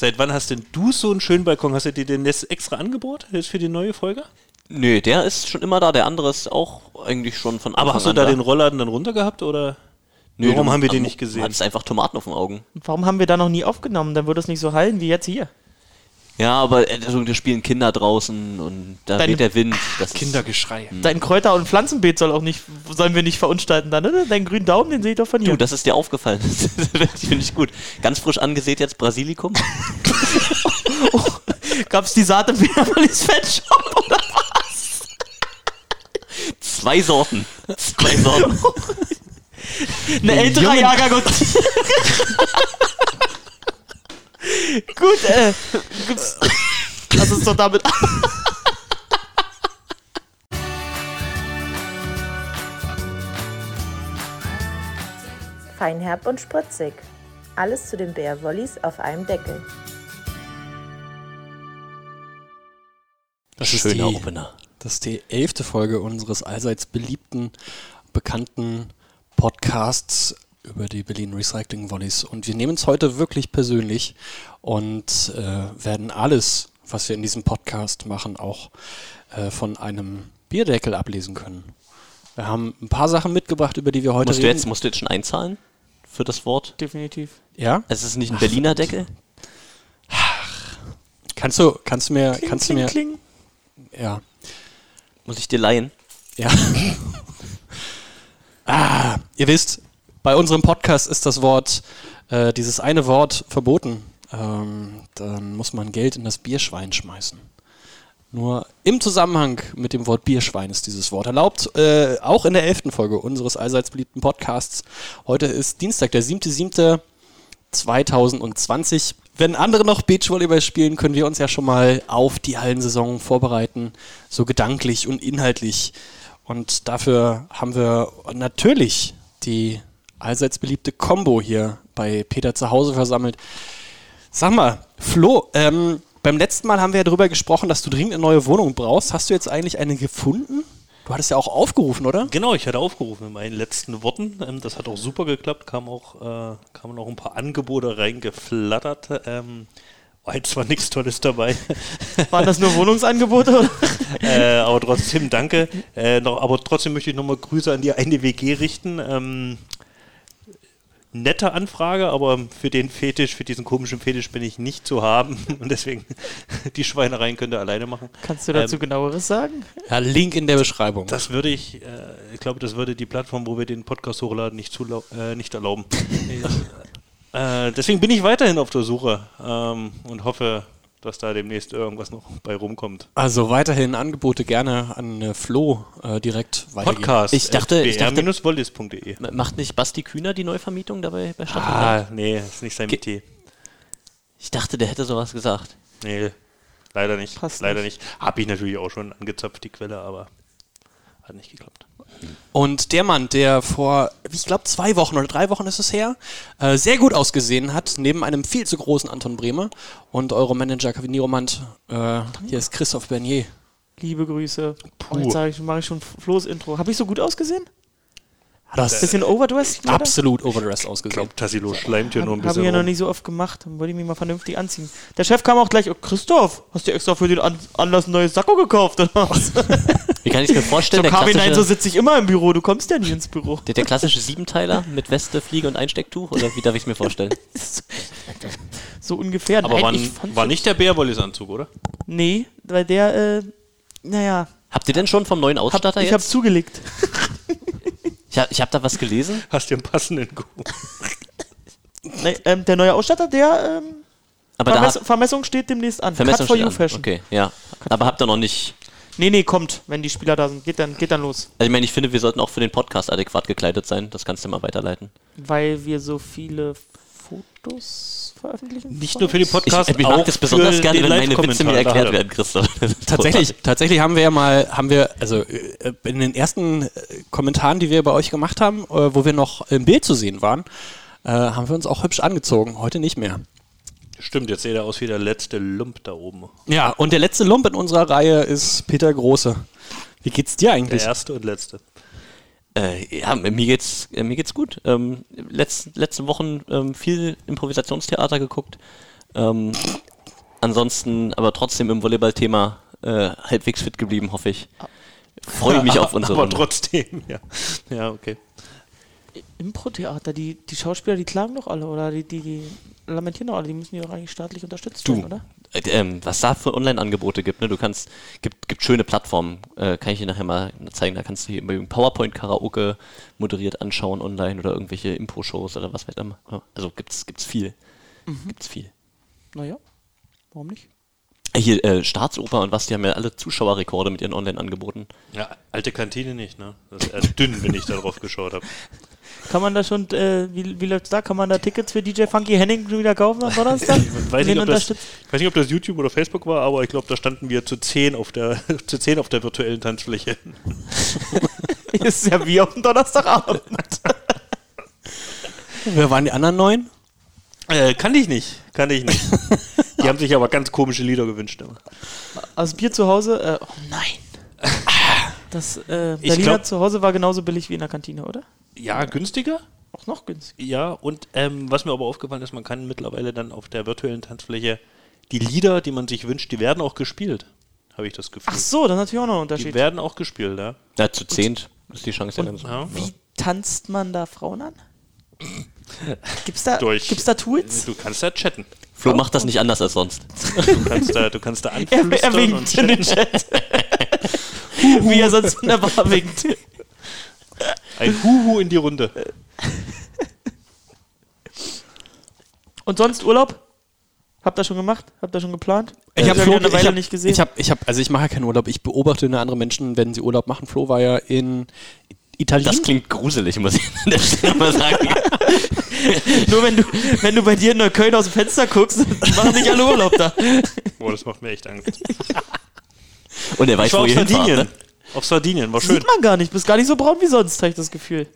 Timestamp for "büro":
232.26-232.52, 233.28-233.58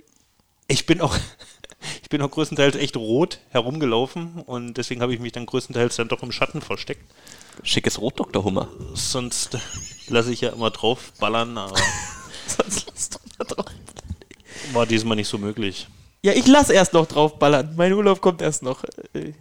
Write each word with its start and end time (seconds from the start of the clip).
Ich 0.69 0.87
bin 0.87 1.01
auch, 1.01 1.15
ich 2.03 2.09
bin 2.09 2.23
auch 2.23 2.31
größtenteils 2.31 2.77
echt 2.77 2.97
rot 2.97 3.39
herumgelaufen 3.51 4.43
und 4.47 4.75
deswegen 4.75 5.03
habe 5.03 5.13
ich 5.15 5.21
mich 5.21 5.33
dann 5.33 5.47
größtenteils 5.47 5.97
dann 5.97 6.09
doch 6.09 6.23
im 6.23 6.33
Schatten 6.33 6.63
versteckt. 6.63 7.03
Schickes 7.63 8.01
Rot, 8.01 8.19
Dr. 8.19 8.45
Hummer. 8.45 8.69
Sonst 8.95 9.59
lasse 10.09 10.33
ich 10.33 10.41
ja 10.41 10.51
immer 10.51 10.71
drauf 10.71 11.13
ballern, 11.21 11.59
aber 11.59 11.77
Sonst 12.47 12.87
lass 12.91 13.11
doch 13.11 13.21
mal 13.39 13.45
drauf. 13.45 13.67
war 14.73 14.87
diesmal 14.87 15.17
nicht 15.17 15.29
so 15.29 15.37
möglich. 15.39 15.87
Ja, 16.23 16.33
ich 16.33 16.47
lass 16.47 16.71
erst 16.71 16.93
noch 16.95 17.07
draufballern. 17.07 17.75
Mein 17.77 17.93
Urlaub 17.93 18.21
kommt 18.21 18.41
erst 18.43 18.63
noch. 18.63 18.85
Äh, 19.13 19.33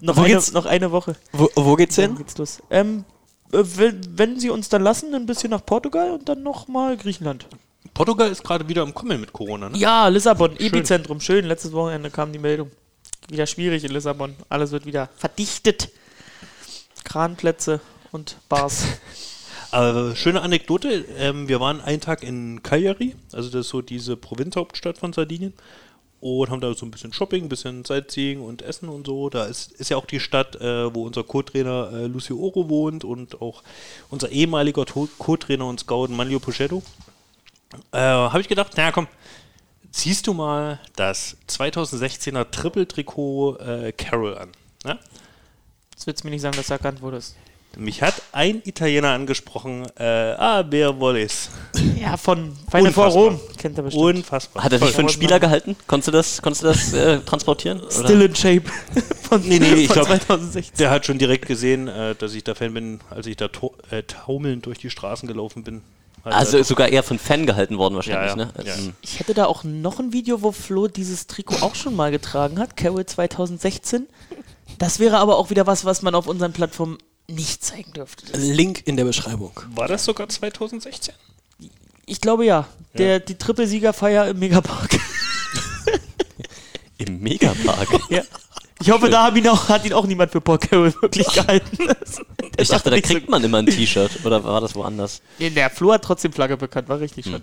noch, 0.00 0.16
Wo 0.16 0.22
eine, 0.22 0.34
geht's- 0.34 0.52
noch 0.52 0.66
eine 0.66 0.90
Woche. 0.92 1.16
wo, 1.32 1.48
wo 1.54 1.76
geht's 1.76 1.96
Dann 1.96 2.10
hin? 2.10 2.18
geht's 2.18 2.36
los. 2.36 2.58
Ähm, 2.68 3.04
äh, 3.08 3.13
wenn, 3.54 4.18
wenn 4.18 4.40
sie 4.40 4.50
uns 4.50 4.68
dann 4.68 4.82
lassen, 4.82 5.14
ein 5.14 5.26
bisschen 5.26 5.50
nach 5.50 5.64
Portugal 5.64 6.10
und 6.10 6.28
dann 6.28 6.42
nochmal 6.42 6.96
Griechenland. 6.96 7.46
Portugal 7.92 8.30
ist 8.30 8.42
gerade 8.42 8.68
wieder 8.68 8.82
im 8.82 8.92
Kommen 8.92 9.20
mit 9.20 9.32
Corona, 9.32 9.68
ne? 9.68 9.78
Ja, 9.78 10.08
Lissabon, 10.08 10.56
Epizentrum. 10.58 11.20
Schön. 11.20 11.44
Letztes 11.44 11.72
Wochenende 11.72 12.10
kam 12.10 12.32
die 12.32 12.40
Meldung. 12.40 12.70
Wieder 13.28 13.46
schwierig 13.46 13.84
in 13.84 13.92
Lissabon. 13.92 14.34
Alles 14.48 14.72
wird 14.72 14.84
wieder 14.84 15.08
verdichtet. 15.16 15.90
Kranplätze 17.04 17.80
und 18.10 18.36
Bars. 18.48 18.84
Aber 19.70 20.14
schöne 20.14 20.40
Anekdote, 20.40 21.04
ähm, 21.18 21.48
wir 21.48 21.58
waren 21.58 21.80
einen 21.80 22.00
Tag 22.00 22.22
in 22.22 22.62
Cagliari, 22.62 23.16
also 23.32 23.50
das 23.50 23.66
ist 23.66 23.70
so 23.70 23.82
diese 23.82 24.16
Provinzhauptstadt 24.16 24.98
von 24.98 25.12
Sardinien 25.12 25.52
und 26.24 26.48
haben 26.48 26.62
da 26.62 26.72
so 26.72 26.86
ein 26.86 26.90
bisschen 26.90 27.12
Shopping, 27.12 27.44
ein 27.44 27.48
bisschen 27.50 27.84
Sightseeing 27.84 28.40
und 28.40 28.62
Essen 28.62 28.88
und 28.88 29.06
so. 29.06 29.28
Da 29.28 29.44
ist, 29.44 29.72
ist 29.72 29.90
ja 29.90 29.98
auch 29.98 30.06
die 30.06 30.20
Stadt, 30.20 30.56
äh, 30.56 30.94
wo 30.94 31.04
unser 31.04 31.22
Co-Trainer 31.22 31.90
äh, 31.92 32.06
Lucio 32.06 32.38
Oro 32.38 32.70
wohnt 32.70 33.04
und 33.04 33.42
auch 33.42 33.62
unser 34.08 34.30
ehemaliger 34.30 34.86
Co-Trainer 34.86 35.66
und 35.66 35.80
Scout 35.80 36.08
Manlio 36.08 36.40
Pocchetto. 36.40 36.82
Äh, 37.92 37.98
Habe 37.98 38.40
ich 38.40 38.48
gedacht, 38.48 38.74
naja 38.74 38.90
komm, 38.90 39.06
ziehst 39.92 40.26
du 40.26 40.32
mal 40.32 40.80
das 40.96 41.36
2016er 41.46 42.50
Triple-Trikot 42.50 43.56
äh, 43.58 43.92
Carol 43.92 44.38
an. 44.38 44.52
Ne? 44.84 44.98
Jetzt 45.92 46.06
willst 46.06 46.24
du 46.24 46.28
mir 46.28 46.30
nicht 46.32 46.42
sagen, 46.42 46.56
dass 46.56 46.68
du 46.68 46.72
erkannt 46.72 47.02
wurdest. 47.02 47.36
Mich 47.76 48.00
hat 48.00 48.22
ein 48.34 48.62
Italiener 48.64 49.10
angesprochen, 49.10 49.86
äh, 49.96 50.04
ah, 50.04 50.62
Beer 50.62 51.00
Wallis. 51.00 51.50
Ja, 52.00 52.16
von 52.16 52.56
Final 52.70 52.92
Four. 52.92 53.06
Rom. 53.06 53.40
Kennt 53.56 53.78
er 53.78 53.84
bestimmt. 53.84 54.04
Unfassbar. 54.04 54.64
Hat 54.64 54.72
er 54.72 54.78
dich 54.78 54.90
für 54.90 54.98
einen 54.98 55.08
Spieler 55.08 55.38
gehalten? 55.40 55.76
Konntest 55.86 56.08
du 56.08 56.12
das, 56.12 56.42
konntest 56.42 56.62
du 56.62 56.66
das 56.66 56.92
äh, 56.92 57.20
transportieren? 57.20 57.80
Oder? 57.80 57.90
Still 57.90 58.22
in 58.22 58.34
Shape. 58.34 58.64
von, 59.22 59.40
Nee, 59.42 59.58
nee, 59.58 59.74
ich 59.74 59.86
von 59.86 59.94
glaub, 59.94 60.06
2016. 60.08 60.76
Der 60.78 60.90
hat 60.90 61.06
schon 61.06 61.18
direkt 61.18 61.46
gesehen, 61.46 61.88
äh, 61.88 62.14
dass 62.16 62.34
ich 62.34 62.44
da 62.44 62.54
Fan 62.54 62.74
bin, 62.74 63.00
als 63.10 63.26
ich 63.26 63.36
da 63.36 63.48
äh, 63.90 64.02
taumelnd 64.02 64.66
durch 64.66 64.78
die 64.78 64.90
Straßen 64.90 65.28
gelaufen 65.28 65.64
bin. 65.64 65.82
Hat 66.24 66.34
Also 66.34 66.58
ist 66.58 66.68
sogar 66.68 66.88
eher 66.88 67.02
von 67.02 67.18
Fan 67.18 67.46
gehalten 67.46 67.78
worden 67.78 67.94
wahrscheinlich, 67.94 68.32
Ja, 68.32 68.38
ja. 68.38 68.44
ne? 68.46 68.52
Ja. 68.64 68.74
Ähm, 68.74 68.94
Ich 69.02 69.20
hätte 69.20 69.34
da 69.34 69.44
auch 69.44 69.62
noch 69.62 70.00
ein 70.00 70.12
Video, 70.12 70.42
wo 70.42 70.52
Flo 70.52 70.88
dieses 70.88 71.26
Trikot 71.26 71.62
auch 71.62 71.74
schon 71.74 71.94
mal 71.94 72.10
getragen 72.10 72.58
hat. 72.58 72.76
Carol 72.76 73.04
2016. 73.06 74.06
Das 74.78 74.98
wäre 74.98 75.18
aber 75.18 75.36
auch 75.36 75.50
wieder 75.50 75.66
was, 75.66 75.84
was 75.84 76.02
man 76.02 76.14
auf 76.14 76.26
unseren 76.26 76.52
Plattformen 76.52 76.98
nicht 77.26 77.64
zeigen 77.64 77.92
dürfte. 77.92 78.36
Link 78.36 78.82
in 78.86 78.96
der 78.96 79.04
Beschreibung. 79.04 79.52
war 79.74 79.88
das 79.88 80.04
sogar 80.04 80.28
2016? 80.28 81.14
Ich 82.06 82.20
glaube 82.20 82.44
ja. 82.44 82.66
Der, 82.94 83.18
Die 83.18 83.36
Trippelsiegerfeier 83.36 84.28
im 84.28 84.38
Megapark. 84.38 84.98
Im 86.98 87.20
Megapark. 87.20 87.88
ja. 88.10 88.22
Ich 88.80 88.90
hoffe, 88.90 89.08
da 89.08 89.24
hat 89.24 89.36
ihn, 89.36 89.48
auch, 89.48 89.68
hat 89.68 89.84
ihn 89.84 89.92
auch 89.92 90.06
niemand 90.06 90.32
für 90.32 90.40
Paul 90.40 90.58
Carroll 90.58 90.94
wirklich 91.00 91.26
gehalten. 91.28 91.78
Ich 92.56 92.68
dachte, 92.68 92.88
da 92.88 93.00
kriegt 93.00 93.28
man 93.28 93.42
immer 93.42 93.58
ein 93.58 93.66
T-Shirt. 93.66 94.24
Oder 94.24 94.44
war 94.44 94.60
das 94.60 94.76
woanders? 94.76 95.22
Nee, 95.40 95.50
der 95.50 95.70
Flo 95.70 95.92
hat 95.92 96.04
trotzdem 96.04 96.32
Flagge 96.32 96.56
bekannt, 96.56 96.88
war 96.88 97.00
richtig 97.00 97.24
schön. 97.24 97.42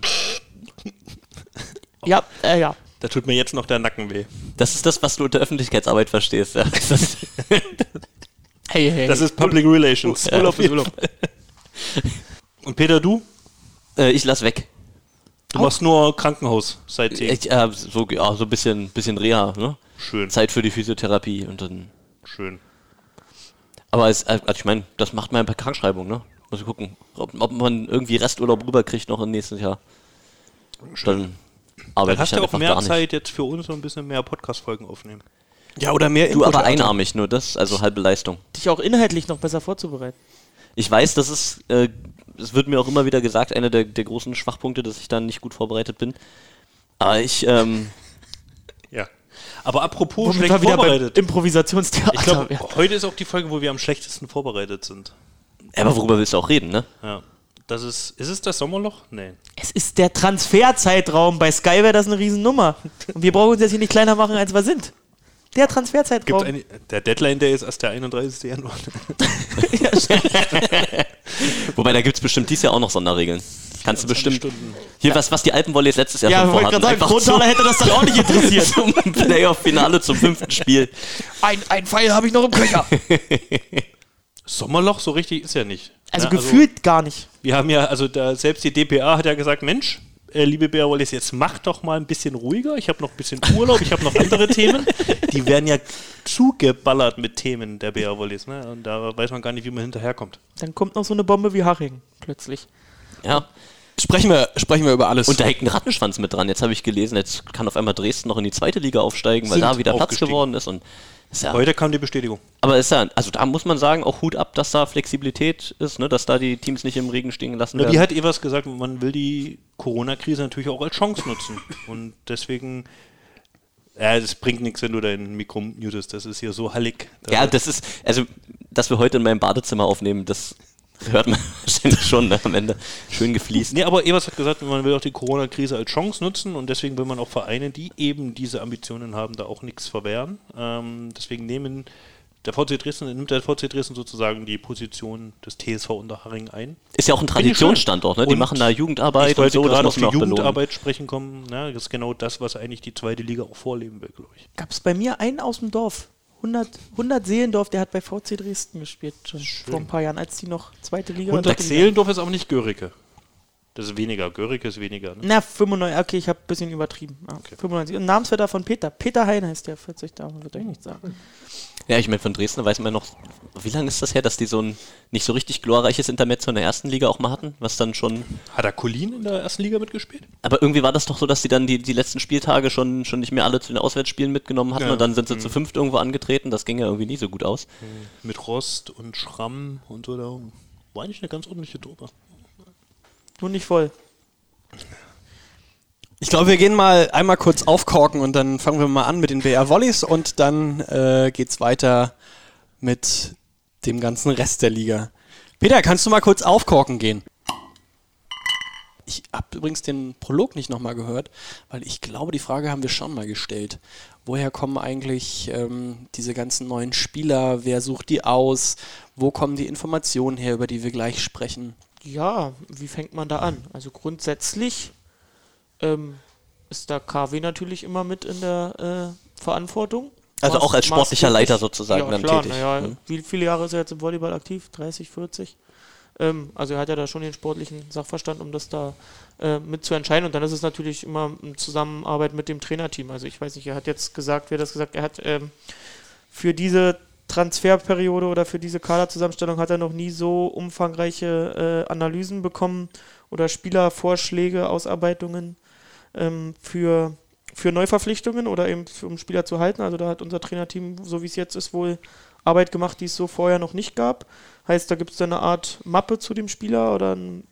Ja, 2.06 2.24
äh, 2.42 2.58
ja. 2.58 2.74
Da 3.00 3.08
tut 3.08 3.26
mir 3.26 3.34
jetzt 3.34 3.52
noch 3.52 3.66
der 3.66 3.78
Nacken 3.78 4.08
weh. 4.08 4.24
Das 4.56 4.74
ist 4.74 4.86
das, 4.86 5.02
was 5.02 5.16
du 5.16 5.24
unter 5.24 5.40
Öffentlichkeitsarbeit 5.40 6.08
verstehst. 6.08 6.54
Ja. 6.54 6.64
Das, 8.72 8.74
Hey, 8.74 8.90
hey. 8.90 9.06
Das 9.06 9.20
ist 9.20 9.36
Public 9.36 9.66
Relations. 9.66 10.30
Urlaub 10.32 10.48
Auf 10.48 10.58
ist 10.58 10.70
Urlaub. 10.70 10.92
Und 12.64 12.76
Peter, 12.76 13.00
du? 13.00 13.22
äh, 13.98 14.10
ich 14.12 14.24
lass 14.24 14.42
weg. 14.42 14.68
Du 15.52 15.58
machst 15.58 15.82
nur 15.82 16.16
Krankenhaus 16.16 16.78
seitdem. 16.86 17.30
Ich, 17.30 17.50
äh, 17.50 17.68
so, 17.72 18.06
ja, 18.10 18.32
so 18.34 18.44
ein 18.44 18.50
bisschen, 18.50 18.88
bisschen 18.88 19.18
Reha, 19.18 19.52
ne? 19.56 19.76
Schön, 19.98 20.30
Zeit 20.30 20.50
für 20.50 20.62
die 20.62 20.70
Physiotherapie 20.70 21.46
und 21.46 21.60
dann. 21.60 21.90
schön. 22.24 22.58
Aber 23.90 24.08
es, 24.08 24.22
äh, 24.22 24.40
also 24.46 24.58
ich 24.58 24.64
meine, 24.64 24.84
das 24.96 25.12
macht 25.12 25.32
man 25.32 25.44
per 25.44 25.54
Krankschreibung, 25.54 26.08
ne? 26.08 26.22
Muss 26.50 26.60
ich 26.60 26.66
gucken, 26.66 26.96
ob, 27.14 27.38
ob 27.38 27.52
man 27.52 27.86
irgendwie 27.86 28.16
Resturlaub 28.16 28.66
rüberkriegt 28.66 29.08
noch 29.10 29.20
im 29.20 29.30
nächsten 29.30 29.58
Jahr. 29.58 29.78
Dann 30.80 30.94
Dann 31.04 31.36
arbeite 31.94 32.18
hast 32.18 32.32
ich 32.32 32.38
du 32.38 32.46
dann 32.46 32.48
auch 32.48 32.58
mehr. 32.58 32.80
Zeit 32.80 33.12
jetzt 33.12 33.30
für 33.30 33.44
uns 33.44 33.66
so 33.66 33.74
ein 33.74 33.82
bisschen 33.82 34.06
mehr 34.06 34.22
Podcast-Folgen 34.22 34.86
aufnehmen. 34.86 35.22
Ja, 35.78 35.92
oder 35.92 36.08
mehr 36.08 36.30
Du 36.32 36.44
aber 36.44 36.64
einarmig 36.64 37.14
nur, 37.14 37.28
das, 37.28 37.56
also 37.56 37.80
halbe 37.80 38.00
Leistung. 38.00 38.38
dich 38.56 38.68
auch 38.68 38.80
inhaltlich 38.80 39.28
noch 39.28 39.38
besser 39.38 39.60
vorzubereiten. 39.60 40.16
Ich 40.74 40.90
weiß, 40.90 41.14
das 41.14 41.28
ist, 41.28 41.64
äh, 41.68 41.88
es 42.38 42.54
wird 42.54 42.68
mir 42.68 42.80
auch 42.80 42.88
immer 42.88 43.04
wieder 43.04 43.20
gesagt, 43.20 43.54
einer 43.54 43.70
der, 43.70 43.84
der 43.84 44.04
großen 44.04 44.34
Schwachpunkte, 44.34 44.82
dass 44.82 44.98
ich 44.98 45.08
dann 45.08 45.26
nicht 45.26 45.40
gut 45.40 45.54
vorbereitet 45.54 45.98
bin. 45.98 46.14
Aber 46.98 47.20
ich, 47.20 47.46
ähm, 47.46 47.90
Ja. 48.90 49.08
Aber 49.64 49.82
apropos 49.82 50.36
Womit 50.36 50.46
schlecht 50.46 50.64
vorbereitet. 50.64 51.18
Improvisationstheater. 51.18 52.14
Ich 52.14 52.20
glaube, 52.22 52.50
wären. 52.50 52.76
heute 52.76 52.94
ist 52.94 53.04
auch 53.04 53.14
die 53.14 53.24
Folge, 53.24 53.50
wo 53.50 53.60
wir 53.60 53.70
am 53.70 53.78
schlechtesten 53.78 54.28
vorbereitet 54.28 54.84
sind. 54.84 55.12
Aber 55.74 55.96
worüber 55.96 56.18
willst 56.18 56.34
du 56.34 56.38
auch 56.38 56.48
reden, 56.48 56.68
ne? 56.68 56.84
Ja. 57.02 57.22
Das 57.66 57.82
ist, 57.82 58.10
ist 58.18 58.28
es 58.28 58.40
das 58.42 58.58
Sommerloch? 58.58 59.02
Nee. 59.10 59.32
es 59.56 59.70
ist 59.70 59.96
der 59.96 60.12
Transferzeitraum. 60.12 61.38
Bei 61.38 61.50
Sky 61.50 61.82
wäre 61.82 61.92
das 61.92 62.06
eine 62.06 62.18
Riesennummer. 62.18 62.76
Und 63.14 63.22
wir 63.22 63.32
brauchen 63.32 63.52
uns 63.52 63.60
jetzt 63.60 63.70
hier 63.70 63.78
nicht 63.78 63.90
kleiner 63.90 64.14
machen, 64.14 64.36
als 64.36 64.52
wir 64.52 64.62
sind. 64.62 64.92
Der 65.54 65.64
Gibt 65.66 65.74
Transferzeitraum. 65.74 66.42
eine, 66.42 66.64
der 66.90 67.00
Deadline, 67.02 67.38
der 67.38 67.50
ist 67.50 67.62
erst 67.62 67.82
der 67.82 67.90
31. 67.90 68.42
Januar. 68.50 68.72
Wobei, 71.76 71.92
da 71.92 72.00
gibt 72.00 72.16
es 72.16 72.22
bestimmt 72.22 72.48
dieses 72.48 72.62
Jahr 72.62 72.72
auch 72.72 72.80
noch 72.80 72.90
Sonderregeln. 72.90 73.42
Kannst 73.84 74.04
du 74.04 74.08
bestimmt. 74.08 74.36
Stunden. 74.36 74.74
Hier, 74.98 75.14
was, 75.14 75.30
was 75.30 75.42
die 75.42 75.52
Alpenvolleys 75.52 75.96
letztes 75.96 76.20
Jahr 76.20 76.30
ja, 76.30 76.42
schon 76.42 76.52
vorhatten. 76.52 76.80
sagen, 76.80 77.00
Grundtaler 77.00 77.46
hätte 77.46 77.64
das 77.64 77.78
dann 77.78 77.90
auch 77.90 78.02
nicht 78.02 78.16
interessiert. 78.16 78.66
zum 78.66 78.92
Playoff-Finale 78.92 80.00
zum 80.00 80.16
fünften 80.16 80.50
Spiel. 80.50 80.88
ein, 81.42 81.60
ein 81.68 81.86
Pfeil 81.86 82.12
habe 82.12 82.28
ich 82.28 82.32
noch 82.32 82.44
im 82.44 82.50
Köcher. 82.50 82.86
Sommerloch, 84.46 85.00
so 85.00 85.10
richtig 85.10 85.44
ist 85.44 85.54
ja 85.54 85.64
nicht. 85.64 85.92
Also 86.12 86.26
Ja, 86.26 86.30
gefühlt 86.30 86.82
gar 86.82 87.02
nicht. 87.02 87.28
wir 87.42 87.56
haben 87.56 87.70
ja, 87.70 87.86
also 87.86 88.06
da, 88.06 88.36
selbst 88.36 88.62
die 88.64 88.72
DPA 88.72 89.18
hat 89.18 89.26
ja 89.26 89.34
gesagt, 89.34 89.62
Mensch, 89.62 90.00
äh, 90.34 90.44
liebe 90.44 90.68
Bär 90.68 90.88
Wallis, 90.88 91.10
jetzt 91.10 91.32
mach 91.32 91.58
doch 91.58 91.82
mal 91.82 91.96
ein 91.96 92.06
bisschen 92.06 92.34
ruhiger. 92.34 92.76
Ich 92.76 92.88
habe 92.88 93.00
noch 93.02 93.10
ein 93.10 93.16
bisschen 93.16 93.40
Urlaub, 93.56 93.80
ich 93.80 93.92
habe 93.92 94.02
noch 94.04 94.14
andere 94.14 94.48
Themen. 94.48 94.86
Die 95.32 95.46
werden 95.46 95.66
ja 95.66 95.78
zugeballert 96.24 97.18
mit 97.18 97.36
Themen 97.36 97.78
der 97.78 97.92
Bär 97.92 98.18
Wallis. 98.18 98.46
Ne? 98.46 98.66
Und 98.66 98.82
da 98.84 99.16
weiß 99.16 99.30
man 99.30 99.42
gar 99.42 99.52
nicht, 99.52 99.64
wie 99.64 99.70
man 99.70 99.82
hinterherkommt. 99.82 100.38
Dann 100.58 100.74
kommt 100.74 100.94
noch 100.94 101.04
so 101.04 101.14
eine 101.14 101.24
Bombe 101.24 101.52
wie 101.52 101.64
Haching 101.64 102.00
plötzlich. 102.20 102.66
Ja. 103.24 103.46
Sprechen 104.00 104.30
wir, 104.30 104.48
sprechen 104.56 104.84
wir 104.84 104.92
über 104.92 105.08
alles. 105.08 105.28
Und 105.28 105.38
da 105.38 105.44
hängt 105.44 105.62
ein 105.62 105.68
Rattenschwanz 105.68 106.18
mit 106.18 106.32
dran. 106.32 106.48
Jetzt 106.48 106.62
habe 106.62 106.72
ich 106.72 106.82
gelesen, 106.82 107.16
jetzt 107.16 107.52
kann 107.52 107.68
auf 107.68 107.76
einmal 107.76 107.94
Dresden 107.94 108.28
noch 108.28 108.38
in 108.38 108.44
die 108.44 108.50
zweite 108.50 108.78
Liga 108.78 109.00
aufsteigen, 109.00 109.48
weil 109.50 109.58
Sind 109.58 109.62
da 109.62 109.78
wieder 109.78 109.92
Platz 109.92 110.18
geworden 110.18 110.54
ist. 110.54 110.66
Und 110.66 110.76
ist 110.76 110.84
ja, 111.40 111.52
Heute 111.54 111.72
kam 111.72 111.90
die 111.92 111.98
Bestätigung. 111.98 112.38
aber 112.60 112.76
ist 112.78 112.90
ja, 112.90 113.08
also 113.14 113.30
da 113.30 113.46
muss 113.46 113.64
man 113.64 113.78
sagen, 113.78 114.04
auch 114.04 114.20
Hut 114.20 114.36
ab, 114.36 114.54
dass 114.54 114.70
da 114.72 114.84
Flexibilität 114.84 115.74
ist, 115.78 115.98
ne, 115.98 116.08
dass 116.10 116.26
da 116.26 116.38
die 116.38 116.58
Teams 116.58 116.84
nicht 116.84 116.96
im 116.98 117.08
Regen 117.08 117.32
stehen 117.32 117.52
gelassen 117.52 117.78
Na, 117.78 117.84
werden. 117.84 117.94
wie 117.94 117.98
hat 118.00 118.12
Evers 118.12 118.40
gesagt, 118.42 118.66
man 118.66 119.00
will 119.00 119.12
die 119.12 119.58
Corona-Krise 119.78 120.42
natürlich 120.42 120.68
auch 120.68 120.82
als 120.82 120.94
Chance 120.96 121.26
nutzen. 121.26 121.58
Und 121.86 122.12
deswegen, 122.28 122.84
ja, 123.98 124.16
es 124.16 124.34
bringt 124.34 124.60
nichts, 124.60 124.82
wenn 124.82 124.92
du 124.92 125.00
dein 125.00 125.34
Mikro 125.36 125.60
mutest. 125.60 126.12
Das 126.12 126.26
ist 126.26 126.40
hier 126.40 126.52
so 126.52 126.74
hallig. 126.74 127.08
Da- 127.22 127.32
Ja, 127.32 127.46
das 127.46 127.66
ist, 127.66 127.84
also, 128.04 128.24
dass 128.70 128.90
wir 128.90 128.98
heute 128.98 129.16
in 129.16 129.22
meinem 129.22 129.38
Badezimmer 129.40 129.84
aufnehmen, 129.84 130.24
das 130.24 130.54
hört 131.10 131.26
man 131.26 131.38
wahrscheinlich 131.62 132.00
schon 132.00 132.28
ne, 132.28 132.40
am 132.42 132.54
Ende. 132.54 132.76
Schön 133.10 133.32
gefliest. 133.32 133.72
Nee, 133.72 133.84
aber 133.84 134.06
Evers 134.06 134.26
hat 134.26 134.36
gesagt, 134.36 134.62
man 134.62 134.84
will 134.84 134.94
auch 134.94 135.00
die 135.00 135.10
Corona-Krise 135.10 135.76
als 135.76 135.90
Chance 135.90 136.22
nutzen 136.22 136.56
und 136.56 136.68
deswegen 136.68 136.96
will 136.98 137.04
man 137.04 137.18
auch 137.18 137.28
Vereine, 137.28 137.70
die 137.70 137.90
eben 137.96 138.34
diese 138.34 138.62
Ambitionen 138.62 139.14
haben, 139.14 139.34
da 139.34 139.44
auch 139.44 139.62
nichts 139.62 139.88
verwehren. 139.88 140.38
Ähm, 140.56 141.10
deswegen 141.16 141.46
nehmen 141.46 141.84
der 142.44 142.52
VC 142.52 142.78
Dresden, 142.78 143.06
nimmt 143.06 143.30
der 143.30 143.40
VC 143.40 143.68
Dresden 143.70 143.94
sozusagen 143.94 144.46
die 144.46 144.58
Position 144.58 145.32
des 145.44 145.58
TSV 145.58 145.90
Unterhaching 145.90 146.48
ein. 146.48 146.76
Ist 146.96 147.08
ja 147.08 147.14
auch 147.14 147.20
ein. 147.20 147.26
Traditionsstandort, 147.26 148.18
ne? 148.18 148.26
Die 148.26 148.32
Und 148.32 148.38
machen 148.38 148.58
da 148.58 148.68
Jugendarbeit 148.68 149.32
ich 149.32 149.38
wollte 149.38 149.60
und 149.60 149.64
so, 149.66 149.70
gerade 149.70 149.84
muss 149.84 149.94
auf 149.94 150.00
man 150.00 150.02
die 150.02 150.06
auch 150.06 150.20
belohnen. 150.20 150.30
Jugendarbeit 150.36 150.72
sprechen 150.72 151.06
kommen. 151.06 151.44
Ja, 151.50 151.70
das 151.70 151.84
ist 151.84 151.90
genau 151.90 152.14
das, 152.14 152.40
was 152.40 152.56
eigentlich 152.56 152.80
die 152.80 152.94
zweite 152.94 153.22
Liga 153.22 153.44
auch 153.44 153.56
vorleben 153.56 154.00
will, 154.00 154.10
glaube 154.14 154.30
ich. 154.36 154.48
Gab 154.56 154.70
es 154.70 154.80
bei 154.80 154.92
mir 154.94 155.20
einen 155.20 155.40
aus 155.40 155.60
dem 155.60 155.70
Dorf. 155.70 156.08
100, 156.42 156.68
100 156.92 157.26
Seelendorf, 157.26 157.70
der 157.70 157.80
hat 157.80 157.92
bei 157.92 158.00
VC 158.00 158.36
Dresden 158.36 158.80
gespielt. 158.80 159.14
Schon 159.24 159.40
vor 159.40 159.76
ein 159.80 159.86
paar 159.86 160.02
Jahren, 160.02 160.18
als 160.18 160.36
die 160.36 160.48
noch 160.48 160.72
zweite 160.80 161.12
Liga 161.12 161.32
Und 161.32 161.46
dritte 161.46 161.58
das 161.58 161.68
Liga. 161.68 161.80
Seelendorf 161.80 162.08
ist 162.08 162.18
aber 162.18 162.30
nicht 162.30 162.48
Görike. 162.48 162.90
Das 163.74 163.86
ist 163.86 163.96
weniger. 163.96 164.30
Görike 164.30 164.68
ist 164.68 164.78
weniger. 164.80 165.14
Ne? 165.14 165.22
Na, 165.24 165.40
95, 165.40 165.98
okay, 165.98 166.18
ich 166.18 166.28
habe 166.28 166.38
ein 166.40 166.46
bisschen 166.46 166.70
übertrieben. 166.70 167.16
Ja, 167.30 167.38
95. 167.56 167.96
Und 167.96 168.04
Namensvetter 168.04 168.46
von 168.46 168.64
Peter. 168.64 168.90
Peter 168.90 169.26
Hein 169.26 169.46
heißt 169.46 169.66
der, 169.66 169.78
40 169.78 170.14
da, 170.14 170.28
wird 170.42 170.54
euch 170.56 170.64
nicht 170.64 170.82
sagen. 170.82 171.14
Ja, 171.88 171.98
ich 171.98 172.06
meine, 172.06 172.18
von 172.20 172.32
Dresden 172.34 172.64
weiß 172.64 172.78
man 172.80 172.92
noch, 172.92 173.06
wie 173.60 173.70
lange 173.70 173.88
ist 173.88 174.02
das 174.02 174.14
her, 174.14 174.22
dass 174.22 174.36
die 174.36 174.44
so 174.46 174.60
ein 174.60 174.76
nicht 175.10 175.24
so 175.24 175.32
richtig 175.32 175.62
glorreiches 175.62 176.08
Intermezzo 176.08 176.50
in 176.50 176.54
der 176.54 176.64
ersten 176.64 176.88
Liga 176.88 177.08
auch 177.08 177.18
mal 177.18 177.30
hatten, 177.30 177.54
was 177.60 177.76
dann 177.76 177.92
schon, 177.94 178.24
Hat 178.54 178.64
er 178.64 178.72
Colin 178.72 179.14
in 179.14 179.22
der 179.24 179.40
ersten 179.42 179.62
Liga 179.62 179.78
mitgespielt? 179.80 180.22
aber 180.42 180.62
irgendwie 180.62 180.82
war 180.84 180.92
das 180.92 181.06
doch 181.06 181.18
so, 181.18 181.26
dass 181.26 181.42
die 181.42 181.48
dann 181.48 181.66
die, 181.66 181.78
die 181.82 181.92
letzten 181.92 182.20
Spieltage 182.20 182.70
schon, 182.70 183.04
schon 183.04 183.18
nicht 183.20 183.32
mehr 183.32 183.42
alle 183.44 183.58
zu 183.58 183.72
den 183.72 183.78
Auswärtsspielen 183.78 184.30
mitgenommen 184.30 184.74
hatten 184.74 184.84
Ja. 184.84 184.92
und 184.92 185.00
dann 185.00 185.14
sind 185.14 185.26
sie 185.28 185.38
zu 185.38 185.48
fünft 185.48 185.74
irgendwo 185.76 185.96
angetreten, 185.96 186.50
das 186.50 186.64
ging 186.64 186.78
ja 186.78 186.86
irgendwie 186.86 187.06
nie 187.06 187.16
so 187.16 187.28
gut 187.28 187.42
aus. 187.42 187.66
Mit 188.22 188.46
Rost 188.46 188.90
und 188.90 189.16
Schramm 189.16 189.80
und 189.88 190.06
so. 190.06 190.16
Da 190.16 190.38
war 190.94 191.04
eigentlich 191.04 191.20
eine 191.22 191.28
ganz 191.28 191.46
ordentliche 191.48 191.80
Truppe. 191.80 192.06
Nur 193.42 193.50
nicht 193.50 193.66
voll. 193.66 193.90
Ich 196.20 196.28
glaube, 196.28 196.46
wir 196.46 196.56
gehen 196.56 196.74
mal 196.74 197.10
einmal 197.10 197.36
kurz 197.36 197.64
aufkorken 197.64 198.20
und 198.20 198.34
dann 198.34 198.60
fangen 198.60 198.78
wir 198.78 198.86
mal 198.86 199.02
an 199.02 199.18
mit 199.18 199.30
den 199.30 199.40
BR 199.40 199.68
Volleys 199.68 200.04
und 200.04 200.38
dann 200.38 200.78
äh, 200.82 201.32
geht's 201.34 201.58
weiter 201.58 202.14
mit 202.78 203.34
dem 203.84 203.98
ganzen 203.98 204.30
Rest 204.30 204.62
der 204.62 204.70
Liga. 204.70 205.10
Peter, 205.58 205.82
kannst 205.82 206.06
du 206.06 206.10
mal 206.10 206.20
kurz 206.20 206.42
aufkorken 206.42 207.00
gehen? 207.00 207.24
Ich 209.06 209.24
habe 209.32 209.56
übrigens 209.56 209.82
den 209.82 210.14
Prolog 210.20 210.54
nicht 210.54 210.70
nochmal 210.70 210.94
gehört, 210.94 211.28
weil 211.68 211.84
ich 211.84 212.00
glaube, 212.00 212.30
die 212.30 212.38
Frage 212.38 212.70
haben 212.70 212.82
wir 212.82 212.90
schon 212.90 213.12
mal 213.12 213.26
gestellt. 213.26 213.80
Woher 214.24 214.52
kommen 214.52 214.78
eigentlich 214.78 215.50
ähm, 215.52 216.06
diese 216.14 216.32
ganzen 216.32 216.68
neuen 216.68 216.92
Spieler? 216.92 217.64
Wer 217.64 217.80
sucht 217.80 218.08
die 218.08 218.22
aus? 218.22 218.76
Wo 219.16 219.32
kommen 219.32 219.56
die 219.56 219.66
Informationen 219.66 220.36
her, 220.36 220.54
über 220.54 220.68
die 220.68 220.84
wir 220.84 220.92
gleich 220.92 221.20
sprechen? 221.20 221.74
Ja, 222.04 222.52
wie 222.68 222.88
fängt 222.88 223.14
man 223.14 223.28
da 223.28 223.38
an? 223.38 223.64
Also 223.72 223.90
grundsätzlich 223.90 224.92
ähm, 225.80 226.18
ist 226.70 226.90
da 226.90 226.98
KW 226.98 227.40
natürlich 227.40 227.84
immer 227.84 228.04
mit 228.04 228.24
in 228.24 228.40
der 228.40 229.14
äh, 229.14 229.42
Verantwortung. 229.42 230.10
Also 230.40 230.58
auch 230.58 230.74
als 230.74 230.86
sportlicher 230.86 231.30
Leiter 231.30 231.56
sozusagen 231.56 232.04
ja, 232.04 232.10
dann 232.10 232.22
klar, 232.22 232.42
tätig. 232.42 232.58
Naja, 232.58 232.84
Hm. 232.84 232.96
Wie 233.06 233.22
viele 233.22 233.44
Jahre 233.44 233.66
ist 233.66 233.72
er 233.72 233.80
jetzt 233.80 233.92
im 233.92 234.00
Volleyball 234.00 234.32
aktiv? 234.32 234.68
30, 234.70 235.08
40? 235.08 235.56
Ähm, 236.18 236.50
also 236.54 236.74
er 236.74 236.80
hat 236.80 236.88
ja 236.88 236.96
da 236.96 237.06
schon 237.06 237.22
den 237.22 237.32
sportlichen 237.32 237.84
Sachverstand, 237.90 238.40
um 238.40 238.50
das 238.50 238.68
da 238.68 238.94
äh, 239.38 239.60
mit 239.60 239.84
zu 239.84 239.94
entscheiden. 239.94 240.26
Und 240.26 240.34
dann 240.34 240.42
ist 240.42 240.52
es 240.52 240.62
natürlich 240.62 241.04
immer 241.04 241.32
in 241.42 241.56
Zusammenarbeit 241.56 242.34
mit 242.34 242.48
dem 242.48 242.60
Trainerteam. 242.60 243.12
Also 243.12 243.26
ich 243.26 243.40
weiß 243.40 243.54
nicht, 243.54 243.66
er 243.68 243.76
hat 243.76 243.86
jetzt 243.86 244.14
gesagt, 244.14 244.50
wer 244.50 244.58
hat 244.58 244.62
das 244.62 244.72
gesagt, 244.72 244.96
er 244.96 245.02
hat 245.02 245.20
ähm, 245.24 245.52
für 246.30 246.54
diese 246.54 246.98
Transferperiode 247.32 248.26
oder 248.26 248.44
für 248.44 248.58
diese 248.58 248.78
Kaderzusammenstellung 248.78 249.58
hat 249.58 249.70
er 249.70 249.78
noch 249.78 249.94
nie 249.94 250.10
so 250.10 250.48
umfangreiche 250.48 251.86
äh, 251.88 251.90
Analysen 251.90 252.42
bekommen 252.42 252.90
oder 253.30 253.48
Spielervorschläge, 253.48 254.68
Ausarbeitungen 254.68 255.56
ähm, 256.12 256.52
für, 256.60 257.16
für 257.54 257.72
Neuverpflichtungen 257.72 258.46
oder 258.46 258.68
eben 258.68 258.84
um 259.00 259.16
Spieler 259.16 259.46
zu 259.46 259.58
halten. 259.58 259.80
Also 259.80 259.96
da 259.96 260.08
hat 260.08 260.20
unser 260.20 260.40
Trainerteam, 260.40 260.96
so 261.02 261.22
wie 261.22 261.26
es 261.26 261.36
jetzt 261.36 261.56
ist, 261.56 261.72
wohl 261.72 261.98
Arbeit 262.44 262.70
gemacht, 262.70 263.00
die 263.00 263.06
es 263.06 263.16
so 263.16 263.26
vorher 263.26 263.58
noch 263.58 263.72
nicht 263.72 263.96
gab. 263.96 264.26
Heißt, 264.68 264.90
da 264.90 264.94
gibt 264.94 265.12
es 265.12 265.22
eine 265.22 265.40
Art 265.40 265.78
Mappe 265.84 266.18
zu 266.18 266.34
dem 266.34 266.48
Spieler 266.48 266.94
oder 266.94 267.16
ein, 267.16 267.44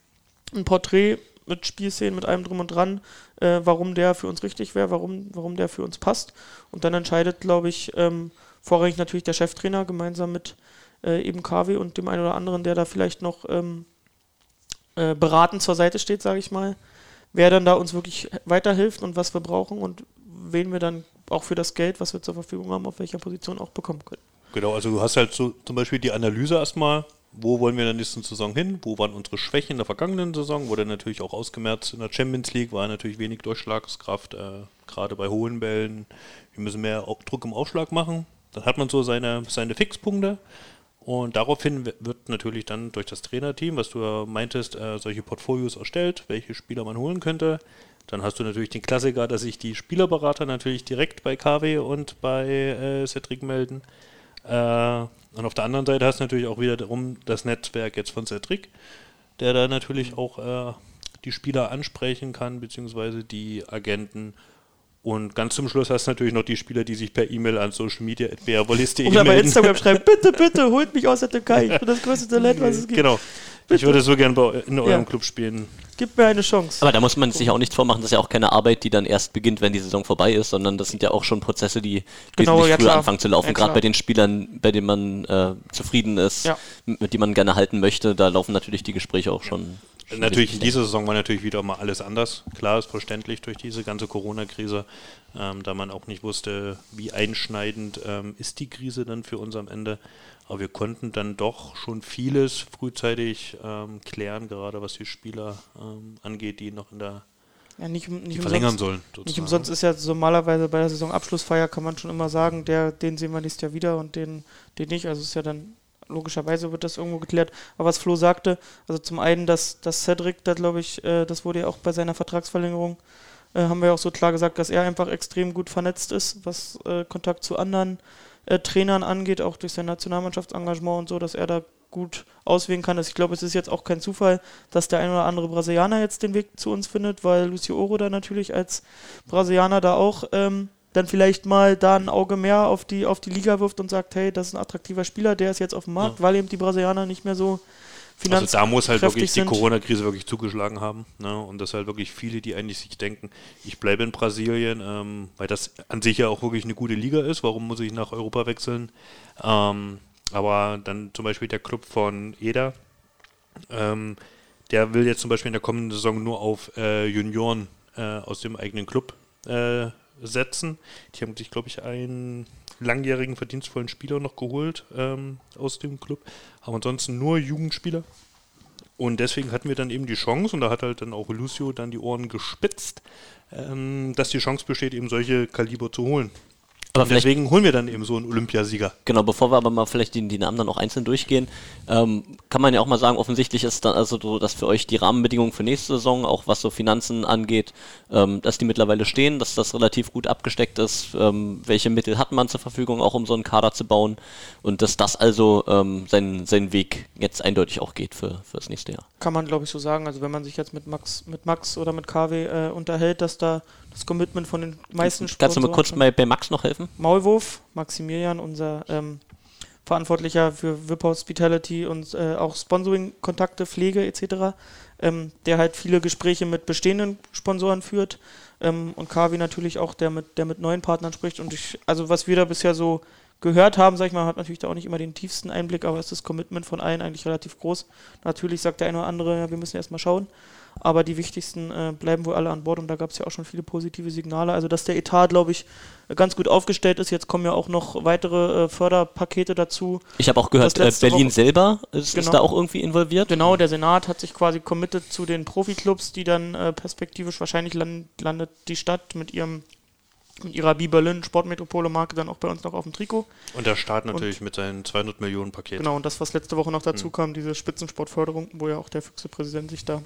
ein 0.55 0.67
Porträt 0.67 1.17
mit 1.47 1.67
Spielszenen, 1.67 2.15
mit 2.15 2.27
allem 2.27 2.45
drum 2.45 2.61
und 2.61 2.67
dran, 2.67 3.01
äh, 3.41 3.61
warum 3.65 3.95
der 3.95 4.15
für 4.15 4.27
uns 4.27 4.43
richtig 4.43 4.75
wäre, 4.75 4.91
warum, 4.91 5.29
warum 5.33 5.57
der 5.57 5.71
für 5.71 5.85
uns 5.85 5.97
passt. 5.97 6.35
Und 6.71 6.85
dann 6.85 6.93
entscheidet, 6.93 7.41
glaube 7.41 7.71
ich, 7.71 7.93
ähm, 7.97 8.31
vorrangig 8.63 8.97
natürlich 8.97 9.25
der 9.25 9.33
Cheftrainer 9.33 9.85
gemeinsam 9.85 10.33
mit 10.33 10.57
äh, 11.05 11.23
eben 11.23 11.43
KW 11.43 11.77
und 11.77 11.97
dem 11.97 12.09
einen 12.09 12.23
oder 12.23 12.35
anderen, 12.35 12.63
der 12.63 12.75
da 12.75 12.85
vielleicht 12.85 13.23
noch 13.23 13.49
ähm, 13.49 13.85
äh, 14.97 15.15
beratend 15.15 15.63
zur 15.63 15.75
Seite 15.75 15.99
steht, 15.99 16.23
sage 16.23 16.39
ich 16.39 16.51
mal, 16.51 16.77
wer 17.33 17.51
dann 17.51 17.65
da 17.65 17.75
uns 17.75 17.95
wirklich 17.95 18.29
weiterhilft 18.45 19.03
und 19.03 19.17
was 19.17 19.35
wir 19.35 19.41
brauchen 19.41 19.79
und 19.79 20.05
wen 20.27 20.73
wir 20.73 20.79
dann 20.79 21.05
auch 21.31 21.45
für 21.45 21.55
das 21.55 21.75
Geld, 21.75 22.01
was 22.01 22.13
wir 22.13 22.23
zur 22.23 22.35
Verfügung 22.35 22.71
haben, 22.71 22.87
auf 22.87 22.99
welcher 22.99 23.19
Position 23.19 23.59
auch 23.59 23.71
bekommen 23.71 24.05
können. 24.05 24.23
Genau, 24.53 24.75
also 24.75 24.91
du 24.91 25.01
hast 25.01 25.17
halt 25.17 25.33
so 25.33 25.55
zum 25.65 25.77
Beispiel 25.77 26.01
die 26.01 26.11
Analyse 26.11 26.57
erstmal, 26.57 27.05
wo 27.33 27.61
wollen 27.61 27.77
wir 27.77 27.85
in 27.85 27.89
der 27.89 27.95
nächsten 27.95 28.25
Saison 28.25 28.55
hin, 28.55 28.81
wo 28.83 28.99
waren 28.99 29.15
unsere 29.15 29.39
Schwächen 29.39 29.73
in 29.73 29.77
der 29.77 29.87
vergangenen 29.87 30.35
Saison, 30.35 30.69
wurde 30.69 30.85
natürlich 30.85 31.21
auch 31.21 31.33
ausgemerzt 31.33 31.95
in 31.95 32.01
der 32.01 32.13
Champions 32.13 32.53
League, 32.53 32.73
war 32.73 32.89
natürlich 32.89 33.19
wenig 33.19 33.39
Durchschlagskraft, 33.43 34.35
äh, 34.35 34.63
gerade 34.89 35.15
bei 35.15 35.29
hohen 35.29 35.61
Bällen. 35.61 36.07
Wir 36.55 36.65
müssen 36.65 36.81
mehr 36.81 37.07
Druck 37.25 37.45
im 37.45 37.55
Aufschlag 37.55 37.93
machen. 37.93 38.27
Dann 38.53 38.65
hat 38.65 38.79
man 38.79 38.89
so 38.89 39.03
seine, 39.03 39.43
seine 39.49 39.75
Fixpunkte 39.75 40.39
und 41.01 41.37
daraufhin 41.37 41.87
wird 41.87 42.29
natürlich 42.29 42.67
dann 42.67 42.93
durch 42.93 43.07
das 43.07 43.23
Trainerteam, 43.23 43.77
was 43.77 43.91
du 43.91 44.27
meintest, 44.27 44.77
äh, 44.77 44.99
solche 44.99 45.23
Portfolios 45.23 45.77
erstellt, 45.77 46.25
welche 46.29 46.55
Spieler 46.55 46.85
man 46.85 46.97
holen 46.97 47.21
könnte. 47.21 47.59
Dann 48.07 48.23
hast 48.23 48.39
du 48.39 48.45
natürlich 48.45 48.71
den 48.71 48.83
Klassiker, 48.83 49.27
dass 49.27 49.43
sich 49.43 49.59
die 49.59 49.75
Spielerberater 49.75 50.45
natürlich 50.45 50.85
direkt 50.85 51.23
bei 51.23 51.37
KW 51.37 51.79
und 51.79 52.21
bei 52.21 52.47
äh, 52.47 53.07
Cedric 53.07 53.43
melden. 53.43 53.83
Äh, 54.45 55.01
und 55.33 55.45
auf 55.47 55.55
der 55.55 55.65
anderen 55.65 55.87
Seite 55.87 56.05
hast 56.05 56.21
du 56.21 56.25
natürlich 56.25 56.47
auch 56.47 56.59
wieder 56.59 56.77
darum 56.77 57.17
das 57.25 57.45
Netzwerk 57.45 57.97
jetzt 57.97 58.11
von 58.11 58.27
Cedric, 58.27 58.69
der 59.39 59.53
da 59.55 59.69
natürlich 59.69 60.19
auch 60.19 60.39
äh, 60.39 60.75
die 61.25 61.33
Spieler 61.33 61.71
ansprechen 61.71 62.33
kann, 62.33 62.61
beziehungsweise 62.61 63.25
die 63.25 63.65
Agenten. 63.69 64.35
Und 65.03 65.35
ganz 65.35 65.55
zum 65.55 65.69
Schluss 65.69 65.89
hast 65.89 66.07
du 66.07 66.11
natürlich 66.11 66.35
noch 66.35 66.43
die 66.43 66.59
Spieler, 66.59 66.85
die 66.85 66.95
sich 66.95 67.15
per 67.15 67.31
E-Mail 67.31 67.57
an 67.57 67.73
Social 67.73 68.05
Media 68.05 68.29
Oder 69.07 69.25
bei 69.25 69.41
Instagram 69.41 69.75
schreiben, 69.75 70.03
bitte, 70.05 70.31
bitte, 70.31 70.71
holt 70.71 70.95
mich 70.95 71.09
aus 71.09 71.21
der 71.21 71.31
Türkei. 71.31 71.65
Ich 71.73 71.79
bin 71.79 71.89
das 71.89 72.03
größte 72.03 72.29
Talent, 72.29 72.61
was 72.61 72.77
es 72.77 72.87
gibt. 72.87 72.99
Genau. 72.99 73.19
Ich 73.71 73.83
würde 73.83 74.01
so 74.03 74.17
gern 74.17 74.35
bei, 74.35 74.63
in 74.67 74.79
eurem 74.79 74.91
Ja. 74.91 75.03
Club 75.05 75.25
spielen. 75.25 75.67
Gib 75.97 76.17
mir 76.17 76.27
eine 76.27 76.41
Chance. 76.41 76.79
Aber 76.81 76.93
da 76.93 77.01
muss 77.01 77.17
man 77.19 77.31
sich 77.31 77.51
auch 77.51 77.59
nicht 77.59 77.75
vormachen, 77.75 78.01
das 78.01 78.07
ist 78.07 78.13
ja 78.13 78.19
auch 78.19 78.31
keine 78.31 78.53
Arbeit, 78.53 78.85
die 78.85 78.91
dann 78.91 79.05
erst 79.05 79.33
beginnt, 79.35 79.61
wenn 79.61 79.73
die 79.75 79.79
Saison 79.81 80.03
vorbei 80.05 80.33
ist, 80.33 80.49
sondern 80.51 80.79
das 80.79 80.89
sind 80.89 81.03
ja 81.03 81.11
auch 81.11 81.25
schon 81.25 81.41
Prozesse, 81.41 81.83
die 81.83 82.05
Genau, 82.37 82.53
wesentlich 82.55 82.71
ja, 82.71 82.77
früher 82.77 82.85
klar. 82.87 82.97
anfangen 82.99 83.19
zu 83.19 83.29
laufen. 83.29 83.49
Ja, 83.49 83.53
Gerade 83.53 83.75
bei 83.75 83.83
den 83.83 83.93
Spielern, 83.95 84.49
bei 84.63 84.73
denen 84.73 84.87
man 84.87 85.25
äh, 85.27 85.55
zufrieden 85.73 86.17
ist, 86.17 86.47
Ja. 86.47 86.57
mit 86.87 87.13
denen 87.13 87.21
man 87.21 87.35
gerne 87.35 87.55
halten 87.55 87.81
möchte, 87.81 88.15
da 88.15 88.29
laufen 88.29 88.53
natürlich 88.53 88.83
die 88.83 88.95
Gespräche 88.95 89.31
auch 89.31 89.43
schon. 89.43 89.79
schon 90.09 90.21
Natürlich 90.21 90.55
in 90.55 90.61
dieser 90.61 90.81
Saison 90.85 91.07
war 91.07 91.13
natürlich 91.15 91.43
wieder 91.43 91.63
mal 91.63 91.75
alles 91.77 92.01
anders. 92.01 92.45
Klar 92.57 92.79
ist 92.79 92.87
verständlich 92.91 93.43
durch 93.43 93.59
diese 93.59 93.85
ganze 93.85 94.07
Corona-Krise, 94.07 94.87
ähm, 95.39 95.63
da 95.63 95.75
man 95.75 95.91
auch 95.91 96.07
nicht 96.07 96.23
wusste, 96.23 96.79
wie 96.93 97.13
einschneidend 97.13 98.01
ähm, 98.07 98.35
ist 98.39 98.59
die 98.59 98.71
Krise 98.71 99.05
dann 99.05 99.23
für 99.23 99.37
uns 99.37 99.55
am 99.55 99.69
Ende. 99.69 99.99
Aber 100.51 100.59
wir 100.59 100.69
konnten 100.69 101.13
dann 101.13 101.37
doch 101.37 101.77
schon 101.77 102.03
vieles 102.03 102.59
frühzeitig 102.59 103.57
ähm, 103.63 104.01
klären, 104.01 104.49
gerade 104.49 104.83
was 104.83 104.95
die 104.95 105.07
Spieler 105.07 105.57
ähm, 105.81 106.17
angeht, 106.23 106.59
die 106.59 106.73
noch 106.73 106.91
in 106.91 106.99
der 106.99 107.23
ja, 107.79 107.87
nicht, 107.87 108.09
nicht 108.09 108.43
verlängern 108.43 108.73
umsonst, 108.73 108.81
sollen. 108.81 108.97
Nicht 108.97 109.15
sozusagen. 109.15 109.43
umsonst 109.43 109.71
ist 109.71 109.83
ja 109.83 109.93
so 109.93 110.09
normalerweise 110.09 110.69
bei 110.69 110.81
der 110.81 110.89
Saisonabschlussfeier 110.89 111.69
kann 111.69 111.85
man 111.85 111.97
schon 111.97 112.11
immer 112.11 112.29
sagen, 112.29 112.65
der, 112.65 112.91
den 112.91 113.17
sehen 113.17 113.33
wir 113.33 113.41
nächstes 113.41 113.63
Jahr 113.63 113.75
wieder 113.75 113.97
und 113.97 114.17
den, 114.17 114.43
den 114.77 114.89
nicht. 114.89 115.07
Also 115.07 115.23
ist 115.23 115.35
ja 115.35 115.43
dann 115.43 115.77
logischerweise 116.09 116.73
wird 116.73 116.83
das 116.83 116.97
irgendwo 116.97 117.21
geklärt. 117.21 117.53
Aber 117.79 117.89
was 117.89 117.99
Flo 117.99 118.17
sagte, 118.17 118.59
also 118.89 118.99
zum 118.99 119.21
einen, 119.21 119.47
dass, 119.47 119.81
dass 119.81 120.03
Cedric, 120.03 120.43
da 120.43 120.55
glaube 120.55 120.81
ich, 120.81 121.05
äh, 121.05 121.27
das 121.27 121.45
wurde 121.45 121.61
ja 121.61 121.69
auch 121.69 121.77
bei 121.77 121.93
seiner 121.93 122.15
Vertragsverlängerung, 122.15 122.97
äh, 123.55 123.63
haben 123.63 123.79
wir 123.79 123.87
ja 123.87 123.93
auch 123.93 123.99
so 123.99 124.11
klar 124.11 124.33
gesagt, 124.33 124.59
dass 124.59 124.69
er 124.69 124.83
einfach 124.83 125.07
extrem 125.07 125.55
gut 125.55 125.71
vernetzt 125.71 126.11
ist, 126.11 126.45
was 126.45 126.77
äh, 126.87 127.05
Kontakt 127.05 127.45
zu 127.45 127.57
anderen 127.57 127.99
äh, 127.99 128.30
Trainern 128.47 129.03
angeht, 129.03 129.41
auch 129.41 129.57
durch 129.57 129.73
sein 129.73 129.87
Nationalmannschaftsengagement 129.87 130.99
und 130.99 131.09
so, 131.09 131.19
dass 131.19 131.35
er 131.35 131.47
da 131.47 131.63
gut 131.91 132.25
auswählen 132.45 132.83
kann. 132.83 132.99
Also 132.99 133.09
ich 133.09 133.15
glaube, 133.15 133.35
es 133.35 133.43
ist 133.43 133.55
jetzt 133.55 133.69
auch 133.69 133.85
kein 133.85 134.01
Zufall, 134.01 134.41
dass 134.71 134.89
der 134.89 135.01
ein 135.01 135.11
oder 135.11 135.25
andere 135.25 135.49
Brasilianer 135.49 136.01
jetzt 136.01 136.23
den 136.23 136.35
Weg 136.35 136.59
zu 136.59 136.71
uns 136.71 136.87
findet, 136.87 137.25
weil 137.25 137.47
Lucio 137.47 137.77
Oro 137.77 137.97
da 137.97 138.11
natürlich 138.11 138.55
als 138.55 138.83
Brasilianer 139.27 139.81
da 139.81 139.95
auch 139.95 140.25
ähm, 140.33 140.69
dann 140.93 141.07
vielleicht 141.07 141.47
mal 141.47 141.77
da 141.77 141.97
ein 141.97 142.09
Auge 142.09 142.37
mehr 142.37 142.67
auf 142.67 142.85
die, 142.85 143.07
auf 143.07 143.21
die 143.21 143.31
Liga 143.31 143.61
wirft 143.61 143.81
und 143.81 143.91
sagt, 143.91 144.15
hey, 144.15 144.33
das 144.33 144.49
ist 144.49 144.55
ein 144.55 144.61
attraktiver 144.61 145.05
Spieler, 145.05 145.37
der 145.37 145.51
ist 145.51 145.61
jetzt 145.61 145.75
auf 145.75 145.85
dem 145.85 145.95
Markt, 145.95 146.21
weil 146.21 146.37
eben 146.37 146.49
die 146.49 146.57
Brasilianer 146.57 147.07
nicht 147.07 147.25
mehr 147.25 147.37
so 147.37 147.61
finanz 148.21 148.55
Also 148.55 148.59
da 148.59 148.67
muss 148.67 148.89
halt 148.89 149.03
wirklich 149.03 149.33
die. 149.33 149.45
Corona-Krise 149.45 150.05
wirklich 150.05 150.27
zugeschlagen 150.27 150.81
haben. 150.81 151.07
Ne? 151.19 151.37
Und 151.39 151.59
dass 151.59 151.75
halt 151.75 151.87
wirklich 151.87 152.13
viele, 152.13 152.41
die 152.41 152.55
eigentlich 152.55 152.79
sich 152.79 152.97
denken, 152.99 153.31
ich 153.65 153.79
bleibe 153.79 154.03
in 154.03 154.13
Brasilien, 154.13 154.81
ähm, 154.83 155.29
weil 155.37 155.47
das 155.47 155.73
an 155.89 156.03
sich 156.03 156.19
ja 156.19 156.29
auch 156.29 156.43
wirklich 156.43 156.65
eine 156.65 156.75
gute 156.75 156.95
Liga 156.95 157.21
ist. 157.21 157.43
Warum 157.43 157.67
muss 157.67 157.81
ich 157.81 157.93
nach 157.93 158.13
Europa 158.13 158.47
wechseln? 158.47 158.93
Ähm, 159.43 159.99
aber 160.33 160.81
dann 160.83 161.11
zum 161.15 161.25
Beispiel 161.25 161.49
der 161.49 161.59
Club 161.59 161.85
von 161.85 162.37
Eder, 162.41 162.75
ähm, 163.71 164.17
der 164.71 164.95
will 164.95 165.07
jetzt 165.07 165.21
zum 165.21 165.31
Beispiel 165.31 165.49
in 165.49 165.55
der 165.55 165.63
kommenden 165.63 165.91
Saison 165.91 166.23
nur 166.23 166.41
auf 166.41 166.71
äh, 166.77 167.07
Junioren 167.07 167.69
äh, 167.97 168.03
aus 168.03 168.41
dem 168.41 168.57
eigenen 168.57 168.87
Club 168.87 169.15
äh, 169.47 169.89
setzen. 170.23 170.79
Die 171.15 171.23
haben 171.23 171.37
sich, 171.37 171.51
glaube 171.51 171.69
ich, 171.69 171.83
einen 171.83 172.47
langjährigen 172.81 173.37
verdienstvollen 173.37 173.89
Spieler 173.89 174.19
noch 174.21 174.37
geholt 174.37 174.85
ähm, 174.97 175.39
aus 175.57 175.79
dem 175.79 176.01
Club. 176.01 176.25
Haben 176.63 176.77
ansonsten 176.77 177.19
nur 177.19 177.39
Jugendspieler. 177.39 178.03
Und 178.97 179.19
deswegen 179.19 179.51
hatten 179.53 179.69
wir 179.69 179.77
dann 179.77 179.89
eben 179.89 180.05
die 180.05 180.15
Chance, 180.15 180.55
und 180.55 180.61
da 180.61 180.69
hat 180.69 180.83
halt 180.83 181.01
dann 181.01 181.15
auch 181.15 181.31
Lucio 181.31 181.73
dann 181.73 181.91
die 181.91 181.99
Ohren 181.99 182.29
gespitzt, 182.29 183.01
ähm, 183.51 184.13
dass 184.15 184.29
die 184.29 184.39
Chance 184.39 184.67
besteht, 184.67 184.93
eben 184.93 185.09
solche 185.09 185.47
Kaliber 185.47 185.91
zu 185.91 186.05
holen. 186.05 186.31
Aber 186.93 187.05
deswegen 187.05 187.51
holen 187.51 187.63
wir 187.63 187.73
dann 187.73 187.87
eben 187.87 188.05
so 188.05 188.17
einen 188.17 188.27
Olympiasieger. 188.27 188.93
Genau, 189.05 189.23
bevor 189.23 189.53
wir 189.53 189.57
aber 189.57 189.71
mal 189.71 189.87
vielleicht 189.87 190.15
die, 190.15 190.27
die 190.27 190.39
Namen 190.39 190.59
dann 190.59 190.69
auch 190.69 190.77
einzeln 190.77 191.05
durchgehen, 191.05 191.47
ähm, 191.89 192.25
kann 192.49 192.61
man 192.61 192.75
ja 192.75 192.81
auch 192.81 192.87
mal 192.87 192.99
sagen, 192.99 193.17
offensichtlich 193.17 193.63
ist 193.63 193.85
dann 193.85 193.95
also 193.95 194.19
so, 194.21 194.39
dass 194.41 194.55
für 194.55 194.67
euch 194.67 194.89
die 194.89 194.97
Rahmenbedingungen 194.97 195.53
für 195.53 195.63
nächste 195.63 195.95
Saison, 195.95 196.25
auch 196.25 196.47
was 196.47 196.61
so 196.61 196.71
Finanzen 196.71 197.25
angeht, 197.25 197.73
ähm, 198.11 198.43
dass 198.43 198.59
die 198.59 198.65
mittlerweile 198.65 199.05
stehen, 199.05 199.39
dass 199.39 199.55
das 199.55 199.73
relativ 199.73 200.13
gut 200.13 200.27
abgesteckt 200.27 200.79
ist, 200.81 201.15
ähm, 201.15 201.63
welche 201.65 201.91
Mittel 201.91 202.19
hat 202.19 202.33
man 202.33 202.49
zur 202.49 202.61
Verfügung, 202.61 203.01
auch 203.01 203.15
um 203.15 203.25
so 203.25 203.35
einen 203.35 203.45
Kader 203.45 203.73
zu 203.73 203.85
bauen 203.85 204.17
und 204.63 204.83
dass 204.83 204.97
das 204.97 205.15
also 205.15 205.65
ähm, 205.69 206.07
seinen, 206.09 206.47
seinen 206.47 206.73
Weg 206.73 207.09
jetzt 207.19 207.45
eindeutig 207.45 207.81
auch 207.81 207.95
geht 207.95 208.17
für, 208.17 208.43
für 208.45 208.57
das 208.57 208.69
nächste 208.69 208.93
Jahr. 208.93 209.07
Kann 209.21 209.33
man, 209.33 209.47
glaube 209.47 209.65
ich, 209.65 209.71
so 209.71 209.79
sagen. 209.79 210.09
Also 210.09 210.21
wenn 210.21 210.31
man 210.31 210.43
sich 210.43 210.57
jetzt 210.57 210.75
mit 210.75 210.89
Max, 210.89 211.25
mit 211.27 211.47
Max 211.47 211.79
oder 211.79 211.93
mit 211.93 212.09
KW 212.09 212.47
äh, 212.47 212.71
unterhält, 212.71 213.21
dass 213.21 213.39
da 213.39 213.63
das 214.01 214.07
Commitment 214.07 214.47
von 214.47 214.61
den 214.63 214.79
meisten 214.93 215.27
Kannst 215.27 215.41
du 215.41 215.61
mal 215.61 215.67
Sponsoren 215.69 215.73
kurz 215.73 215.89
schon- 215.89 215.99
bei, 215.99 216.27
Max 216.27 216.51
noch 216.51 216.65
helfen? 216.65 216.89
Maulwurf, 216.99 217.61
Maximilian, 217.75 218.41
unser 218.41 218.85
ähm, 218.89 219.21
Verantwortlicher 219.85 220.53
für 220.53 220.89
VIP 220.89 221.03
Hospitality 221.05 221.87
und 221.87 222.15
äh, 222.15 222.37
auch 222.37 222.55
Sponsoring-Kontakte, 222.57 223.67
Pflege 223.67 224.07
etc., 224.07 224.55
ähm, 225.03 225.33
der 225.47 225.59
halt 225.59 225.77
viele 225.77 226.01
Gespräche 226.01 226.47
mit 226.47 226.67
bestehenden 226.67 227.19
Sponsoren 227.33 227.83
führt 227.83 228.19
ähm, 228.61 228.93
und 228.97 229.09
Kavi 229.09 229.39
natürlich 229.39 229.79
auch, 229.79 229.95
der 229.95 230.11
mit, 230.11 230.39
der 230.39 230.45
mit 230.45 230.61
neuen 230.61 230.83
Partnern 230.83 231.13
spricht. 231.13 231.41
Und 231.41 231.53
ich, 231.53 231.79
also 231.87 232.09
was 232.09 232.27
wir 232.27 232.37
da 232.37 232.45
bisher 232.45 232.75
so 232.75 233.01
gehört 233.41 233.79
haben, 233.79 233.97
sag 233.97 234.07
ich 234.07 234.13
mal, 234.13 234.27
hat 234.27 234.37
natürlich 234.37 234.59
da 234.59 234.69
auch 234.69 234.75
nicht 234.75 234.85
immer 234.85 234.99
den 234.99 235.15
tiefsten 235.15 235.51
Einblick, 235.51 235.85
aber 235.85 235.99
ist 235.99 236.13
das 236.13 236.23
Commitment 236.23 236.67
von 236.67 236.81
allen 236.81 237.01
eigentlich 237.03 237.27
relativ 237.27 237.59
groß. 237.59 237.87
Natürlich 238.23 238.61
sagt 238.61 238.81
der 238.81 238.89
eine 238.89 238.99
oder 238.99 239.07
andere, 239.07 239.39
ja, 239.39 239.51
wir 239.51 239.57
müssen 239.57 239.77
erstmal 239.77 239.99
schauen. 239.99 240.27
Aber 240.81 241.05
die 241.05 241.17
wichtigsten 241.17 241.71
äh, 241.71 241.93
bleiben 241.99 242.25
wohl 242.25 242.35
alle 242.35 242.51
an 242.51 242.65
Bord 242.65 242.79
und 242.79 242.89
da 242.89 242.97
gab 242.97 243.11
es 243.11 243.19
ja 243.19 243.27
auch 243.27 243.31
schon 243.31 243.45
viele 243.45 243.63
positive 243.63 244.11
Signale. 244.11 244.53
Also, 244.53 244.67
dass 244.67 244.85
der 244.85 244.97
Etat, 244.97 245.29
glaube 245.29 245.51
ich, 245.53 245.67
ganz 246.17 246.35
gut 246.37 246.49
aufgestellt 246.49 246.99
ist. 246.99 247.11
Jetzt 247.11 247.29
kommen 247.29 247.45
ja 247.45 247.53
auch 247.53 247.69
noch 247.69 248.05
weitere 248.05 248.65
äh, 248.65 248.69
Förderpakete 248.69 249.55
dazu. 249.55 250.01
Ich 250.19 250.29
habe 250.29 250.41
auch 250.41 250.51
gehört, 250.51 250.79
äh, 250.79 250.91
Berlin 251.01 251.27
Woche- 251.27 251.31
selber 251.35 251.81
ist, 251.93 252.15
Genau. 252.15 252.25
ist 252.25 252.35
da 252.35 252.41
auch 252.41 252.53
irgendwie 252.53 252.81
involviert. 252.81 253.29
Genau, 253.29 253.57
der 253.57 253.69
Senat 253.69 254.09
hat 254.09 254.21
sich 254.21 254.35
quasi 254.35 254.61
committed 254.61 255.13
zu 255.13 255.27
den 255.27 255.45
Profiklubs, 255.45 256.13
die 256.13 256.25
dann 256.25 256.55
äh, 256.55 256.73
perspektivisch 256.73 257.39
wahrscheinlich 257.41 257.75
land, 257.75 258.09
landet 258.21 258.51
die 258.69 258.77
Stadt 258.77 259.15
mit 259.15 259.33
ihrem 259.33 259.63
mit 260.43 260.55
ihrer 260.55 260.75
Bi 260.75 260.89
Berlin 260.89 261.23
Sportmetropole 261.23 261.91
Marke 261.91 262.15
dann 262.17 262.31
auch 262.31 262.39
bei 262.39 262.49
uns 262.49 262.65
noch 262.65 262.73
auf 262.73 262.85
dem 262.85 262.95
Trikot. 262.95 263.27
Und 263.53 263.67
der 263.67 263.77
Staat 263.77 264.07
natürlich 264.07 264.41
mit 264.41 264.55
seinen 264.55 264.87
200 264.87 265.21
Millionen 265.21 265.53
Paket. 265.53 265.79
Genau, 265.81 265.97
und 265.97 266.07
das, 266.07 266.19
was 266.19 266.33
letzte 266.33 266.57
Woche 266.57 266.71
noch 266.73 266.79
Hm. 266.83 266.93
dazu 266.93 267.11
kam, 267.11 267.35
diese 267.35 267.55
Spitzensportförderung, 267.55 268.49
wo 268.55 268.67
ja 268.69 268.79
auch 268.79 268.89
der 268.89 269.03
Füchse-Präsident 269.03 269.71
sich 269.71 269.85
da 269.85 270.01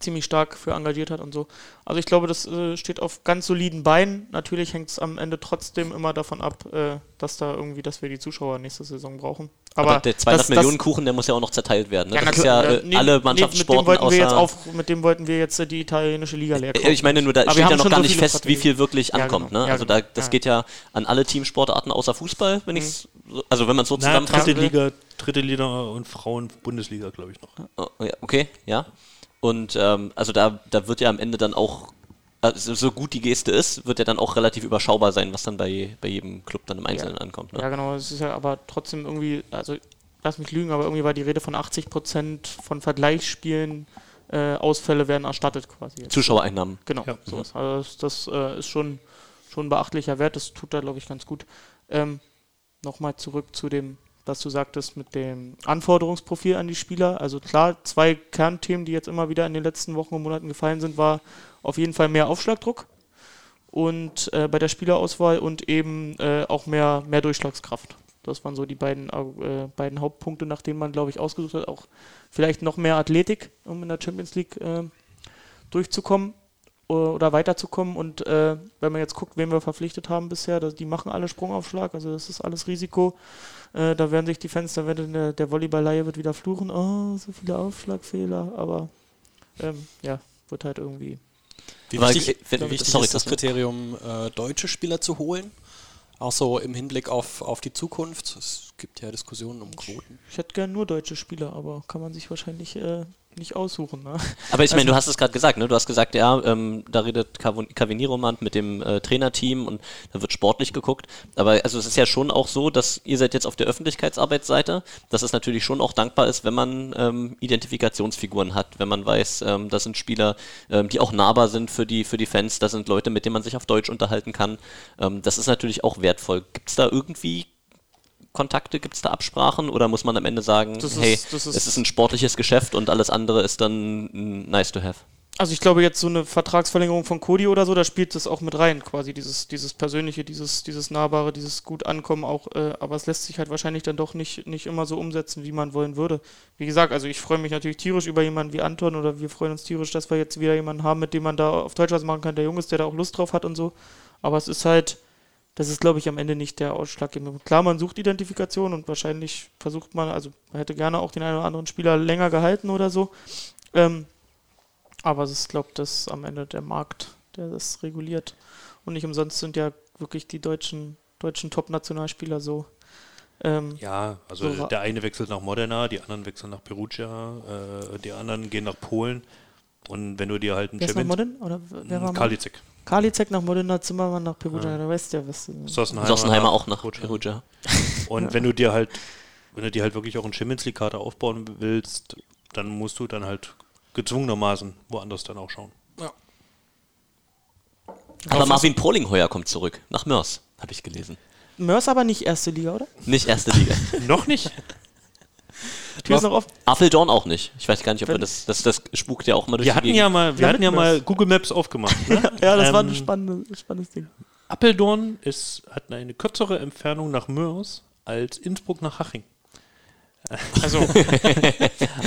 ziemlich 0.00 0.24
stark 0.24 0.56
für 0.56 0.72
engagiert 0.72 1.10
hat 1.10 1.20
und 1.20 1.32
so. 1.34 1.46
Also 1.84 1.98
ich 1.98 2.06
glaube, 2.06 2.26
das 2.26 2.46
äh, 2.46 2.76
steht 2.76 3.00
auf 3.00 3.24
ganz 3.24 3.46
soliden 3.46 3.82
Beinen. 3.82 4.26
Natürlich 4.30 4.72
hängt 4.74 4.90
es 4.90 4.98
am 4.98 5.18
Ende 5.18 5.40
trotzdem 5.40 5.92
immer 5.92 6.12
davon 6.12 6.40
ab, 6.40 6.64
äh, 6.72 6.98
dass 7.18 7.36
da 7.36 7.52
irgendwie, 7.54 7.82
dass 7.82 8.00
wir 8.02 8.08
die 8.08 8.18
Zuschauer 8.18 8.58
nächste 8.58 8.84
Saison 8.84 9.16
brauchen. 9.16 9.50
Aber, 9.74 10.00
der 10.00 10.16
200 10.16 10.40
das- 10.40 10.46
das- 10.48 10.56
Millionen 10.56 10.78
Kuchen, 10.78 11.04
der 11.04 11.14
muss 11.14 11.26
ja 11.28 11.34
auch 11.34 11.40
noch 11.40 11.50
zerteilt 11.50 11.90
werden. 11.90 12.10
Ne? 12.10 12.16
Ja, 12.16 12.24
das 12.24 12.36
ist 12.38 12.44
ja 12.44 12.62
äh, 12.62 12.82
nee, 12.84 12.96
alle 12.96 13.18
nee, 13.18 13.24
Mannschaftssporten 13.24 13.84
mit 13.86 13.98
dem 13.98 14.02
wollten 14.02 14.10
wir 14.12 14.18
jetzt 14.18 14.32
auf, 14.34 14.72
mit 14.72 14.88
dem 14.88 15.02
wollten 15.02 15.26
wir 15.26 15.38
jetzt 15.38 15.58
äh, 15.60 15.66
die 15.66 15.80
italienische 15.80 16.36
Liga 16.36 16.56
leer 16.56 16.74
Äh, 16.76 16.90
Ich 16.92 17.02
meine 17.02 17.22
nur, 17.22 17.32
da 17.32 17.42
Aber 17.42 17.50
wir 17.56 17.64
steht 17.64 17.70
ja 17.70 17.76
noch 17.76 17.88
gar 17.90 17.96
so 17.98 18.02
nicht 18.02 18.16
fest, 18.16 18.34
wie 18.34 18.38
Strategien. 18.54 18.60
viel 18.62 18.78
wirklich 18.78 19.08
Ja, 19.08 19.14
ankommt. 19.14 19.48
genau. 19.50 19.60
Ne? 19.62 19.66
Ja, 19.68 19.72
also 19.72 19.84
da, 19.84 20.00
genau. 20.00 20.10
das 20.14 20.26
Ja. 20.26 20.30
geht 20.30 20.44
ja 20.44 20.64
an 20.92 21.06
alle 21.06 21.24
Teamsportarten 21.24 21.92
außer 21.92 22.14
Fußball, 22.14 22.62
wenn 22.66 22.76
ich's, 22.76 23.08
so- 23.28 23.44
also 23.48 23.68
wenn 23.68 23.76
man 23.76 23.82
es 23.84 23.88
so 23.88 23.96
Na, 23.96 24.00
zusammenfassen 24.00 24.46
dritte. 24.54 24.60
Liga, 24.60 24.90
dritte 25.16 25.40
Liga 25.40 25.80
und 25.82 26.06
Frauen-Bundesliga, 26.08 27.10
glaube 27.10 27.32
ich 27.32 27.40
noch. 27.40 27.50
Oh, 27.76 28.04
ja, 28.04 28.12
okay, 28.20 28.48
ja. 28.66 28.86
Und 29.40 29.76
ähm, 29.76 30.12
also 30.14 30.32
da, 30.32 30.60
da 30.70 30.88
wird 30.88 31.00
ja 31.00 31.08
am 31.08 31.18
Ende 31.18 31.38
dann 31.38 31.54
auch, 31.54 31.92
also 32.40 32.74
so 32.74 32.90
gut 32.92 33.12
die 33.12 33.20
Geste 33.20 33.52
ist, 33.52 33.86
wird 33.86 33.98
ja 33.98 34.04
dann 34.04 34.18
auch 34.18 34.36
relativ 34.36 34.64
überschaubar 34.64 35.12
sein, 35.12 35.32
was 35.32 35.42
dann 35.44 35.56
bei, 35.56 35.96
bei 36.00 36.08
jedem 36.08 36.44
Club 36.44 36.62
dann 36.66 36.78
im 36.78 36.86
Einzelnen 36.86 37.18
ankommt. 37.18 37.52
Ne? 37.52 37.60
Ja, 37.60 37.68
genau. 37.68 37.94
Es 37.94 38.10
ist 38.10 38.20
ja 38.20 38.34
aber 38.34 38.58
trotzdem 38.66 39.04
irgendwie, 39.04 39.44
also 39.50 39.76
lass 40.22 40.38
mich 40.38 40.50
lügen, 40.50 40.70
aber 40.72 40.84
irgendwie 40.84 41.04
war 41.04 41.14
die 41.14 41.22
Rede 41.22 41.40
von 41.40 41.54
80% 41.54 42.46
von 42.62 42.80
Vergleichsspielen 42.80 43.86
äh, 44.30 44.56
Ausfälle 44.56 45.08
werden 45.08 45.24
erstattet 45.24 45.68
quasi. 45.68 46.02
Jetzt. 46.02 46.12
Zuschauereinnahmen. 46.12 46.78
Genau, 46.84 47.04
Ja. 47.06 47.16
sowas. 47.24 47.54
Also 47.54 47.78
das, 47.78 47.96
das 48.26 48.34
äh, 48.34 48.58
ist 48.58 48.66
schon, 48.66 48.98
schon 49.48 49.66
ein 49.66 49.70
beachtlicher 49.70 50.18
Wert. 50.18 50.36
Das 50.36 50.52
tut 50.52 50.74
da, 50.74 50.80
glaube 50.80 50.98
ich, 50.98 51.08
ganz 51.08 51.24
gut. 51.24 51.46
Ähm, 51.88 52.20
Nochmal 52.84 53.16
zurück 53.16 53.56
zu 53.56 53.68
dem, 53.68 53.98
was 54.28 54.40
du 54.40 54.50
sagtest 54.50 54.96
mit 54.96 55.14
dem 55.14 55.56
Anforderungsprofil 55.64 56.56
an 56.56 56.68
die 56.68 56.74
Spieler. 56.74 57.20
Also 57.20 57.40
klar, 57.40 57.82
zwei 57.84 58.14
Kernthemen, 58.14 58.84
die 58.84 58.92
jetzt 58.92 59.08
immer 59.08 59.28
wieder 59.28 59.46
in 59.46 59.54
den 59.54 59.64
letzten 59.64 59.94
Wochen 59.96 60.14
und 60.14 60.22
Monaten 60.22 60.48
gefallen 60.48 60.80
sind, 60.80 60.96
war 60.96 61.20
auf 61.62 61.78
jeden 61.78 61.94
Fall 61.94 62.08
mehr 62.08 62.28
Aufschlagdruck 62.28 62.86
und 63.70 64.32
äh, 64.32 64.48
bei 64.48 64.58
der 64.58 64.68
Spielerauswahl 64.68 65.38
und 65.38 65.68
eben 65.68 66.16
äh, 66.18 66.44
auch 66.48 66.66
mehr, 66.66 67.02
mehr 67.06 67.20
Durchschlagskraft. 67.20 67.96
Das 68.22 68.44
waren 68.44 68.54
so 68.54 68.66
die 68.66 68.74
beiden, 68.74 69.08
äh, 69.08 69.68
beiden 69.74 70.00
Hauptpunkte, 70.00 70.44
nach 70.44 70.62
denen 70.62 70.78
man, 70.78 70.92
glaube 70.92 71.10
ich, 71.10 71.18
ausgesucht 71.18 71.54
hat. 71.54 71.68
Auch 71.68 71.86
vielleicht 72.30 72.62
noch 72.62 72.76
mehr 72.76 72.96
Athletik, 72.96 73.50
um 73.64 73.82
in 73.82 73.88
der 73.88 73.98
Champions 74.02 74.34
League 74.34 74.56
äh, 74.60 74.84
durchzukommen 75.70 76.34
oder 76.88 77.32
weiterzukommen. 77.32 77.96
Und 77.96 78.26
äh, 78.26 78.56
wenn 78.80 78.92
man 78.92 79.00
jetzt 79.00 79.14
guckt, 79.14 79.36
wen 79.36 79.50
wir 79.50 79.60
verpflichtet 79.60 80.08
haben 80.08 80.28
bisher, 80.28 80.58
das, 80.60 80.74
die 80.74 80.84
machen 80.86 81.12
alle 81.12 81.28
Sprungaufschlag, 81.28 81.94
also 81.94 82.12
das 82.12 82.28
ist 82.30 82.40
alles 82.40 82.66
Risiko. 82.66 83.14
Äh, 83.74 83.94
da 83.94 84.10
werden 84.10 84.26
sich 84.26 84.38
die 84.38 84.48
Fans, 84.48 84.72
da 84.74 84.86
wird 84.86 84.98
der, 85.14 85.32
der 85.34 85.50
Volleyball-Laie 85.50 86.06
wird 86.06 86.16
wieder 86.16 86.32
fluchen, 86.34 86.70
oh, 86.70 87.16
so 87.18 87.30
viele 87.32 87.58
Aufschlagfehler, 87.58 88.52
aber 88.56 88.88
ähm, 89.60 89.86
ja, 90.02 90.18
wird 90.48 90.64
halt 90.64 90.78
irgendwie. 90.78 91.18
Wie 91.90 92.00
wichtig, 92.00 92.28
ich- 92.28 92.36
wenn- 92.50 92.60
wie 92.62 92.70
wichtig 92.70 92.88
sorry, 92.88 93.04
ist 93.04 93.14
das 93.14 93.24
das- 93.24 93.30
Kriterium, 93.30 93.96
äh, 94.06 94.30
deutsche 94.30 94.68
Spieler 94.68 95.00
zu 95.00 95.18
holen? 95.18 95.50
Auch 96.18 96.32
so 96.32 96.58
im 96.58 96.74
Hinblick 96.74 97.08
auf, 97.10 97.42
auf 97.42 97.60
die 97.60 97.72
Zukunft. 97.72 98.36
Es 98.38 98.67
gibt 98.78 99.00
ja 99.00 99.10
Diskussionen 99.10 99.60
um 99.60 99.70
Quoten. 99.76 100.18
Ich 100.30 100.38
hätte 100.38 100.54
gern 100.54 100.72
nur 100.72 100.86
deutsche 100.86 101.16
Spieler, 101.16 101.52
aber 101.52 101.82
kann 101.88 102.00
man 102.00 102.14
sich 102.14 102.30
wahrscheinlich 102.30 102.76
äh, 102.76 103.04
nicht 103.36 103.54
aussuchen. 103.56 104.02
Ne? 104.02 104.16
Aber 104.52 104.64
ich 104.64 104.70
meine, 104.70 104.82
Also- 104.82 104.86
du 104.92 104.94
hast 104.94 105.06
es 105.08 105.16
gerade 105.18 105.32
gesagt, 105.32 105.58
ne? 105.58 105.68
Du 105.68 105.74
hast 105.74 105.86
gesagt, 105.86 106.14
ja, 106.14 106.42
ähm, 106.44 106.84
da 106.90 107.00
redet 107.00 107.38
Caveniromand 107.38 108.40
mit 108.42 108.54
dem 108.54 108.82
äh, 108.82 109.00
Trainerteam 109.00 109.66
und 109.66 109.80
da 110.12 110.20
wird 110.20 110.32
sportlich 110.32 110.72
geguckt. 110.72 111.06
Aber 111.36 111.60
also 111.64 111.78
es 111.78 111.86
ist 111.86 111.96
ja 111.96 112.06
schon 112.06 112.30
auch 112.30 112.48
so, 112.48 112.70
dass 112.70 113.00
ihr 113.04 113.18
seid 113.18 113.34
jetzt 113.34 113.46
auf 113.46 113.56
der 113.56 113.66
Öffentlichkeitsarbeitsseite, 113.66 114.82
dass 115.10 115.22
es 115.22 115.32
natürlich 115.32 115.64
schon 115.64 115.80
auch 115.80 115.92
dankbar 115.92 116.26
ist, 116.28 116.44
wenn 116.44 116.54
man 116.54 116.94
ähm, 116.96 117.36
Identifikationsfiguren 117.40 118.54
hat, 118.54 118.78
wenn 118.78 118.88
man 118.88 119.04
weiß, 119.04 119.42
ähm, 119.42 119.68
das 119.68 119.84
sind 119.84 119.96
Spieler, 119.96 120.36
ähm, 120.70 120.88
die 120.88 121.00
auch 121.00 121.12
nahbar 121.12 121.48
sind 121.48 121.70
für 121.70 121.86
die, 121.86 122.04
für 122.04 122.16
die 122.16 122.26
Fans, 122.26 122.58
das 122.58 122.72
sind 122.72 122.88
Leute, 122.88 123.10
mit 123.10 123.24
denen 123.24 123.34
man 123.34 123.42
sich 123.42 123.56
auf 123.56 123.66
Deutsch 123.66 123.90
unterhalten 123.90 124.32
kann. 124.32 124.58
Ähm, 124.98 125.22
das 125.22 125.38
ist 125.38 125.46
natürlich 125.46 125.84
auch 125.84 126.00
wertvoll. 126.00 126.44
Gibt 126.52 126.70
es 126.70 126.76
da 126.76 126.88
irgendwie 126.90 127.46
Kontakte, 128.38 128.78
gibt 128.80 128.94
es 128.94 129.02
da 129.02 129.10
Absprachen 129.10 129.68
oder 129.68 129.88
muss 129.88 130.04
man 130.04 130.16
am 130.16 130.24
Ende 130.24 130.42
sagen, 130.42 130.74
Das 130.74 130.92
ist- 130.92 131.00
hey, 131.00 131.18
das 131.32 131.46
ist- 131.46 131.56
es 131.56 131.66
ist 131.66 131.76
ein 131.76 131.84
sportliches 131.84 132.36
Geschäft 132.36 132.74
und 132.76 132.88
alles 132.88 133.10
andere 133.10 133.42
ist 133.42 133.60
dann 133.60 134.08
nice 134.48 134.70
to 134.72 134.80
have? 134.80 135.00
Also 135.40 135.52
ich 135.52 135.60
glaube 135.60 135.82
jetzt 135.82 136.00
so 136.00 136.08
eine 136.08 136.24
Vertragsverlängerung 136.24 137.04
von 137.04 137.20
Cody 137.20 137.46
oder 137.46 137.64
so, 137.64 137.72
da 137.72 137.84
spielt 137.84 138.16
das 138.16 138.26
auch 138.26 138.40
mit 138.40 138.58
rein, 138.58 138.82
quasi 138.82 139.14
dieses, 139.14 139.46
dieses 139.46 139.72
Persönliche, 139.72 140.24
dieses, 140.24 140.64
dieses 140.64 140.90
Nahbare, 140.90 141.32
dieses 141.32 141.62
gut 141.62 141.86
Ankommen 141.86 142.24
auch, 142.24 142.48
äh, 142.56 142.72
aber 142.80 142.96
es 142.96 143.06
lässt 143.06 143.22
sich 143.24 143.38
halt 143.38 143.48
wahrscheinlich 143.48 143.84
dann 143.84 143.96
doch 143.96 144.14
nicht, 144.14 144.48
nicht 144.48 144.66
immer 144.66 144.84
so 144.84 144.98
umsetzen, 144.98 145.44
wie 145.44 145.52
man 145.52 145.74
wollen 145.74 145.94
würde. 145.96 146.20
Wie 146.56 146.66
gesagt, 146.66 146.92
also 146.92 147.06
ich 147.06 147.20
freue 147.20 147.38
mich 147.38 147.52
natürlich 147.52 147.76
tierisch 147.76 148.06
über 148.08 148.22
jemanden 148.22 148.52
wie 148.52 148.62
Anton 148.62 148.96
oder 148.96 149.20
wir 149.20 149.30
freuen 149.30 149.52
uns 149.52 149.62
tierisch, 149.62 149.92
dass 149.92 150.10
wir 150.10 150.16
jetzt 150.18 150.40
wieder 150.40 150.54
jemanden 150.56 150.82
haben, 150.82 150.98
mit 150.98 151.14
dem 151.14 151.22
man 151.22 151.36
da 151.36 151.50
auf 151.50 151.74
Deutsch 151.74 151.92
was 151.92 152.02
machen 152.02 152.20
kann, 152.20 152.34
der 152.34 152.44
jung 152.44 152.58
ist, 152.58 152.72
der 152.72 152.78
da 152.78 152.84
auch 152.86 152.94
Lust 152.94 153.16
drauf 153.16 153.32
hat 153.32 153.44
und 153.44 153.54
so. 153.54 153.72
Aber 154.22 154.38
es 154.38 154.48
ist 154.48 154.64
halt, 154.64 154.96
das 155.58 155.68
ist 155.68 155.80
glaube 155.80 155.98
ich 155.98 156.08
am 156.08 156.18
Ende 156.18 156.36
nicht 156.36 156.60
der 156.60 156.74
Ausschlaggebende. 156.74 157.40
Klar, 157.44 157.64
man 157.64 157.80
sucht 157.80 157.98
Identifikation 157.98 158.72
und 158.72 158.86
wahrscheinlich 158.86 159.50
versucht 159.58 159.92
man, 159.92 160.08
also 160.08 160.30
man 160.52 160.60
hätte 160.60 160.76
gerne 160.76 161.00
auch 161.00 161.10
den 161.10 161.24
einen 161.24 161.36
oder 161.36 161.46
anderen 161.46 161.66
Spieler 161.66 161.96
länger 161.96 162.30
gehalten 162.30 162.70
oder 162.70 162.90
so. 162.90 163.10
Ähm, 163.74 164.06
aber 165.02 165.24
es 165.24 165.32
ist, 165.32 165.48
glaube 165.48 165.70
ich, 165.70 165.74
das 165.74 166.06
am 166.06 166.22
Ende 166.22 166.46
der 166.46 166.60
Markt, 166.60 167.16
der 167.34 167.48
das 167.48 167.82
reguliert. 167.82 168.36
Und 168.84 168.92
nicht 168.92 169.04
umsonst 169.04 169.40
sind 169.40 169.56
ja 169.56 169.72
wirklich 169.98 170.28
die 170.28 170.38
deutschen, 170.40 170.96
deutschen 171.18 171.50
Top-Nationalspieler 171.50 172.38
so. 172.38 172.64
Ähm, 173.42 173.74
Ja, 173.80 174.18
also 174.30 174.52
So 174.54 174.66
der 174.66 174.82
eine 174.82 175.02
wechselt 175.02 175.28
nach 175.28 175.40
Modena, 175.40 175.88
die 175.88 176.00
anderen 176.00 176.24
wechseln 176.24 176.50
nach 176.50 176.62
Perugia, 176.62 177.36
äh, 177.94 177.98
die 177.98 178.12
anderen 178.12 178.48
gehen 178.48 178.62
nach 178.62 178.78
Polen. 178.80 179.24
Und 179.88 180.20
wenn 180.20 180.28
du 180.28 180.38
dir 180.38 180.54
halt 180.54 180.70
einen 180.70 180.80
Champions... 180.80 181.08
Modern? 181.08 181.36
Oder 181.40 181.60
wer 181.68 182.00
war 182.00 182.12
Modern? 182.12 182.14
Karliczek 182.88 183.30
nach 183.30 183.42
Modena, 183.42 183.80
Zimmermann 183.80 184.22
nach 184.22 184.38
Perugia. 184.38 184.70
Ja. 184.70 184.78
Da 184.78 184.88
weißt 184.88 185.12
du 185.12 185.16
ja, 185.18 185.28
was. 185.28 185.50
Sossenheimer, 185.66 186.06
Sossenheimer 186.06 186.50
auch 186.50 186.66
nach 186.66 186.80
Perugia. 186.80 187.00
Perugia. 187.00 187.42
Und 188.08 188.32
wenn 188.32 188.44
du 188.44 188.52
dir 188.52 188.72
halt, 188.72 188.90
wenn 189.54 189.64
du 189.64 189.70
dir 189.70 189.82
halt 189.82 189.94
wirklich 189.94 190.18
auch 190.18 190.24
einen 190.24 190.32
Champions 190.32 190.64
League 190.64 190.76
Kader 190.76 191.00
aufbauen 191.00 191.44
willst, 191.58 192.16
dann 192.52 192.68
musst 192.68 192.98
du 192.98 193.06
dann 193.06 193.24
halt 193.24 193.54
gezwungenermaßen 193.94 194.74
woanders 194.88 195.24
dann 195.24 195.38
auch 195.38 195.50
schauen. 195.50 195.72
Aber 198.28 198.46
Marvin 198.46 198.74
Polingheuer 198.74 199.28
kommt 199.28 199.48
zurück 199.48 199.80
nach 199.90 200.06
Mörs, 200.06 200.40
habe 200.58 200.72
ich 200.72 200.82
gelesen. 200.82 201.16
Mörs 201.56 201.88
aber 201.88 202.04
nicht 202.04 202.22
erste 202.22 202.50
Liga, 202.50 202.74
oder? 202.74 202.86
Nicht 203.04 203.28
erste 203.28 203.50
Liga. 203.52 203.74
Noch 204.06 204.26
nicht? 204.26 204.50
Tür 206.02 206.16
ist 206.16 206.22
noch 206.22 206.32
offen. 206.32 206.50
Apfeldorn 206.64 207.10
auch 207.10 207.24
nicht. 207.26 207.52
Ich 207.58 207.68
weiß 207.68 207.82
gar 207.82 207.92
nicht, 207.92 208.02
ob 208.02 208.08
wir 208.08 208.18
das, 208.18 208.44
das, 208.46 208.62
das 208.62 208.82
spukt 208.94 209.26
ja 209.26 209.34
auch 209.34 209.48
immer 209.48 209.56
durch 209.56 209.66
Wir 209.66 209.72
die 209.72 209.76
hatten 209.76 209.86
Gegend. 209.86 209.98
ja 209.98 210.08
mal, 210.08 210.38
wir 210.38 210.48
hatten 210.48 210.62
ja 210.62 210.70
mal. 210.70 211.00
Google 211.00 211.26
Maps 211.26 211.50
aufgemacht. 211.52 211.96
Ne? 212.08 212.22
Ja, 212.42 212.56
das 212.56 212.72
war 212.72 212.80
ein 212.82 212.88
Ähm, 212.88 212.94
spannendes, 212.94 213.60
spannendes 213.60 213.92
Ding. 213.92 214.06
Appeldorn 214.48 215.18
ist, 215.22 215.62
hat 215.70 215.92
eine 215.92 216.14
kürzere 216.14 216.58
Entfernung 216.58 217.10
nach 217.10 217.28
Mörs 217.28 217.82
als 218.04 218.38
Innsbruck 218.38 218.80
nach 218.82 218.98
Haching. 218.98 219.22
Also, 220.62 220.86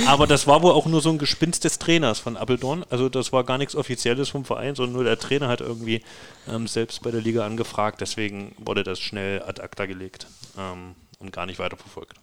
Aber 0.06 0.26
das 0.26 0.46
war 0.46 0.62
wohl 0.62 0.72
auch 0.72 0.86
nur 0.86 1.00
so 1.00 1.10
ein 1.10 1.18
Gespinst 1.18 1.64
des 1.64 1.78
Trainers 1.78 2.18
von 2.20 2.36
Appeldorn. 2.36 2.84
Also 2.90 3.08
das 3.08 3.32
war 3.32 3.42
gar 3.42 3.58
nichts 3.58 3.74
Offizielles 3.74 4.28
vom 4.28 4.44
Verein, 4.44 4.74
sondern 4.74 4.94
nur 4.94 5.04
der 5.04 5.18
Trainer 5.18 5.48
hat 5.48 5.60
irgendwie 5.60 6.02
ähm, 6.48 6.66
selbst 6.68 7.02
bei 7.02 7.10
der 7.10 7.20
Liga 7.20 7.44
angefragt. 7.44 8.00
Deswegen 8.00 8.54
wurde 8.58 8.84
das 8.84 9.00
schnell 9.00 9.42
ad 9.42 9.60
acta 9.60 9.86
gelegt 9.86 10.26
ähm, 10.58 10.94
und 11.18 11.32
gar 11.32 11.46
nicht 11.46 11.58
weiterverfolgt. 11.58 12.14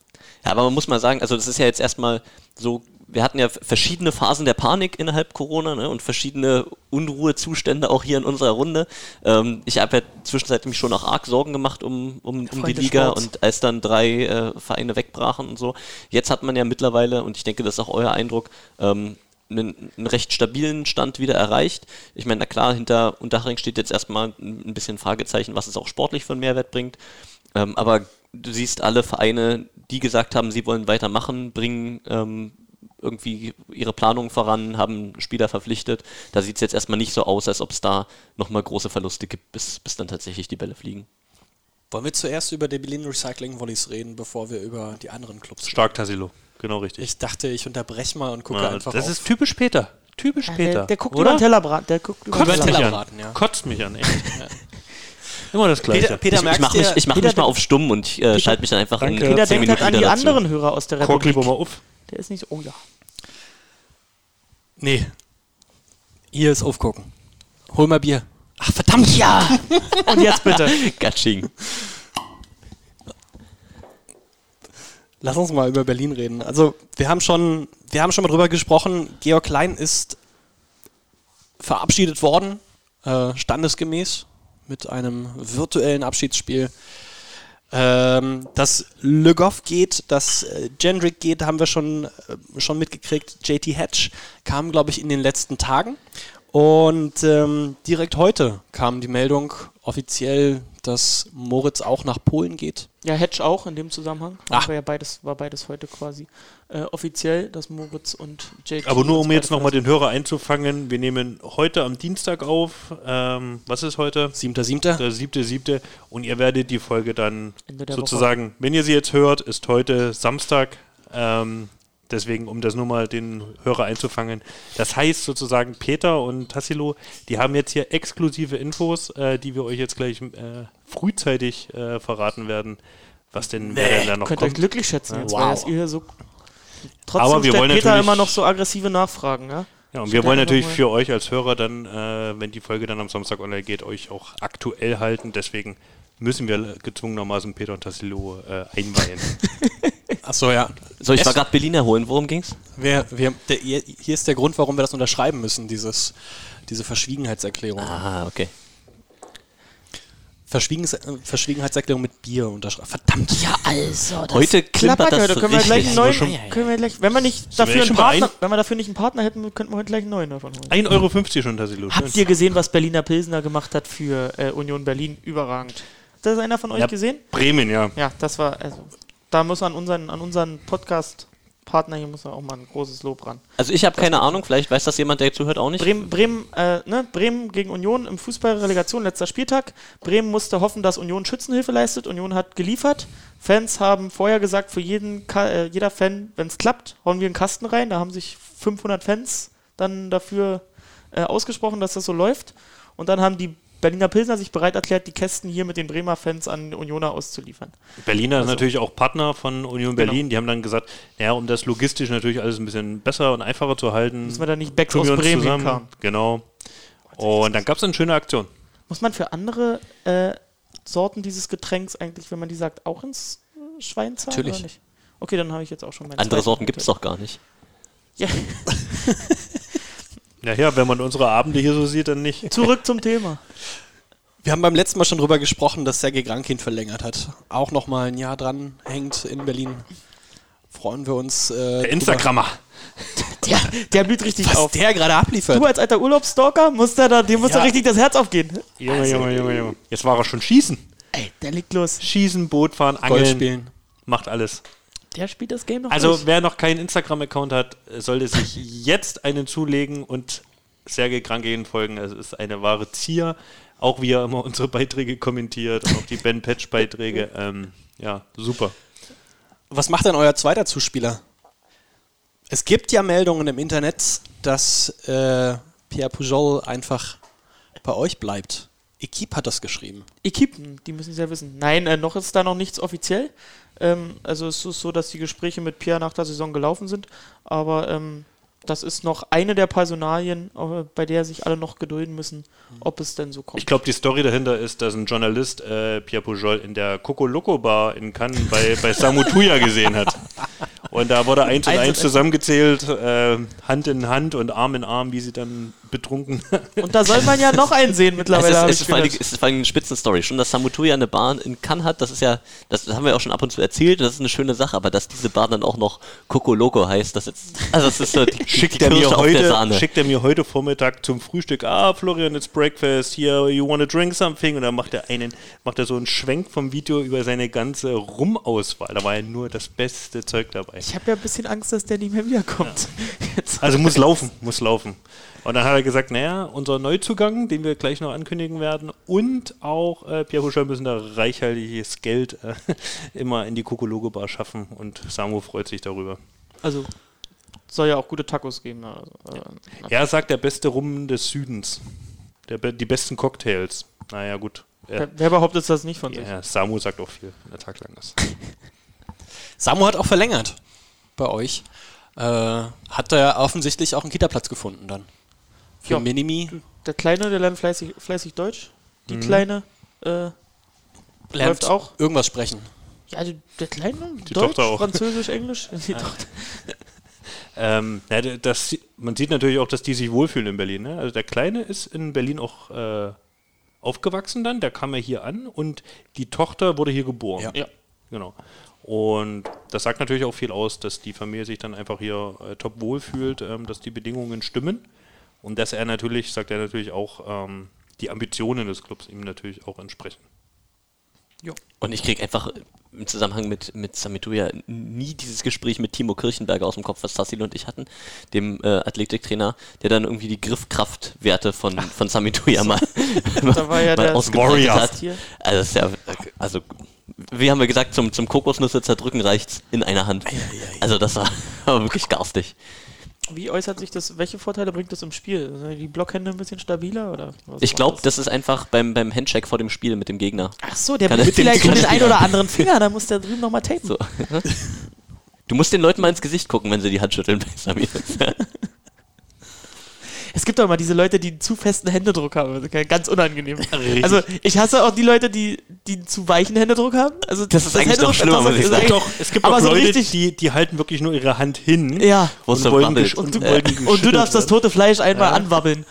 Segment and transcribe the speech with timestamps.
[0.45, 2.21] Ja, aber man muss mal sagen, also das ist ja jetzt erstmal
[2.55, 8.03] so, wir hatten ja verschiedene Phasen der Panik innerhalb Corona ne, und verschiedene Unruhezustände auch
[8.03, 8.87] hier in unserer Runde.
[9.23, 12.73] Ähm, ich habe ja zwischenzeitlich mich schon auch arg Sorgen gemacht um, um, um die
[12.73, 13.23] Liga Sports.
[13.23, 15.73] und als dann drei äh, Vereine wegbrachen und so.
[16.09, 19.17] Jetzt hat man ja mittlerweile, und ich denke, das ist auch euer Eindruck, ähm,
[19.49, 21.87] einen, einen recht stabilen Stand wieder erreicht.
[22.13, 25.87] Ich meine, na klar, hinter Unterhaching steht jetzt erstmal ein bisschen Fragezeichen, was es auch
[25.87, 26.97] sportlich für einen Mehrwert bringt.
[27.55, 32.51] Ähm, aber du siehst alle Vereine, die gesagt haben, sie wollen weitermachen, bringen ähm,
[33.01, 36.03] irgendwie ihre Planung voran, haben Spieler verpflichtet.
[36.31, 39.27] Da sieht es jetzt erstmal nicht so aus, als ob es da nochmal große Verluste
[39.27, 41.07] gibt, bis, bis dann tatsächlich die Bälle fliegen.
[41.91, 45.63] Wollen wir zuerst über die Berlin Recycling Volleys reden, bevor wir über die anderen Clubs
[45.63, 45.71] reden?
[45.71, 47.03] Stark Tassilo, genau richtig.
[47.03, 49.11] Ich dachte, ich unterbreche mal und gucke Ja, einfach das auf.
[49.11, 49.89] ist typisch Peter.
[50.15, 50.71] Typisch Peter.
[50.79, 51.21] der, der guckt oder?
[51.21, 51.89] über den Tellerbrand.
[51.89, 52.75] Der guckt über den mich.
[52.75, 53.19] Tellerbraten, an.
[53.19, 53.31] ja.
[53.31, 54.07] Kotzt mich an, echt.
[55.53, 56.17] Immer das Gleiche.
[56.17, 58.39] Peter, Peter Ich, ich mache mich, ich mach mich mal auf stumm und ich äh,
[58.39, 59.25] schalte mich dann einfach Danke.
[59.25, 60.27] in Peter 10 denkt halt Minuten an die wieder dazu.
[60.27, 61.25] anderen Hörer aus der Republik.
[61.35, 61.81] lieber mal auf.
[62.11, 62.73] Der ist nicht so, oh ja.
[64.77, 65.05] Nee.
[66.31, 67.11] Hier ist aufgucken.
[67.75, 68.23] Hol mal Bier.
[68.59, 69.15] Ach, verdammt!
[69.17, 69.47] Ja!
[70.05, 70.69] Und jetzt bitte.
[70.99, 71.49] Gatsching.
[75.21, 76.41] Lass uns mal über Berlin reden.
[76.41, 79.09] Also, wir haben schon, wir haben schon mal drüber gesprochen.
[79.19, 80.17] Georg Klein ist
[81.59, 82.59] verabschiedet worden,
[83.03, 84.25] äh, standesgemäß,
[84.69, 86.69] mit einem virtuellen Abschiedsspiel.
[87.71, 92.09] Ähm, dass Le Goff geht, dass äh, Jendrick geht, haben wir schon, äh,
[92.57, 93.47] schon mitgekriegt.
[93.47, 94.09] JT Hatch
[94.43, 95.95] kam, glaube ich, in den letzten Tagen.
[96.51, 99.53] Und ähm, direkt heute kam die Meldung
[99.83, 102.89] offiziell, dass Moritz auch nach Polen geht.
[103.03, 104.39] Ja, Hedge auch in dem Zusammenhang.
[104.49, 104.67] Ach.
[104.67, 106.25] War ja beides, war beides heute quasi
[106.69, 108.87] äh, offiziell, dass Moritz und JT.
[108.87, 112.93] Aber nur um jetzt nochmal den Hörer einzufangen, wir nehmen heute am Dienstag auf.
[113.05, 114.27] Ähm, was ist heute?
[114.27, 114.97] 7.7.
[114.97, 115.81] Der siebte, siebte.
[116.09, 117.53] Und ihr werdet die Folge dann
[117.89, 120.77] sozusagen, wenn ihr sie jetzt hört, ist heute Samstag.
[121.11, 121.69] Ähm,
[122.11, 124.43] deswegen, um das nur mal den Hörer einzufangen.
[124.77, 126.95] Das heißt sozusagen, Peter und Tassilo,
[127.29, 131.99] die haben jetzt hier exklusive Infos, äh, die wir euch jetzt gleich äh, frühzeitig äh,
[131.99, 132.77] verraten werden,
[133.31, 134.55] was denn, wer denn da noch Könnt euch kommt.
[134.57, 135.39] glücklich schätzen jetzt, Wow.
[135.41, 136.03] weil das ihr so.
[137.05, 139.65] Trotzdem Aber wir stellt wollen Peter natürlich- immer noch so aggressive Nachfragen, ja?
[139.93, 142.99] Ja, und wir wollen natürlich für euch als Hörer dann, äh, wenn die Folge dann
[142.99, 145.31] am Samstag online geht, euch auch aktuell halten.
[145.31, 145.77] Deswegen
[146.19, 149.19] müssen wir gezwungenermaßen Peter und Tassilo äh, einweihen.
[150.21, 150.69] Achso, ja.
[150.99, 152.07] So, ich Es- war gerade Berliner holen.
[152.07, 152.55] Worum ging's?
[152.77, 156.13] Wir, wir, der, hier hier ist der Grund, warum wir das unterschreiben müssen, dieses,
[156.69, 157.79] diese Verschwiegenheitserklärung.
[157.81, 158.47] Ah, okay.
[160.49, 162.87] Verschwiegens äh, Verschwiegenheitserklärung mit Bier unterschreiben.
[162.89, 163.39] Verdammt.
[163.43, 164.25] Ja, also.
[164.25, 166.39] Das Heute klappert, das da können wir gleich einen neuen.
[166.49, 168.95] Können wir gleich, wenn wir nicht dafür einen Partner, ein- wenn wir dafür nicht einen
[168.95, 170.71] Partner hätten, könnten wir heute gleich einen neuen davon holen.
[170.87, 171.89] 1,50 Euro schon, Tassilo.
[171.91, 175.17] Habt ihr gesehen, was Berliner Pilsner gemacht hat für äh, Union Berlin?
[175.23, 175.73] Überragend.
[176.15, 176.87] Hat das einer von euch Ja.
[176.87, 177.17] gesehen?
[177.29, 177.91] Bremen, ja.
[177.95, 178.77] Ja, das war, also,
[179.29, 180.57] da muss an unseren, an unseren
[181.69, 183.39] Podcast-Partner hier muss auch mal ein großes Lob ran.
[183.57, 185.83] Also ich habe keine Ahnung, vielleicht weiß das jemand, der zuhört, auch nicht.
[185.83, 187.07] Bremen, Bremen, äh, ne?
[187.11, 189.73] Bremen gegen Union im Fußballrelegation, letzter Spieltag.
[190.01, 192.07] Bremen musste hoffen, dass Union Schützenhilfe leistet.
[192.07, 193.07] Union hat geliefert.
[193.39, 197.35] Fans haben vorher gesagt, für jeden, äh, jeder Fan, wenn es klappt, hauen wir einen
[197.35, 197.89] Kasten rein.
[197.89, 200.61] Da haben sich 500 Fans dann dafür
[201.11, 202.53] äh, ausgesprochen, dass das so läuft.
[202.95, 206.15] Und dann haben die Berliner Pilsner sich bereit erklärt, die Kästen hier mit den Bremer
[206.15, 207.71] Fans an Unioner auszuliefern.
[208.05, 210.11] Berliner Also- ist natürlich auch Partner von Union Genau.
[210.11, 210.29] Berlin.
[210.29, 213.77] Die haben dann gesagt, ja, um das logistisch natürlich alles ein bisschen besser und einfacher
[213.77, 215.61] zu halten, Müssen wir da nicht Becks aus Bremen zusammen.
[215.63, 215.87] hinkarren.
[216.01, 216.41] Genau.
[217.17, 218.47] Und dann gab es eine schöne Aktion.
[218.89, 220.33] Muss man für andere äh,
[220.85, 223.41] Sorten dieses Getränks eigentlich, wenn man die sagt, auch ins
[223.79, 224.35] Schwein zahlen?
[224.37, 224.55] Natürlich.
[224.55, 224.79] Oder nicht?
[225.19, 227.39] Okay, dann habe ich jetzt auch schon meine Andere Sorten gibt es doch gar nicht.
[228.15, 228.27] Ja,
[230.43, 232.53] Ja, ja, wenn man unsere Abende hier so sieht, dann nicht.
[232.53, 233.37] zurück zum Thema.
[234.43, 237.27] Wir haben beim letzten Mal schon drüber gesprochen, dass Sergei Grankin verlängert hat.
[237.49, 239.75] Auch nochmal ein Jahr dran hängt in Berlin.
[240.69, 241.49] Freuen wir uns.
[241.51, 241.89] Äh, Der.
[241.89, 242.45] Instagrammer.
[243.45, 243.59] Der,
[243.93, 244.71] der blüht richtig Was auf.
[244.71, 245.57] der gerade abliefert.
[245.57, 247.57] Du als alter Urlaubsstalker, musst da, da, dem muss Ja.
[247.57, 248.49] da richtig das Herz aufgehen.
[248.77, 249.75] Junge, Junge, Junge, Junge.
[249.89, 250.77] Jetzt war er schon schießen.
[251.13, 251.99] Ey, der liegt los.
[252.01, 253.25] Schießen, Boot fahren, Golf Angeln.
[253.35, 253.69] spielen.
[254.05, 254.61] Macht alles.
[255.19, 256.25] Der spielt das Game noch Also, durch.
[256.25, 258.55] wer noch keinen Instagram-Account hat, sollte sich
[258.85, 260.43] jetzt einen zulegen und
[260.85, 261.97] Sergei Krankin folgen.
[261.97, 263.35] Es ist eine wahre Zier.
[263.79, 267.29] Auch wie er immer unsere Beiträge kommentiert, auch die Ben Patch-Beiträge.
[267.35, 268.71] Ähm, ja, super.
[269.69, 271.19] Was macht denn euer zweiter Zuspieler?
[272.47, 275.57] Es gibt ja Meldungen im Internet, dass äh,
[275.89, 277.17] Pierre Pujol einfach
[277.83, 278.68] bei euch bleibt.
[278.99, 280.03] Equipe hat das geschrieben.
[280.23, 281.57] Equipen, die müssen es ja wissen.
[281.57, 283.29] Nein, äh, noch ist da noch nichts offiziell.
[283.79, 287.07] Ähm, also es ist so, dass die Gespräche mit Pierre nach der Saison gelaufen sind.
[287.45, 288.25] Aber ähm,
[288.65, 292.43] das ist noch eine der Personalien, äh, bei der sich alle noch gedulden müssen,
[292.81, 293.59] ob es denn so kommt.
[293.59, 297.25] Ich glaube, die Story dahinter ist, dass ein Journalist äh, Pierre Pujol in der Coco
[297.25, 300.13] Loco Bar in Cannes bei, bei Samu Tuya gesehen hat.
[300.91, 301.99] Und da wurde eins und eins.
[301.99, 306.41] zusammengezählt, äh, Hand in Hand und Arm in Arm, wie sie dann betrunken.
[306.81, 308.69] Und da soll man ja noch einen sehen Es mittlerweile.
[308.69, 310.23] ist, es, ist vor allem, es ist vor allem eine Spitzenstory.
[310.23, 313.19] Schon, dass Samutuya eine Bar in Cannes hat, das ist ja, das haben wir auch
[313.21, 315.63] schon ab und zu erzählt, das ist eine schöne Sache, aber dass diese Bar dann
[315.63, 318.91] auch noch Coco Loco heißt, das ist, also das ist so die, schickt die er,
[318.91, 319.73] mir heute, Sahne.
[319.73, 324.13] schickt er mir heute Vormittag zum Frühstück, ah, Florian, it's breakfast, here, you wanna drink
[324.13, 324.55] something?
[324.55, 327.93] Und dann macht er einen, macht er so einen Schwenk vom Video über seine ganze
[327.93, 328.93] Rumauswahl.
[328.93, 330.77] Da war ja nur das beste Zeug dabei.
[330.79, 332.87] Ich habe ja ein bisschen Angst, dass der nicht mehr wiederkommt.
[333.35, 333.61] Jetzt.
[333.63, 334.95] Also muss laufen, muss laufen.
[335.43, 339.55] Und dann hat er gesagt, naja, unser Neuzugang, den wir gleich noch ankündigen werden, und
[339.61, 342.53] auch äh, Pierre Huschel müssen da reichhaltiges Geld äh,
[343.13, 346.17] immer in die Kokologo Bar schaffen und Samu freut sich darüber.
[346.61, 346.85] Also
[347.67, 348.83] soll ja auch gute Tacos geben.
[348.83, 349.41] Also, äh,
[349.89, 351.81] Er sagt, der beste Rum des Südens.
[352.49, 353.85] Der, die besten Cocktails.
[354.11, 354.65] Naja, gut.
[354.87, 356.27] Ja, wer, wer behauptet das nicht von sich?
[356.27, 358.15] ja, Samu sagt auch viel, wenn der Tag lang ist.
[359.57, 360.55] Samu hat auch verlängert
[361.15, 361.63] bei euch.
[362.15, 365.05] Äh, hat er offensichtlich auch einen Kita-Platz gefunden dann.
[365.79, 365.99] Für Ja.
[365.99, 366.49] Minimi
[366.85, 368.71] Der Kleine, der lernt fleißig, fleißig Deutsch.
[369.09, 369.19] Die Mhm.
[369.21, 369.63] Kleine
[370.01, 370.33] äh, lernt
[371.33, 371.99] läuft auch.
[371.99, 372.59] irgendwas sprechen.
[373.09, 374.77] Ja, die, der Kleine, Die Deutsch, Tochter auch.
[374.79, 375.69] Französisch, Englisch.
[375.87, 376.25] Die Tochter.
[377.57, 380.83] Ähm, ja, d- das, man sieht natürlich auch, dass die sich wohlfühlen in Berlin.
[380.83, 380.97] Ne?
[380.97, 383.11] Also der Kleine ist in Berlin auch äh,
[383.81, 385.83] aufgewachsen dann, der kam ja hier an und
[386.17, 387.43] die Tochter wurde hier geboren.
[387.43, 387.51] Ja.
[387.53, 387.67] Ja.
[388.11, 388.33] Genau.
[388.83, 392.55] Und das sagt natürlich auch viel aus, dass die Familie sich dann einfach hier äh,
[392.55, 394.85] top wohlfühlt, ähm, dass die Bedingungen stimmen
[395.41, 397.69] und dass er natürlich, sagt er natürlich auch, ähm,
[398.01, 400.21] die Ambitionen des Clubs ihm natürlich auch entsprechen.
[401.79, 402.49] Und ich krieg einfach
[402.91, 407.13] im Zusammenhang mit, mit Samituya nie dieses Gespräch mit Timo Kirchenberger aus dem Kopf, was
[407.13, 407.85] Tassil und ich hatten,
[408.33, 412.79] dem äh, Athletiktrainer, der dann irgendwie die Griffkraftwerte von, von Samituya mal,
[413.41, 414.95] Da war ja mal der ausgebreitet hat.
[414.95, 415.17] Hier.
[415.39, 415.89] Also, ist ja,
[416.39, 416.61] also,
[417.31, 420.25] wie haben wir gesagt, zum, zum Kokosnüsse zerdrücken reicht's in einer Hand.
[420.81, 421.29] Also, das war,
[421.65, 422.55] war wirklich garstig.
[423.33, 424.17] Wie äußert sich das?
[424.17, 425.51] Welche Vorteile bringt das im Spiel?
[425.57, 427.11] Sind die Blockhände ein bisschen stabiler?
[427.11, 430.51] Oder Ich glaube, das ist einfach beim, beim Handshake vor dem Spiel mit dem Gegner.
[430.61, 433.19] Ach so, der Kann bringt vielleicht den er- einen oder anderen Finger, da muss der
[433.19, 433.87] drüben nochmal tapen.
[433.87, 433.97] So.
[435.47, 437.87] Du musst den Leuten mal ins Gesicht gucken, wenn sie die Hand schütteln bei Samir.
[440.33, 442.67] Es gibt doch immer diese Leute, die einen zu festen Händedruck haben.
[442.71, 443.57] Das Ganz unangenehm.
[443.57, 444.03] Richtig.
[444.03, 447.15] Also ich hasse auch die Leute, die, die einen zu weichen Händedruck haben.
[447.27, 448.75] Also Das ist eigentlich noch Händedruck- schlimmer, das muss ich sagen.
[448.75, 451.37] eigentlich- Doch, es gibt Aber auch so Leute, richtig- die, die halten wirklich nur ihre
[451.37, 451.99] Hand hin.
[452.01, 452.29] Ja.
[452.45, 455.85] Und wollen gesch- und du, die und du darfst das tote Fleisch einmal anwabbeln.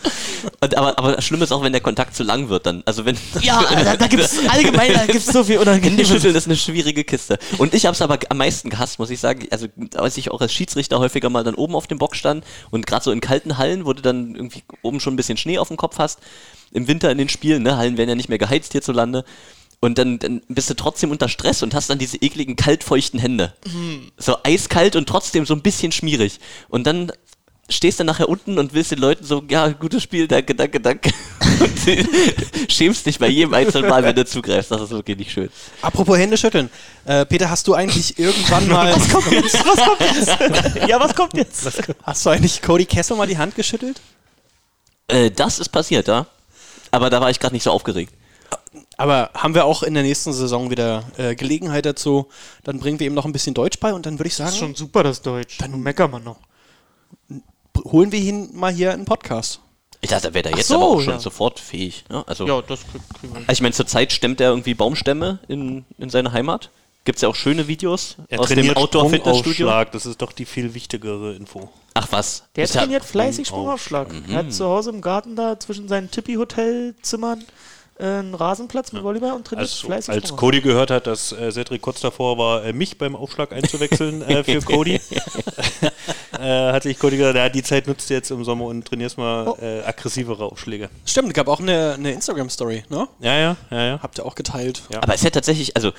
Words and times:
Und, 0.61 0.75
aber, 0.75 0.97
aber 0.97 1.13
das 1.13 1.25
Schlimme 1.25 1.43
ist 1.43 1.51
auch, 1.51 1.63
wenn 1.63 1.71
der 1.71 1.81
Kontakt 1.81 2.15
zu 2.15 2.23
lang 2.23 2.49
wird 2.49 2.65
dann. 2.65 2.83
Also 2.85 3.05
wenn 3.05 3.17
Ja, 3.41 3.61
da, 3.83 3.95
da 3.95 4.07
gibt 4.07 4.23
es 4.23 4.37
allgemein 4.49 4.93
da 4.93 5.05
gibt's 5.05 5.27
so 5.31 5.43
viel 5.43 5.57
Hände 5.57 5.71
Unangenehmes. 5.71 6.07
schütteln 6.07 6.35
ist 6.35 6.47
eine 6.47 6.55
schwierige 6.57 7.03
Kiste. 7.03 7.37
Und 7.57 7.73
ich 7.73 7.85
habe 7.85 7.93
es 7.95 8.01
aber 8.01 8.17
am 8.29 8.37
meisten 8.37 8.69
gehasst, 8.69 8.99
muss 8.99 9.09
ich 9.09 9.19
sagen. 9.19 9.47
Also 9.51 9.67
als 9.95 10.17
ich 10.17 10.31
auch 10.31 10.41
als 10.41 10.53
Schiedsrichter 10.53 10.99
häufiger 10.99 11.29
mal 11.29 11.43
dann 11.43 11.55
oben 11.55 11.75
auf 11.75 11.87
dem 11.87 11.97
Bock 11.97 12.15
stand 12.15 12.43
und 12.71 12.85
gerade 12.87 13.03
so 13.03 13.11
in 13.11 13.21
kalten 13.21 13.57
Hallen, 13.57 13.85
wo 13.85 13.93
du 13.93 14.01
irgendwie 14.35 14.63
oben 14.81 14.99
schon 14.99 15.13
ein 15.13 15.17
bisschen 15.17 15.37
Schnee 15.37 15.57
auf 15.57 15.67
dem 15.67 15.77
Kopf 15.77 15.97
hast, 15.97 16.19
im 16.71 16.87
Winter 16.87 17.11
in 17.11 17.17
den 17.17 17.29
Spielen, 17.29 17.63
ne, 17.63 17.77
Hallen 17.77 17.97
werden 17.97 18.09
ja 18.09 18.15
nicht 18.15 18.29
mehr 18.29 18.37
geheizt 18.37 18.71
hierzulande. 18.71 19.25
Und 19.81 19.97
dann, 19.97 20.19
dann 20.19 20.41
bist 20.49 20.69
du 20.69 20.73
trotzdem 20.73 21.09
unter 21.09 21.29
Stress 21.29 21.63
und 21.63 21.73
hast 21.73 21.89
dann 21.89 21.99
diese 21.99 22.17
ekligen, 22.17 22.57
kaltfeuchten 22.57 23.19
Hände. 23.19 23.53
So 24.17 24.35
eiskalt 24.43 24.97
und 24.97 25.07
trotzdem 25.07 25.45
so 25.45 25.53
ein 25.53 25.61
bisschen 25.61 25.93
schmierig. 25.93 26.39
Und 26.67 26.85
dann 26.85 27.13
stehst 27.69 27.99
du 27.99 28.03
nachher 28.03 28.27
unten 28.27 28.57
und 28.57 28.73
willst 28.73 28.91
den 28.91 28.99
Leuten 28.99 29.23
so, 29.23 29.43
ja, 29.49 29.69
gutes 29.69 30.03
Spiel, 30.03 30.27
danke, 30.27 30.55
danke, 30.55 30.79
danke. 30.79 31.11
Und 31.59 31.87
du 31.87 32.07
schämst 32.69 33.05
dich 33.05 33.19
bei 33.19 33.27
jedem 33.27 33.53
einzelnen 33.53 33.89
Mal, 33.89 34.01
wenn 34.03 34.15
du 34.15 34.25
zugreifst. 34.25 34.71
Das 34.71 34.81
ist 34.81 34.91
wirklich 34.91 35.17
nicht 35.17 35.31
schön. 35.31 35.49
Apropos 35.81 36.17
Hände 36.17 36.37
schütteln. 36.37 36.69
Äh, 37.05 37.25
Peter, 37.25 37.49
hast 37.49 37.67
du 37.67 37.73
eigentlich 37.73 38.17
irgendwann 38.19 38.67
mal. 38.69 38.95
Was 38.95 39.09
kommt 39.09 39.31
jetzt? 39.31 39.65
Was 39.65 39.85
kommt 39.85 39.99
jetzt? 39.99 40.87
ja, 40.87 40.99
was 40.99 41.15
kommt 41.15 41.33
jetzt? 41.33 41.67
hast 42.03 42.25
du 42.25 42.29
eigentlich 42.29 42.61
Cody 42.61 42.85
Kessel 42.85 43.17
mal 43.17 43.27
die 43.27 43.37
Hand 43.37 43.55
geschüttelt? 43.55 43.99
Äh, 45.09 45.31
das 45.31 45.59
ist 45.59 45.69
passiert, 45.69 46.07
ja. 46.07 46.27
Aber 46.91 47.09
da 47.09 47.19
war 47.19 47.29
ich 47.29 47.39
gerade 47.39 47.53
nicht 47.53 47.63
so 47.63 47.71
aufgeregt. 47.71 48.13
Aber 48.97 49.31
haben 49.33 49.55
wir 49.55 49.65
auch 49.65 49.83
in 49.83 49.93
der 49.93 50.03
nächsten 50.03 50.33
Saison 50.33 50.69
wieder 50.69 51.03
äh, 51.17 51.35
Gelegenheit 51.35 51.85
dazu. 51.85 52.27
Dann 52.63 52.79
bringen 52.79 52.99
wir 52.99 53.07
ihm 53.07 53.13
noch 53.13 53.25
ein 53.25 53.31
bisschen 53.31 53.53
Deutsch 53.53 53.79
bei 53.79 53.93
und 53.93 54.05
dann 54.05 54.19
würde 54.19 54.27
ich 54.27 54.35
sagen, 54.35 54.47
Das 54.47 54.55
ist 54.55 54.59
schon 54.59 54.75
super, 54.75 55.03
das 55.03 55.21
Deutsch. 55.21 55.57
Dann 55.57 55.79
meckern 55.81 56.11
wir 56.11 56.19
noch. 56.19 56.37
Holen 57.85 58.11
wir 58.11 58.19
ihn 58.19 58.49
mal 58.53 58.71
hier 58.71 58.91
in 58.93 59.01
den 59.01 59.05
Podcast. 59.05 59.59
Ich 60.01 60.09
dachte, 60.09 60.27
da 60.29 60.33
wäre 60.33 60.43
der 60.49 60.57
jetzt 60.57 60.67
so, 60.69 60.75
aber 60.75 60.85
auch 60.85 61.01
schon 61.01 61.13
ja. 61.15 61.19
sofort 61.19 61.59
fähig. 61.59 62.05
Ne? 62.09 62.23
Also, 62.25 62.47
Ja, 62.47 62.61
das 62.61 62.79
krieg- 62.87 63.01
kriegen 63.19 63.33
wir. 63.33 63.39
also 63.41 63.51
ich 63.51 63.61
meine, 63.61 63.73
zurzeit 63.73 64.13
stemmt 64.13 64.39
er 64.39 64.49
irgendwie 64.49 64.73
Baumstämme 64.73 65.39
in, 65.47 65.83
in 65.97 66.09
seine 66.09 66.31
Heimat. 66.31 66.69
Gibt 67.05 67.17
es 67.17 67.21
ja 67.21 67.29
auch 67.29 67.35
schöne 67.35 67.67
Videos 67.67 68.15
Er 68.27 68.39
aus 68.39 68.49
dem 68.49 68.69
Outdoor-Fitnessstudio. 68.75 69.53
Sprungaufschlag, 69.53 69.91
das 69.93 70.05
ist 70.05 70.21
doch 70.21 70.31
die 70.31 70.45
viel 70.45 70.73
wichtigere 70.73 71.33
Info. 71.33 71.69
Ach 71.95 72.07
was. 72.11 72.43
Der 72.55 72.63
Ist 72.65 72.75
ja- 72.75 72.81
trainiert 72.81 73.03
fleißig 73.03 73.47
Sprungaufschlag. 73.47 74.07
Sprungaufschlag. 74.07 74.35
Er 74.43 74.45
hat 74.47 74.53
zu 74.53 74.65
Hause 74.65 74.89
im 74.91 75.01
Garten 75.01 75.35
da 75.35 75.59
zwischen 75.59 75.87
seinen 75.87 76.11
Tippi-Hotelzimmern 76.11 77.43
äh, 77.99 78.03
einen 78.05 78.35
Rasenplatz 78.35 78.91
mit 78.93 79.03
Volleyball 79.03 79.33
und 79.33 79.45
trainiert 79.47 79.67
Als, 79.69 79.79
fleißig 79.79 80.13
als. 80.13 80.35
Cody 80.35 80.61
gehört 80.61 80.91
hat, 80.91 81.07
dass 81.07 81.31
äh, 81.31 81.51
Cedric 81.51 81.81
kurz 81.81 81.99
davor 81.99 82.37
war, 82.37 82.63
äh, 82.63 82.73
mich 82.73 82.97
beim 82.97 83.15
Aufschlag 83.15 83.51
einzuwechseln 83.53 84.21
äh, 84.21 84.43
für 84.43 84.61
Cody, 84.65 84.99
äh, 86.39 86.71
hat 86.71 86.83
sich 86.83 86.97
Cody 86.97 87.17
gesagt, 87.17 87.35
ja, 87.35 87.49
die 87.49 87.63
Zeit 87.63 87.87
nutzt 87.87 88.09
du 88.09 88.13
jetzt 88.13 88.31
im 88.31 88.43
Sommer 88.43 88.65
und 88.65 88.85
trainierst 88.85 89.17
mal 89.17 89.47
Oh. 89.47 89.57
äh, 89.61 89.81
aggressivere 89.83 90.45
Aufschläge. 90.45 90.89
Stimmt, 91.05 91.33
gab 91.33 91.47
auch 91.47 91.59
eine, 91.59 91.95
eine 91.97 92.11
Instagram-Story, 92.11 92.85
ne? 92.89 93.07
Ja, 93.19 93.37
ja, 93.37 93.57
ja, 93.69 93.85
ja. 93.85 93.99
Habt 94.01 94.17
ihr 94.19 94.25
auch 94.25 94.35
geteilt. 94.35 94.83
Ja. 94.91 95.01
Aber 95.03 95.13
es 95.13 95.21
ist 95.21 95.25
ja 95.25 95.29
tatsächlich, 95.31 95.75
also, 95.75 95.91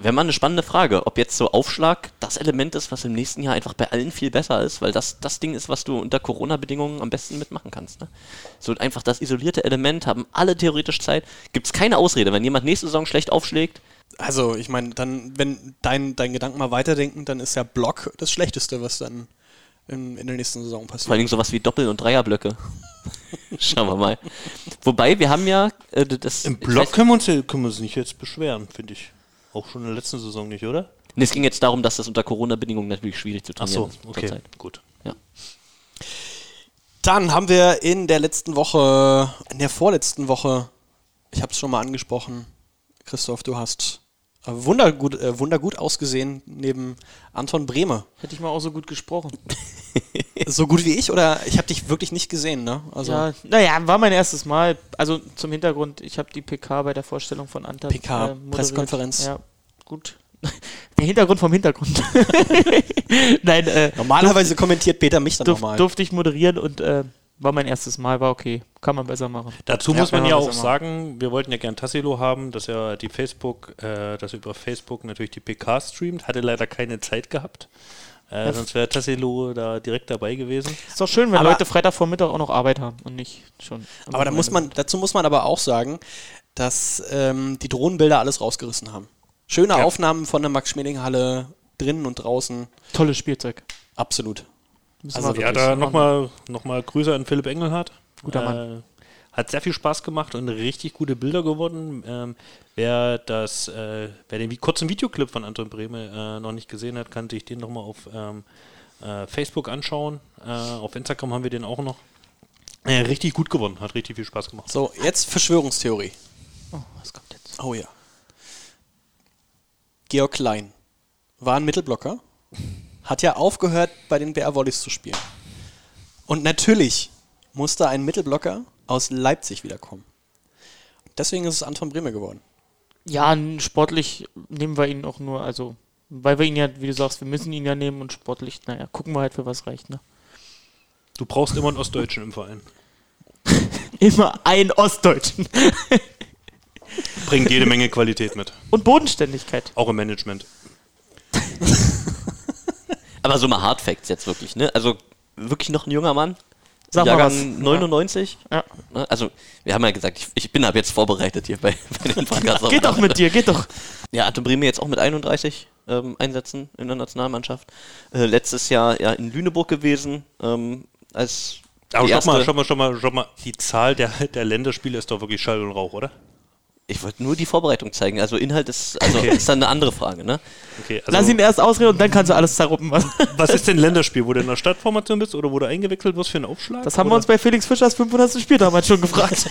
wäre 0.00 0.12
mal 0.14 0.22
eine 0.22 0.32
spannende 0.32 0.62
Frage, 0.62 1.06
ob 1.06 1.18
jetzt 1.18 1.36
so 1.36 1.52
Aufschlag 1.52 2.10
das 2.18 2.38
Element 2.38 2.74
ist, 2.74 2.90
was 2.90 3.04
im 3.04 3.12
nächsten 3.12 3.42
Jahr 3.42 3.54
einfach 3.54 3.74
bei 3.74 3.90
allen 3.90 4.10
viel 4.10 4.30
besser 4.30 4.62
ist, 4.62 4.80
weil 4.80 4.90
das 4.92 5.18
das 5.20 5.38
Ding 5.38 5.54
ist, 5.54 5.68
was 5.68 5.84
du 5.84 5.98
unter 5.98 6.18
Corona-Bedingungen 6.18 7.02
am 7.02 7.10
besten 7.10 7.38
mitmachen 7.38 7.70
kannst. 7.70 8.00
Ne? 8.00 8.08
So 8.58 8.74
einfach 8.76 9.02
das 9.02 9.20
isolierte 9.20 9.64
Element, 9.64 10.06
haben 10.06 10.26
alle 10.32 10.56
theoretisch 10.56 10.98
Zeit. 11.00 11.24
Gibt 11.52 11.66
es 11.66 11.72
keine 11.74 11.98
Ausrede, 11.98 12.32
wenn 12.32 12.42
jemand 12.44 12.64
nächste 12.64 12.86
Saison 12.86 13.04
schlecht 13.04 13.30
aufschlägt, 13.32 13.80
Also, 14.18 14.56
ich 14.56 14.70
meine, 14.70 14.90
dann, 14.94 15.34
wenn 15.36 15.74
dein, 15.82 16.16
dein 16.16 16.32
Gedanken 16.32 16.58
mal 16.58 16.70
weiterdenken, 16.70 17.26
dann 17.26 17.38
ist 17.40 17.54
ja 17.54 17.62
Block 17.62 18.12
das 18.16 18.30
Schlechteste, 18.30 18.80
was 18.80 18.96
dann 18.98 19.26
in, 19.88 20.16
in 20.16 20.26
der 20.26 20.36
nächsten 20.36 20.62
Saison 20.62 20.80
Vor 20.82 20.92
allen 20.92 20.98
passiert. 20.98 21.18
Dingen 21.18 21.28
sowas 21.28 21.52
wie 21.52 21.60
Doppel- 21.60 21.88
und 21.88 22.00
Dreierblöcke. 22.00 22.56
Schauen 23.58 23.86
wir 23.88 23.96
mal. 23.96 24.18
Wobei, 24.82 25.18
wir 25.18 25.28
haben 25.30 25.46
ja 25.46 25.70
äh, 25.92 26.04
das. 26.04 26.44
Im 26.44 26.58
Block 26.58 26.88
weiß- 26.88 26.92
können 26.92 27.08
wir, 27.08 27.14
uns, 27.14 27.26
können 27.26 27.62
wir 27.62 27.68
uns 27.68 27.78
nicht 27.80 27.94
jetzt 27.94 28.18
beschweren, 28.18 28.66
finde 28.68 28.94
ich. 28.94 29.12
Auch 29.52 29.66
schon 29.68 29.82
in 29.82 29.88
der 29.88 29.94
letzten 29.96 30.18
Saison 30.18 30.48
nicht, 30.48 30.64
oder? 30.64 30.90
Nee, 31.14 31.24
es 31.24 31.30
ging 31.30 31.44
jetzt 31.44 31.62
darum, 31.62 31.82
dass 31.82 31.96
das 31.96 32.08
unter 32.08 32.22
Corona-Bedingungen 32.22 32.88
natürlich 32.88 33.18
schwierig 33.18 33.44
zu 33.44 33.52
Ach 33.54 33.60
trainieren 33.64 33.82
so, 33.84 33.86
ist. 33.88 34.06
okay, 34.06 34.20
zurzeit. 34.28 34.58
gut. 34.58 34.82
Ja. 35.04 35.14
Dann 37.02 37.32
haben 37.32 37.48
wir 37.48 37.82
in 37.82 38.06
der 38.06 38.18
letzten 38.18 38.56
Woche, 38.56 39.32
in 39.50 39.58
der 39.58 39.68
vorletzten 39.70 40.28
Woche, 40.28 40.68
ich 41.30 41.40
habe 41.40 41.52
es 41.52 41.58
schon 41.58 41.70
mal 41.70 41.80
angesprochen, 41.80 42.44
Christoph, 43.04 43.42
du 43.44 43.56
hast 43.56 44.00
wundergut, 44.46 45.20
äh, 45.20 45.38
wundergut 45.38 45.78
ausgesehen 45.78 46.42
neben 46.46 46.96
Anton 47.32 47.66
Brehme. 47.66 48.04
Hätte 48.18 48.34
ich 48.34 48.40
mal 48.40 48.48
auch 48.48 48.60
so 48.60 48.70
gut 48.70 48.86
gesprochen. 48.86 49.30
So 50.48 50.66
gut 50.66 50.84
wie 50.84 50.94
ich 50.94 51.10
oder 51.10 51.40
ich 51.46 51.56
habe 51.56 51.66
dich 51.66 51.88
wirklich 51.88 52.12
nicht 52.12 52.28
gesehen, 52.28 52.62
ne? 52.62 52.82
Also 52.92 53.10
Ja, 53.12 53.32
naja, 53.44 53.78
war 53.86 53.96
mein 53.96 54.12
erstes 54.12 54.44
Mal. 54.44 54.76
Also 54.98 55.18
zum 55.34 55.50
Hintergrund, 55.50 56.02
ich 56.02 56.18
habe 56.18 56.28
die 56.32 56.42
PK 56.42 56.82
bei 56.82 56.92
der 56.92 57.02
Vorstellung 57.02 57.48
von 57.48 57.64
Anton. 57.64 57.90
PK, 57.90 58.28
moderiert. 58.28 58.50
Pressekonferenz. 58.50 59.24
Ja, 59.24 59.38
gut. 59.86 60.18
Der 60.98 61.06
Hintergrund 61.06 61.40
vom 61.40 61.52
Hintergrund. 61.52 62.02
Nein, 63.42 63.66
äh, 63.66 63.92
normalerweise 63.96 64.54
kommentiert 64.54 64.98
Peter 64.98 65.18
mich 65.20 65.38
dann 65.38 65.46
durf, 65.46 65.60
nochmal. 65.60 65.78
durfte 65.78 66.02
ich 66.02 66.12
moderieren 66.12 66.58
und 66.58 66.80
äh, 66.80 67.04
war 67.38 67.52
mein 67.52 67.66
erstes 67.66 67.98
Mal, 67.98 68.20
war 68.20 68.30
okay. 68.30 68.62
Kann 68.80 68.96
man 68.96 69.06
besser 69.06 69.28
machen. 69.28 69.52
Dazu 69.64 69.92
Ja, 69.92 70.00
muss 70.00 70.12
man 70.12 70.24
ja 70.24 70.36
man 70.38 70.48
auch 70.48 70.52
sagen, 70.52 71.20
wir 71.20 71.30
wollten 71.30 71.50
ja 71.52 71.58
gern 71.58 71.76
Tassilo 71.76 72.18
haben, 72.18 72.50
dass 72.50 72.68
er 72.68 72.96
die 72.96 73.08
Facebook, 73.08 73.74
äh, 73.82 74.16
dass 74.16 74.32
er 74.32 74.38
über 74.38 74.54
Facebook 74.54 75.04
natürlich 75.04 75.30
die 75.32 75.40
PK 75.40 75.80
streamt, 75.80 76.28
hatte 76.28 76.40
leider 76.40 76.66
keine 76.66 77.00
Zeit 77.00 77.28
gehabt. 77.30 77.68
Äh, 78.30 78.52
sonst 78.52 78.74
wäre 78.74 78.88
Tassilo 78.88 79.52
da 79.54 79.78
direkt 79.78 80.10
dabei 80.10 80.34
gewesen. 80.34 80.76
Ist 80.88 81.00
doch 81.00 81.06
schön, 81.06 81.30
wenn 81.30 81.38
Aber- 81.38 81.50
Leute 81.50 81.64
Freitagvormittag 81.64 82.26
auch 82.28 82.38
noch 82.38 82.50
Arbeit 82.50 82.80
haben 82.80 82.96
und 83.04 83.14
nicht 83.14 83.42
schon. 83.60 83.86
Aber 84.12 84.24
da 84.24 84.30
muss 84.32 84.50
man, 84.50 84.70
dazu 84.70 84.98
muss 84.98 85.14
man 85.14 85.24
aber 85.26 85.44
auch 85.44 85.58
sagen, 85.58 86.00
dass 86.54 87.02
ähm, 87.10 87.58
die 87.60 87.68
Drohnenbilder 87.68 88.18
alles 88.18 88.40
rausgerissen 88.40 88.92
haben. 88.92 89.08
Schöne 89.46 89.74
Ja. 89.78 89.84
Aufnahmen 89.84 90.26
von 90.26 90.42
der 90.42 90.48
Max-Schmeling-Halle 90.48 91.46
drinnen 91.78 92.04
und 92.06 92.14
draußen. 92.16 92.66
Tolles 92.94 93.16
Spielzeug. 93.16 93.62
Absolut. 93.94 94.44
Müssen 95.06 95.24
Also 95.24 95.40
Ja, 95.40 95.52
da 95.52 95.76
nochmal 95.76 96.30
noch 96.48 96.64
mal 96.64 96.82
Grüße 96.82 97.14
an 97.14 97.24
Philipp 97.24 97.46
Engelhardt. 97.46 97.92
Guter 98.22 98.42
Mann. 98.42 98.78
Äh, 98.78 98.82
hat 99.32 99.50
sehr 99.50 99.60
viel 99.60 99.72
Spaß 99.74 100.02
gemacht 100.02 100.34
und 100.34 100.48
richtig 100.48 100.94
gute 100.94 101.14
Bilder 101.14 101.42
geworden. 101.42 102.02
Ähm, 102.06 102.36
wer 102.74 103.18
das, 103.18 103.68
äh, 103.68 104.08
wer 104.28 104.38
den 104.38 104.60
kurzen 104.60 104.88
Videoclip 104.88 105.30
von 105.30 105.44
Anton 105.44 105.68
Brehme 105.68 106.36
äh, 106.38 106.40
noch 106.40 106.52
nicht 106.52 106.68
gesehen 106.68 106.96
hat, 106.96 107.10
kann 107.10 107.28
sich 107.28 107.44
den 107.44 107.58
nochmal 107.58 107.84
auf 107.84 108.08
ähm, 108.14 108.44
äh, 109.02 109.26
Facebook 109.26 109.68
anschauen. 109.68 110.20
Äh, 110.44 110.50
auf 110.50 110.96
Instagram 110.96 111.34
haben 111.34 111.42
wir 111.42 111.50
den 111.50 111.64
auch 111.64 111.78
noch. 111.78 111.96
Äh, 112.84 113.00
richtig 113.02 113.34
gut 113.34 113.50
geworden, 113.50 113.78
hat 113.80 113.94
richtig 113.94 114.16
viel 114.16 114.24
Spaß 114.24 114.48
gemacht. 114.50 114.70
So, 114.70 114.92
jetzt 115.02 115.28
Verschwörungstheorie. 115.28 116.12
Oh, 116.72 116.78
was 116.98 117.12
kommt 117.12 117.26
jetzt? 117.32 117.62
Oh 117.62 117.74
ja. 117.74 117.88
Georg 120.08 120.32
Klein 120.32 120.72
war 121.40 121.56
ein 121.56 121.64
Mittelblocker, 121.64 122.20
hat 123.06 123.22
ja 123.22 123.36
aufgehört, 123.36 123.90
bei 124.08 124.18
den 124.18 124.32
BR 124.32 124.54
Volleys 124.54 124.82
zu 124.82 124.90
spielen. 124.90 125.16
Und 126.26 126.42
natürlich 126.42 127.10
musste 127.52 127.88
ein 127.88 128.04
Mittelblocker 128.04 128.64
aus 128.86 129.10
Leipzig 129.10 129.64
wiederkommen. 129.64 130.04
Deswegen 131.16 131.46
ist 131.46 131.54
es 131.54 131.62
Anton 131.62 131.88
Bremer 131.88 132.12
geworden. 132.12 132.40
Ja, 133.08 133.36
sportlich 133.58 134.26
nehmen 134.48 134.76
wir 134.76 134.88
ihn 134.88 135.04
auch 135.04 135.20
nur, 135.20 135.40
also, 135.40 135.76
weil 136.10 136.38
wir 136.38 136.46
ihn 136.46 136.56
ja, 136.56 136.68
wie 136.80 136.88
du 136.88 136.92
sagst, 136.92 137.20
wir 137.20 137.28
müssen 137.28 137.52
ihn 137.52 137.64
ja 137.64 137.74
nehmen 137.74 138.00
und 138.00 138.12
sportlich, 138.12 138.60
naja, 138.66 138.88
gucken 138.90 139.14
wir 139.14 139.20
halt, 139.20 139.34
für 139.34 139.46
was 139.46 139.66
reicht, 139.66 139.88
ne? 139.88 140.00
Du 141.16 141.24
brauchst 141.24 141.56
immer 141.56 141.68
einen 141.68 141.78
Ostdeutschen 141.78 142.24
im 142.24 142.32
Verein. 142.32 142.60
Immer 144.00 144.44
einen 144.44 144.72
Ostdeutschen. 144.72 145.48
Bringt 147.26 147.50
jede 147.50 147.64
Menge 147.64 147.88
Qualität 147.88 148.36
mit. 148.36 148.52
Und 148.70 148.84
Bodenständigkeit. 148.84 149.72
Auch 149.76 149.88
im 149.88 149.96
Management. 149.96 150.44
Aber 153.30 153.38
so 153.38 153.48
mal 153.48 153.62
Hard 153.62 153.80
Facts 153.80 154.08
jetzt 154.08 154.26
wirklich, 154.26 154.56
ne? 154.56 154.74
Also 154.74 154.96
wirklich 155.36 155.68
noch 155.68 155.86
ein 155.86 155.90
junger 155.90 156.14
Mann. 156.14 156.36
Sag 156.90 157.04
mal 157.04 157.18
Jahrgang 157.18 157.56
was. 157.56 157.62
99. 157.62 158.38
Ja. 158.50 158.64
Ne? 158.92 159.10
Also, 159.10 159.30
wir 159.64 159.74
haben 159.74 159.84
ja 159.84 159.90
gesagt, 159.90 160.18
ich, 160.18 160.28
ich 160.34 160.52
bin 160.52 160.64
ab 160.64 160.74
jetzt 160.74 160.92
vorbereitet 160.92 161.46
hier 161.46 161.56
bei, 161.56 161.74
bei 162.02 162.12
den 162.12 162.24
Podcasts. 162.26 162.68
Geht 162.68 162.84
doch 162.84 162.98
mit 162.98 163.18
dir, 163.18 163.30
geht 163.30 163.48
doch. 163.48 163.66
Ja, 164.12 164.26
Anton 164.26 164.44
Brehme 164.44 164.66
jetzt 164.66 164.80
auch 164.80 164.86
mit 164.86 164.98
31 164.98 165.66
ähm, 165.88 166.16
Einsätzen 166.18 166.70
in 166.78 166.86
der 166.86 166.96
Nationalmannschaft. 166.96 167.68
Äh, 168.12 168.26
letztes 168.26 168.68
Jahr 168.68 169.00
ja 169.00 169.12
in 169.12 169.32
Lüneburg 169.32 169.68
gewesen. 169.68 170.24
Ähm, 170.40 170.84
als 171.12 171.56
Aber 171.92 172.06
die 172.06 172.12
schau 172.12 172.24
mal, 172.24 172.44
schau 172.44 172.52
mal, 172.52 172.64
schau 172.64 172.76
mal, 172.76 172.98
schau 173.00 173.10
mal, 173.10 173.26
die 173.44 173.52
Zahl 173.52 173.94
der, 173.94 174.08
der 174.34 174.44
Länderspiele 174.44 174.98
ist 174.98 175.10
doch 175.10 175.20
wirklich 175.20 175.40
Schall 175.40 175.62
und 175.62 175.72
Rauch, 175.72 175.92
oder? 175.92 176.12
Ich 176.88 177.02
wollte 177.02 177.20
nur 177.24 177.34
die 177.34 177.46
Vorbereitung 177.46 177.92
zeigen. 177.92 178.20
Also 178.20 178.36
Inhalt 178.36 178.68
ist, 178.68 179.02
also 179.02 179.18
Okay. 179.18 179.30
ist 179.36 179.48
dann 179.48 179.58
eine 179.60 179.66
andere 179.66 179.90
Frage, 179.90 180.22
ne? 180.22 180.38
Okay, 180.84 181.02
also 181.04 181.10
Lass 181.18 181.28
ihn 181.28 181.38
erst 181.40 181.60
ausreden 181.60 181.90
und 181.90 182.00
dann 182.00 182.12
kannst 182.12 182.30
du 182.30 182.34
alles 182.34 182.54
zerruppen. 182.54 182.92
Was. 182.92 183.04
was 183.36 183.50
ist 183.50 183.66
denn 183.66 183.76
Länderspiel? 183.78 184.24
Wo 184.24 184.32
du 184.32 184.40
in 184.40 184.46
der 184.46 184.54
Stadtformation 184.54 185.18
bist 185.18 185.34
oder 185.34 185.50
wo 185.50 185.58
du 185.58 185.66
eingewechselt 185.66 186.14
wirst 186.14 186.30
für 186.30 186.38
einen 186.38 186.44
Aufschlag? 186.44 186.84
Das 186.84 186.96
haben 186.96 187.08
wir 187.08 187.12
Oder- 187.12 187.16
uns 187.16 187.26
bei 187.26 187.38
Felix 187.38 187.66
Fischers 187.66 187.94
500. 187.94 188.40
Spiel 188.40 188.58
damals 188.58 188.86
schon 188.86 189.00
gefragt. 189.00 189.46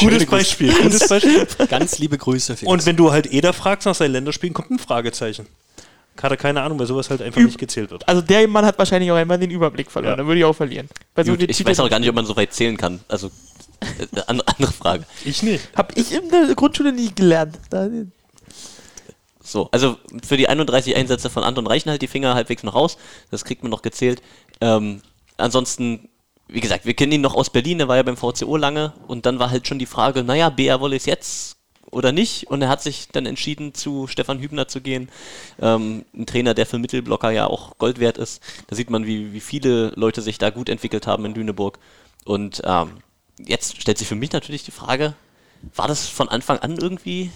Gutes 0.00 0.24
Beispiel. 0.26 0.72
Gutes 0.72 1.06
Beispiel. 1.06 1.46
Ganz 1.68 1.98
liebe 1.98 2.16
Grüße. 2.16 2.56
Felix. 2.56 2.72
Und 2.72 2.86
wenn 2.86 2.96
du 2.96 3.12
halt 3.12 3.26
Eder 3.30 3.52
fragst 3.52 3.84
nach 3.84 3.94
seinen 3.94 4.12
Länderspielen, 4.12 4.54
kommt 4.54 4.70
ein 4.70 4.78
Fragezeichen. 4.78 5.46
Hat 6.22 6.30
er 6.30 6.38
keine 6.38 6.62
Ahnung, 6.62 6.78
weil 6.78 6.86
sowas 6.86 7.10
halt 7.10 7.20
einfach 7.20 7.42
Üb- 7.42 7.44
nicht 7.46 7.58
gezählt 7.58 7.90
wird. 7.90 8.08
Also 8.08 8.22
der 8.22 8.48
Mann 8.48 8.64
hat 8.64 8.78
wahrscheinlich 8.78 9.10
auch 9.12 9.16
einmal 9.16 9.38
den 9.38 9.50
Überblick 9.50 9.90
verloren. 9.90 10.12
Ja. 10.12 10.16
Dann 10.16 10.26
würde 10.26 10.38
ich 10.38 10.44
auch 10.46 10.56
verlieren. 10.56 10.88
Gut, 11.14 11.42
ich 11.42 11.56
Titeln- 11.58 11.66
weiß 11.68 11.80
auch 11.80 11.90
gar 11.90 11.98
nicht, 11.98 12.08
ob 12.08 12.14
man 12.14 12.24
so 12.24 12.34
weit 12.36 12.54
zählen 12.54 12.78
kann. 12.78 13.00
Also, 13.06 13.30
äh, 14.14 14.20
an- 14.26 14.40
andere 14.42 14.72
Frage. 14.72 15.04
Ich 15.24 15.42
nicht. 15.42 15.68
Hab 15.76 15.96
ich 15.96 16.12
in 16.12 16.28
der 16.30 16.54
Grundschule 16.54 16.92
nie 16.92 17.14
gelernt. 17.14 17.58
So, 19.42 19.68
also 19.70 19.96
für 20.26 20.36
die 20.36 20.48
31 20.48 20.96
Einsätze 20.96 21.30
von 21.30 21.44
Anton 21.44 21.66
reichen 21.66 21.90
halt 21.90 22.02
die 22.02 22.08
Finger 22.08 22.34
halbwegs 22.34 22.62
noch 22.62 22.74
raus. 22.74 22.98
Das 23.30 23.44
kriegt 23.44 23.62
man 23.62 23.70
noch 23.70 23.82
gezählt. 23.82 24.20
Ähm, 24.60 25.02
ansonsten, 25.36 26.08
wie 26.48 26.60
gesagt, 26.60 26.84
wir 26.84 26.94
kennen 26.94 27.12
ihn 27.12 27.20
noch 27.20 27.34
aus 27.34 27.50
Berlin, 27.50 27.78
der 27.78 27.88
war 27.88 27.96
ja 27.96 28.02
beim 28.02 28.16
VCO 28.16 28.56
lange 28.56 28.92
und 29.06 29.24
dann 29.26 29.38
war 29.38 29.50
halt 29.50 29.68
schon 29.68 29.78
die 29.78 29.86
Frage, 29.86 30.24
naja, 30.24 30.48
BR 30.50 30.80
Wolle 30.80 30.96
es 30.96 31.06
jetzt 31.06 31.56
oder 31.92 32.10
nicht? 32.10 32.48
Und 32.50 32.62
er 32.62 32.68
hat 32.68 32.82
sich 32.82 33.08
dann 33.12 33.26
entschieden, 33.26 33.72
zu 33.72 34.08
Stefan 34.08 34.40
Hübner 34.40 34.66
zu 34.66 34.80
gehen. 34.80 35.08
Ähm, 35.60 36.04
ein 36.14 36.26
Trainer, 36.26 36.52
der 36.54 36.66
für 36.66 36.78
Mittelblocker 36.78 37.30
ja 37.30 37.46
auch 37.46 37.78
Gold 37.78 38.00
wert 38.00 38.18
ist. 38.18 38.42
Da 38.66 38.74
sieht 38.74 38.90
man, 38.90 39.06
wie, 39.06 39.32
wie 39.32 39.40
viele 39.40 39.92
Leute 39.94 40.22
sich 40.22 40.38
da 40.38 40.50
gut 40.50 40.68
entwickelt 40.68 41.06
haben 41.06 41.24
in 41.24 41.34
Lüneburg. 41.34 41.78
Und 42.24 42.62
ähm, 42.64 42.90
jetzt 43.38 43.80
stellt 43.80 43.98
sich 43.98 44.08
für 44.08 44.14
mich 44.14 44.32
natürlich 44.32 44.64
die 44.64 44.70
Frage, 44.70 45.14
war 45.74 45.88
das 45.88 46.06
von 46.08 46.28
Anfang 46.28 46.58
an 46.58 46.76
irgendwie 46.76 47.30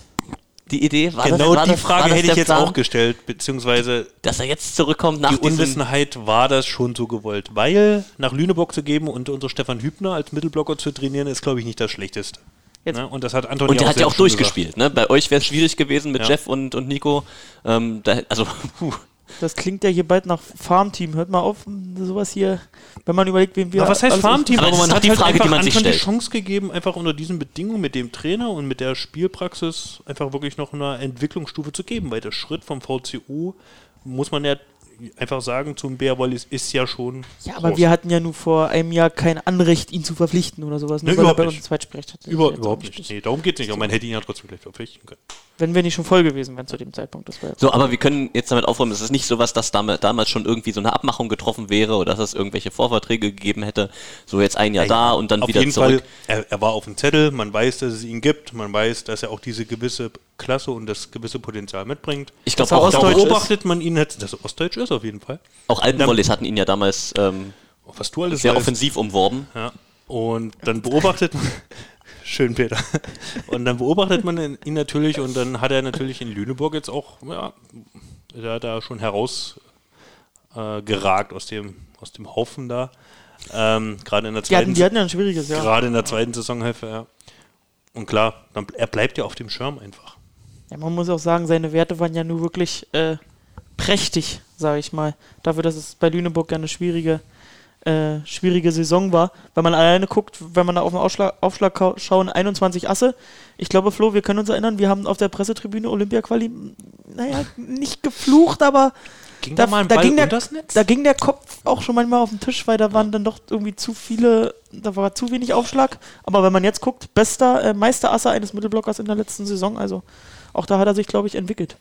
die 0.70 0.84
Idee? 0.84 1.12
War 1.14 1.24
genau 1.28 1.54
das, 1.54 1.56
war 1.56 1.64
die 1.64 1.70
das, 1.72 1.80
Frage 1.80 2.14
hätte 2.14 2.28
ich 2.30 2.36
jetzt 2.36 2.46
Plan? 2.46 2.62
auch 2.68 2.72
gestellt, 2.72 3.26
beziehungsweise 3.26 4.06
dass 4.22 4.38
er 4.38 4.46
jetzt 4.46 4.76
zurückkommt 4.76 5.20
nach 5.20 5.30
die 5.30 5.38
Unwissenheit 5.38 6.26
war 6.26 6.48
das 6.48 6.66
schon 6.66 6.94
so 6.94 7.06
gewollt. 7.06 7.50
Weil 7.54 8.04
nach 8.18 8.32
Lüneburg 8.32 8.72
zu 8.72 8.82
geben 8.82 9.08
und 9.08 9.28
unter 9.28 9.48
Stefan 9.48 9.80
Hübner 9.80 10.12
als 10.12 10.32
Mittelblocker 10.32 10.78
zu 10.78 10.92
trainieren, 10.92 11.26
ist, 11.26 11.42
glaube 11.42 11.58
ich, 11.60 11.66
nicht 11.66 11.80
das 11.80 11.90
Schlechteste. 11.90 12.40
Jetzt- 12.84 12.96
Ne? 12.96 13.06
Und 13.06 13.24
das 13.24 13.34
hat 13.34 13.44
Anton 13.46 13.68
und 13.68 13.78
der 13.80 13.88
hat 13.88 14.00
ja 14.00 14.06
auch 14.06 14.14
durchgespielt. 14.14 14.78
Ne? 14.78 14.88
Bei 14.88 15.10
euch 15.10 15.30
wäre 15.30 15.40
es 15.40 15.46
schwierig 15.46 15.76
gewesen 15.76 16.12
mit 16.12 16.22
Ja. 16.22 16.28
Jeff 16.28 16.46
und, 16.46 16.74
und 16.74 16.88
Nico. 16.88 17.24
Ähm, 17.64 18.00
da, 18.04 18.20
also, 18.30 18.46
puh. 18.78 18.94
Das 19.40 19.54
klingt 19.54 19.84
ja 19.84 19.90
hier 19.90 20.06
bald 20.06 20.26
nach 20.26 20.40
Farmteam. 20.40 21.14
Hört 21.14 21.30
mal 21.30 21.40
auf, 21.40 21.66
sowas 21.96 22.30
hier, 22.30 22.60
wenn 23.04 23.14
man 23.16 23.28
überlegt, 23.28 23.56
wen 23.56 23.72
wir. 23.72 23.82
Na, 23.82 23.88
was 23.88 24.02
heißt 24.02 24.18
Farmteam? 24.18 24.58
Aber 24.58 24.68
Aber, 24.68 24.78
man 24.78 24.92
hat 24.92 25.04
die 25.04 25.10
halt 25.10 25.18
Frage, 25.18 25.38
die 25.38 25.48
man 25.48 25.62
sich 25.62 25.76
Anton 25.76 25.90
die 25.90 25.96
stellt. 25.98 26.04
Chance 26.04 26.30
gegeben, 26.30 26.70
einfach 26.72 26.96
unter 26.96 27.12
diesen 27.12 27.38
Bedingungen 27.38 27.80
mit 27.80 27.94
dem 27.94 28.12
Trainer 28.12 28.50
und 28.50 28.66
mit 28.66 28.80
der 28.80 28.94
Spielpraxis 28.94 30.02
einfach 30.06 30.32
wirklich 30.32 30.56
noch 30.56 30.72
eine 30.72 30.98
Entwicklungsstufe 30.98 31.72
zu 31.72 31.84
geben, 31.84 32.10
weil 32.10 32.20
der 32.20 32.32
Schritt 32.32 32.64
vom 32.64 32.80
VCU, 32.80 33.54
muss 34.04 34.30
man 34.30 34.44
ja 34.44 34.56
einfach 35.16 35.40
sagen, 35.42 35.76
zum 35.76 35.96
Bär 35.96 36.18
Wallis 36.18 36.46
ist 36.50 36.72
ja 36.72 36.86
schon 36.86 37.24
Ja, 37.44 37.56
aber 37.56 37.70
groß. 37.70 37.78
wir 37.78 37.90
hatten 37.90 38.10
ja 38.10 38.20
nur 38.20 38.34
vor 38.34 38.68
einem 38.68 38.92
Jahr 38.92 39.10
kein 39.10 39.38
Anrecht, 39.38 39.92
ihn 39.92 40.04
zu 40.04 40.14
verpflichten 40.14 40.64
oder 40.64 40.78
sowas. 40.78 41.02
Nur 41.02 41.12
Nee, 41.12 41.16
weil 41.16 41.18
er 41.18 41.22
überhaupt 41.22 41.36
bei 41.38 41.46
nicht. 41.46 41.56
uns 41.56 41.66
Zweitsprecht 41.66 42.12
hatte. 42.12 42.30
Über, 42.30 42.50
überhaupt 42.52 42.82
nicht. 42.84 43.10
Nee, 43.10 43.20
darum 43.20 43.42
geht 43.42 43.56
es 43.56 43.60
nicht. 43.60 43.70
Aber 43.70 43.78
man 43.78 43.90
hätte 43.90 44.06
ihn 44.06 44.12
ja 44.12 44.20
trotzdem 44.20 44.48
gleich 44.48 44.60
verpflichten 44.60 45.06
können. 45.06 45.20
Wenn 45.58 45.74
wir 45.74 45.82
nicht 45.82 45.92
schon 45.94 46.06
voll 46.06 46.22
gewesen 46.22 46.56
wären 46.56 46.66
zu 46.66 46.78
dem 46.78 46.92
Zeitpunkt. 46.92 47.28
Das 47.28 47.42
wäre 47.42 47.52
so, 47.58 47.70
aber 47.70 47.90
wir 47.90 47.98
können 47.98 48.30
jetzt 48.32 48.50
damit 48.50 48.64
aufräumen, 48.64 48.92
es 48.92 49.02
ist 49.02 49.10
nicht 49.10 49.26
so 49.26 49.38
was, 49.38 49.52
dass 49.52 49.70
damals, 49.70 50.28
schon 50.30 50.46
irgendwie 50.46 50.72
so 50.72 50.80
eine 50.80 50.92
Abmachung 50.94 51.28
getroffen 51.28 51.68
wäre 51.68 51.96
oder 51.96 52.12
dass 52.14 52.18
es 52.20 52.34
irgendwelche 52.34 52.70
Vorverträge 52.70 53.30
gegeben 53.30 53.62
hätte. 53.62 53.90
So 54.24 54.40
jetzt 54.40 54.56
ein 54.56 54.72
Jahr 54.72 54.86
da 54.86 55.12
und 55.12 55.30
dann 55.30 55.42
auf 55.42 55.48
wieder 55.48 55.60
jeden 55.60 55.72
zurück. 55.72 56.02
Fall, 56.26 56.36
er, 56.38 56.50
er 56.50 56.60
war 56.62 56.72
auf 56.72 56.84
dem 56.84 56.96
Zettel, 56.96 57.30
man 57.30 57.52
weiß, 57.52 57.78
dass 57.78 57.92
es 57.92 58.04
ihn 58.04 58.22
gibt, 58.22 58.54
man 58.54 58.72
weiß, 58.72 59.04
dass 59.04 59.22
er 59.22 59.30
auch 59.30 59.40
diese 59.40 59.66
gewisse 59.66 60.10
Klasse 60.38 60.70
und 60.70 60.86
das 60.86 61.10
gewisse 61.10 61.38
Potenzial 61.38 61.84
mitbringt. 61.84 62.32
Ich 62.46 62.56
glaube 62.56 62.70
Dass 62.70 62.94
er 62.94 62.98
auch, 63.00 63.10
Da 63.10 63.10
beobachtet 63.12 63.66
man 63.66 63.82
ihn 63.82 63.98
jetzt, 63.98 64.22
dass 64.22 64.32
er 64.32 64.42
Ostdeutsch 64.42 64.78
ist, 64.78 64.89
auf 64.90 65.04
jeden 65.04 65.20
Fall. 65.20 65.40
auch 65.68 65.80
Alpenvolleys 65.80 66.28
hatten 66.28 66.44
ihn 66.44 66.56
ja 66.56 66.64
damals 66.64 67.12
ähm, 67.18 67.52
Was 67.96 68.10
du 68.10 68.24
alles 68.24 68.42
sehr 68.42 68.52
weißt. 68.52 68.60
offensiv 68.60 68.96
umworben. 68.96 69.46
Ja. 69.54 69.72
Und 70.06 70.56
dann 70.64 70.82
beobachtet 70.82 71.34
man. 71.34 71.46
Schön, 72.24 72.54
Peter. 72.54 72.76
Und 73.48 73.64
dann 73.64 73.78
beobachtet 73.78 74.24
man 74.24 74.58
ihn 74.64 74.74
natürlich 74.74 75.18
und 75.18 75.36
dann 75.36 75.60
hat 75.60 75.72
er 75.72 75.82
natürlich 75.82 76.20
in 76.20 76.32
Lüneburg 76.32 76.74
jetzt 76.74 76.88
auch, 76.88 77.18
ja, 77.22 77.52
da, 78.34 78.58
da 78.60 78.80
schon 78.82 79.00
heraus 79.00 79.58
äh, 80.54 80.82
aus 81.32 81.46
dem, 81.46 81.74
aus 82.00 82.12
dem 82.12 82.34
Haufen 82.34 82.68
da. 82.68 82.90
Ähm, 83.52 83.96
Gerade 84.04 84.28
in 84.28 84.34
der 84.34 84.42
Die 84.42 84.54
hatten, 84.54 84.64
zweiten 84.66 84.74
die 84.74 84.84
hatten 84.84 84.96
ja 84.96 85.02
ein 85.02 85.08
schwieriges 85.08 85.48
Jahr. 85.48 85.62
Gerade 85.62 85.86
in 85.88 85.92
der 85.92 86.04
zweiten 86.04 86.32
Saisonhälfte, 86.32 86.86
ja. 86.86 87.06
Und 87.94 88.06
klar, 88.06 88.44
dann, 88.52 88.66
er 88.74 88.86
bleibt 88.86 89.18
ja 89.18 89.24
auf 89.24 89.34
dem 89.34 89.50
Schirm 89.50 89.78
einfach. 89.78 90.16
Ja, 90.70 90.76
man 90.76 90.94
muss 90.94 91.08
auch 91.08 91.18
sagen, 91.18 91.46
seine 91.46 91.72
Werte 91.72 91.98
waren 91.98 92.14
ja 92.14 92.22
nur 92.22 92.40
wirklich 92.42 92.86
äh, 92.92 93.16
prächtig, 93.80 94.40
sage 94.56 94.78
ich 94.78 94.92
mal. 94.92 95.14
Dafür, 95.42 95.62
dass 95.62 95.74
es 95.74 95.94
bei 95.94 96.10
Lüneburg 96.10 96.50
ja 96.50 96.58
eine 96.58 96.68
schwierige, 96.68 97.20
äh, 97.84 98.18
schwierige 98.24 98.72
Saison 98.72 99.12
war. 99.12 99.32
Wenn 99.54 99.64
man 99.64 99.74
alleine 99.74 100.06
guckt, 100.06 100.36
wenn 100.54 100.66
man 100.66 100.74
da 100.74 100.82
auf 100.82 100.92
den 100.92 100.98
Aufschlag, 100.98 101.34
Aufschlag 101.40 101.94
schauen, 101.96 102.28
21 102.28 102.90
Asse. 102.90 103.14
Ich 103.56 103.70
glaube, 103.70 103.90
Flo, 103.90 104.12
wir 104.12 104.20
können 104.20 104.38
uns 104.38 104.50
erinnern, 104.50 104.78
wir 104.78 104.90
haben 104.90 105.06
auf 105.06 105.16
der 105.16 105.28
Pressetribüne 105.28 105.88
Olympia-Quali, 105.88 106.50
naja, 107.14 107.44
nicht 107.56 108.02
geflucht, 108.02 108.62
aber 108.62 108.92
Ging 109.40 109.56
da, 109.56 109.66
da, 109.66 109.84
da, 109.84 110.02
ging 110.02 110.16
der, 110.16 110.28
da 110.74 110.82
ging 110.82 111.02
der 111.02 111.14
Kopf 111.14 111.60
auch 111.64 111.80
schon 111.80 111.94
manchmal 111.94 112.20
auf 112.20 112.28
den 112.28 112.40
Tisch, 112.40 112.66
weil 112.66 112.76
da 112.76 112.92
waren 112.92 113.10
dann 113.10 113.24
doch 113.24 113.38
irgendwie 113.48 113.74
zu 113.74 113.94
viele, 113.94 114.54
da 114.70 114.94
war 114.96 115.14
zu 115.14 115.30
wenig 115.30 115.54
Aufschlag. 115.54 115.98
Aber 116.24 116.42
wenn 116.42 116.52
man 116.52 116.62
jetzt 116.62 116.82
guckt, 116.82 117.14
bester 117.14 117.62
äh, 117.62 117.72
Meisterasser 117.72 118.32
eines 118.32 118.52
Mittelblockers 118.52 118.98
in 118.98 119.06
der 119.06 119.14
letzten 119.14 119.46
Saison, 119.46 119.78
also 119.78 120.02
auch 120.52 120.66
da 120.66 120.78
hat 120.78 120.86
er 120.86 120.94
sich, 120.94 121.06
glaube 121.06 121.26
ich, 121.26 121.36
entwickelt. 121.36 121.78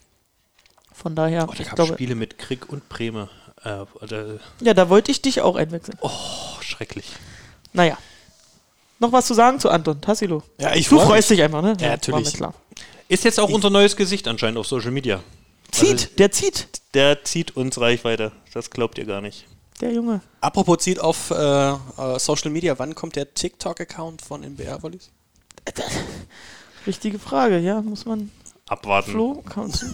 Von 1.02 1.16
daher, 1.16 1.48
oh, 1.50 1.54
da 1.54 1.60
ich 1.62 1.68
gab 1.68 1.76
glaube, 1.76 1.94
Spiele 1.94 2.16
mit 2.16 2.38
Krieg 2.38 2.68
und 2.70 2.90
Breme. 2.90 3.30
Äh, 3.64 3.86
oder, 4.02 4.40
ja, 4.62 4.74
da 4.74 4.90
wollte 4.90 5.12
ich 5.12 5.22
dich 5.22 5.42
auch 5.42 5.56
einwechseln. 5.56 5.98
oh, 6.02 6.10
schrecklich. 6.62 7.06
Naja. 7.74 7.98
Noch 9.00 9.12
was 9.14 9.28
zu 9.28 9.34
sagen 9.34 9.60
zu 9.60 9.70
Anton, 9.70 10.02
Tassilo? 10.02 10.44
Ja, 10.60 10.76
ich 10.76 10.90
Du 10.90 10.98
freu 10.98 11.06
freust 11.06 11.30
dich 11.30 11.42
einfach, 11.42 11.62
ne? 11.62 11.76
Ja, 11.80 11.90
natürlich. 11.92 12.26
war 12.26 12.32
mir 12.32 12.38
klar. 12.38 12.54
Ist 13.08 13.24
jetzt 13.24 13.40
auch 13.40 13.50
unser 13.50 13.70
neues 13.70 13.96
Gesicht 13.96 14.28
anscheinend 14.28 14.58
auf 14.60 14.68
Social 14.68 14.92
Media. 14.92 15.22
Zieht, 15.72 15.90
Also- 15.92 16.08
der 16.18 16.32
zieht, 16.32 16.68
Der 16.94 17.24
zieht 17.24 17.56
uns 17.56 17.80
Reichweite. 17.80 18.32
Das 18.54 18.70
glaubt 18.72 18.98
ihr 18.98 19.06
gar 19.06 19.22
nicht. 19.22 19.46
der 19.80 19.94
Junge. 19.94 20.20
Apropos 20.42 20.80
zieht 20.80 21.00
auf 21.00 21.32
äh, 21.32 21.36
äh, 21.72 22.20
Social 22.20 22.50
Media, 22.52 22.78
wann 22.78 22.94
kommt 22.96 23.16
der 23.16 23.34
TikTok-Account 23.34 24.22
von 24.22 24.44
NBR 24.44 24.84
Volleys? 24.84 25.10
Richtige 26.88 27.20
Frage, 27.20 27.60
ja, 27.60 27.82
muss 27.82 28.06
man. 28.06 28.32
Abwarten. 28.68 29.12
Flo, 29.12 29.44
kannst 29.48 29.84
du- 29.84 29.88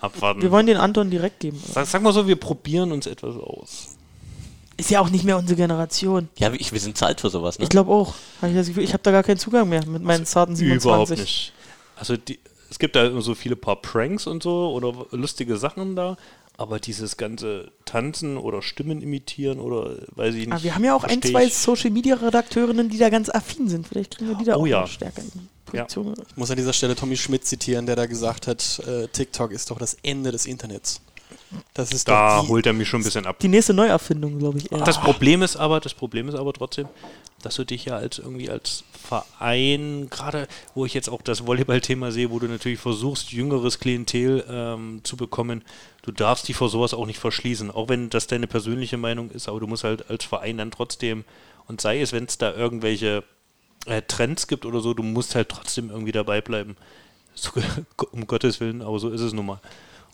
Abwarten. 0.00 0.42
wir 0.42 0.50
wollen 0.50 0.66
den 0.66 0.76
Anton 0.76 1.10
direkt 1.10 1.40
geben. 1.40 1.62
sag, 1.72 1.86
sag 1.86 2.02
mal 2.02 2.12
so, 2.12 2.26
wir 2.26 2.36
probieren 2.36 2.92
uns 2.92 3.06
etwas 3.06 3.36
aus. 3.36 3.96
Ist 4.76 4.90
ja 4.90 5.00
auch 5.00 5.10
nicht 5.10 5.24
mehr 5.24 5.36
unsere 5.36 5.56
Generation. 5.56 6.30
Ja, 6.38 6.52
ich, 6.52 6.72
wir 6.72 6.80
sind 6.80 6.96
zu 6.96 7.04
alt 7.04 7.20
für 7.20 7.28
sowas. 7.28 7.58
Ne? 7.58 7.64
Ich 7.64 7.68
glaube 7.68 7.90
auch. 7.90 8.14
Hab 8.40 8.48
ich 8.48 8.56
das 8.56 8.68
Gefühl, 8.68 8.82
ich 8.82 8.94
habe 8.94 9.02
da 9.02 9.10
gar 9.10 9.22
keinen 9.22 9.36
Zugang 9.36 9.68
mehr 9.68 9.84
mit 9.86 10.02
meinen 10.02 10.24
zarten 10.24 10.56
27. 10.56 10.84
Überhaupt 10.84 11.10
nicht. 11.10 11.52
Also 11.96 12.16
die, 12.16 12.38
es 12.70 12.78
gibt 12.78 12.96
da 12.96 13.06
immer 13.06 13.20
so 13.20 13.34
viele 13.34 13.56
paar 13.56 13.76
Pranks 13.76 14.26
und 14.26 14.42
so 14.42 14.72
oder 14.72 15.06
lustige 15.10 15.58
Sachen 15.58 15.96
da, 15.96 16.16
aber 16.60 16.78
dieses 16.78 17.16
ganze 17.16 17.72
Tanzen 17.86 18.36
oder 18.36 18.60
Stimmen 18.60 19.00
imitieren 19.00 19.58
oder 19.58 19.96
weiß 20.14 20.34
ich 20.34 20.40
nicht. 20.46 20.48
Aber 20.52 20.60
Ah, 20.60 20.62
wir 20.62 20.74
haben 20.74 20.84
ja 20.84 20.94
auch 20.94 21.04
ein, 21.04 21.22
zwei 21.22 21.46
ich. 21.46 21.54
Social 21.56 21.90
Media 21.90 22.16
Redakteurinnen, 22.16 22.90
die 22.90 22.98
da 22.98 23.08
ganz 23.08 23.30
affin 23.30 23.68
sind. 23.68 23.88
Vielleicht 23.88 24.18
kriegen 24.18 24.28
wir 24.30 24.36
die 24.36 24.44
da 24.44 24.56
Oh 24.56 24.60
auch 24.62 24.66
ja. 24.66 24.86
stärker 24.86 25.22
in 25.22 25.30
die 25.34 25.40
Position. 25.64 26.14
Ich 26.28 26.36
muss 26.36 26.50
an 26.50 26.56
dieser 26.58 26.74
Stelle 26.74 26.94
Tommy 26.96 27.16
Schmidt 27.16 27.46
zitieren, 27.46 27.86
der 27.86 27.96
da 27.96 28.04
gesagt 28.04 28.46
hat, 28.46 28.82
äh, 28.86 29.08
TikTok 29.08 29.52
ist 29.52 29.70
doch 29.70 29.78
das 29.78 29.96
Ende 30.02 30.32
des 30.32 30.44
Internets. 30.44 31.00
Das 31.74 31.92
ist 31.92 32.08
Da 32.08 32.36
doch 32.36 32.44
die, 32.44 32.48
holt 32.48 32.66
er 32.66 32.72
mich 32.72 32.88
schon 32.88 33.00
ein 33.00 33.04
bisschen 33.04 33.26
ab. 33.26 33.38
Die 33.40 33.48
nächste 33.48 33.74
Neuerfindung, 33.74 34.38
glaube 34.38 34.58
ich. 34.58 34.70
Eher. 34.70 34.78
Das 34.84 35.00
Problem 35.00 35.42
ist 35.42 35.56
aber, 35.56 35.80
das 35.80 35.94
Problem 35.94 36.28
ist 36.28 36.34
aber 36.34 36.52
trotzdem, 36.52 36.88
dass 37.42 37.56
du 37.56 37.64
dich 37.64 37.86
ja 37.86 37.96
als 37.96 38.18
irgendwie 38.18 38.50
als 38.50 38.84
Verein, 38.92 40.08
gerade 40.10 40.46
wo 40.74 40.84
ich 40.84 40.94
jetzt 40.94 41.08
auch 41.08 41.22
das 41.22 41.46
Volleyball-Thema 41.46 42.12
sehe, 42.12 42.30
wo 42.30 42.38
du 42.38 42.46
natürlich 42.46 42.78
versuchst, 42.78 43.32
jüngeres 43.32 43.78
Klientel 43.80 44.44
ähm, 44.48 45.00
zu 45.02 45.16
bekommen, 45.16 45.64
du 46.02 46.12
darfst 46.12 46.48
dich 46.48 46.56
vor 46.56 46.68
sowas 46.68 46.94
auch 46.94 47.06
nicht 47.06 47.18
verschließen. 47.18 47.70
Auch 47.70 47.88
wenn 47.88 48.10
das 48.10 48.26
deine 48.26 48.46
persönliche 48.46 48.96
Meinung 48.96 49.30
ist, 49.30 49.48
aber 49.48 49.60
du 49.60 49.66
musst 49.66 49.84
halt 49.84 50.08
als 50.10 50.24
Verein 50.24 50.58
dann 50.58 50.70
trotzdem, 50.70 51.24
und 51.66 51.80
sei 51.80 52.00
es, 52.00 52.12
wenn 52.12 52.24
es 52.24 52.38
da 52.38 52.52
irgendwelche 52.52 53.24
äh, 53.86 54.02
Trends 54.02 54.46
gibt 54.46 54.66
oder 54.66 54.80
so, 54.80 54.94
du 54.94 55.02
musst 55.02 55.34
halt 55.34 55.48
trotzdem 55.48 55.90
irgendwie 55.90 56.12
dabei 56.12 56.40
bleiben. 56.40 56.76
So, 57.32 57.52
um 58.10 58.26
Gottes 58.26 58.58
Willen, 58.58 58.82
aber 58.82 58.98
so 58.98 59.08
ist 59.08 59.20
es 59.20 59.32
nun 59.32 59.46
mal. 59.46 59.60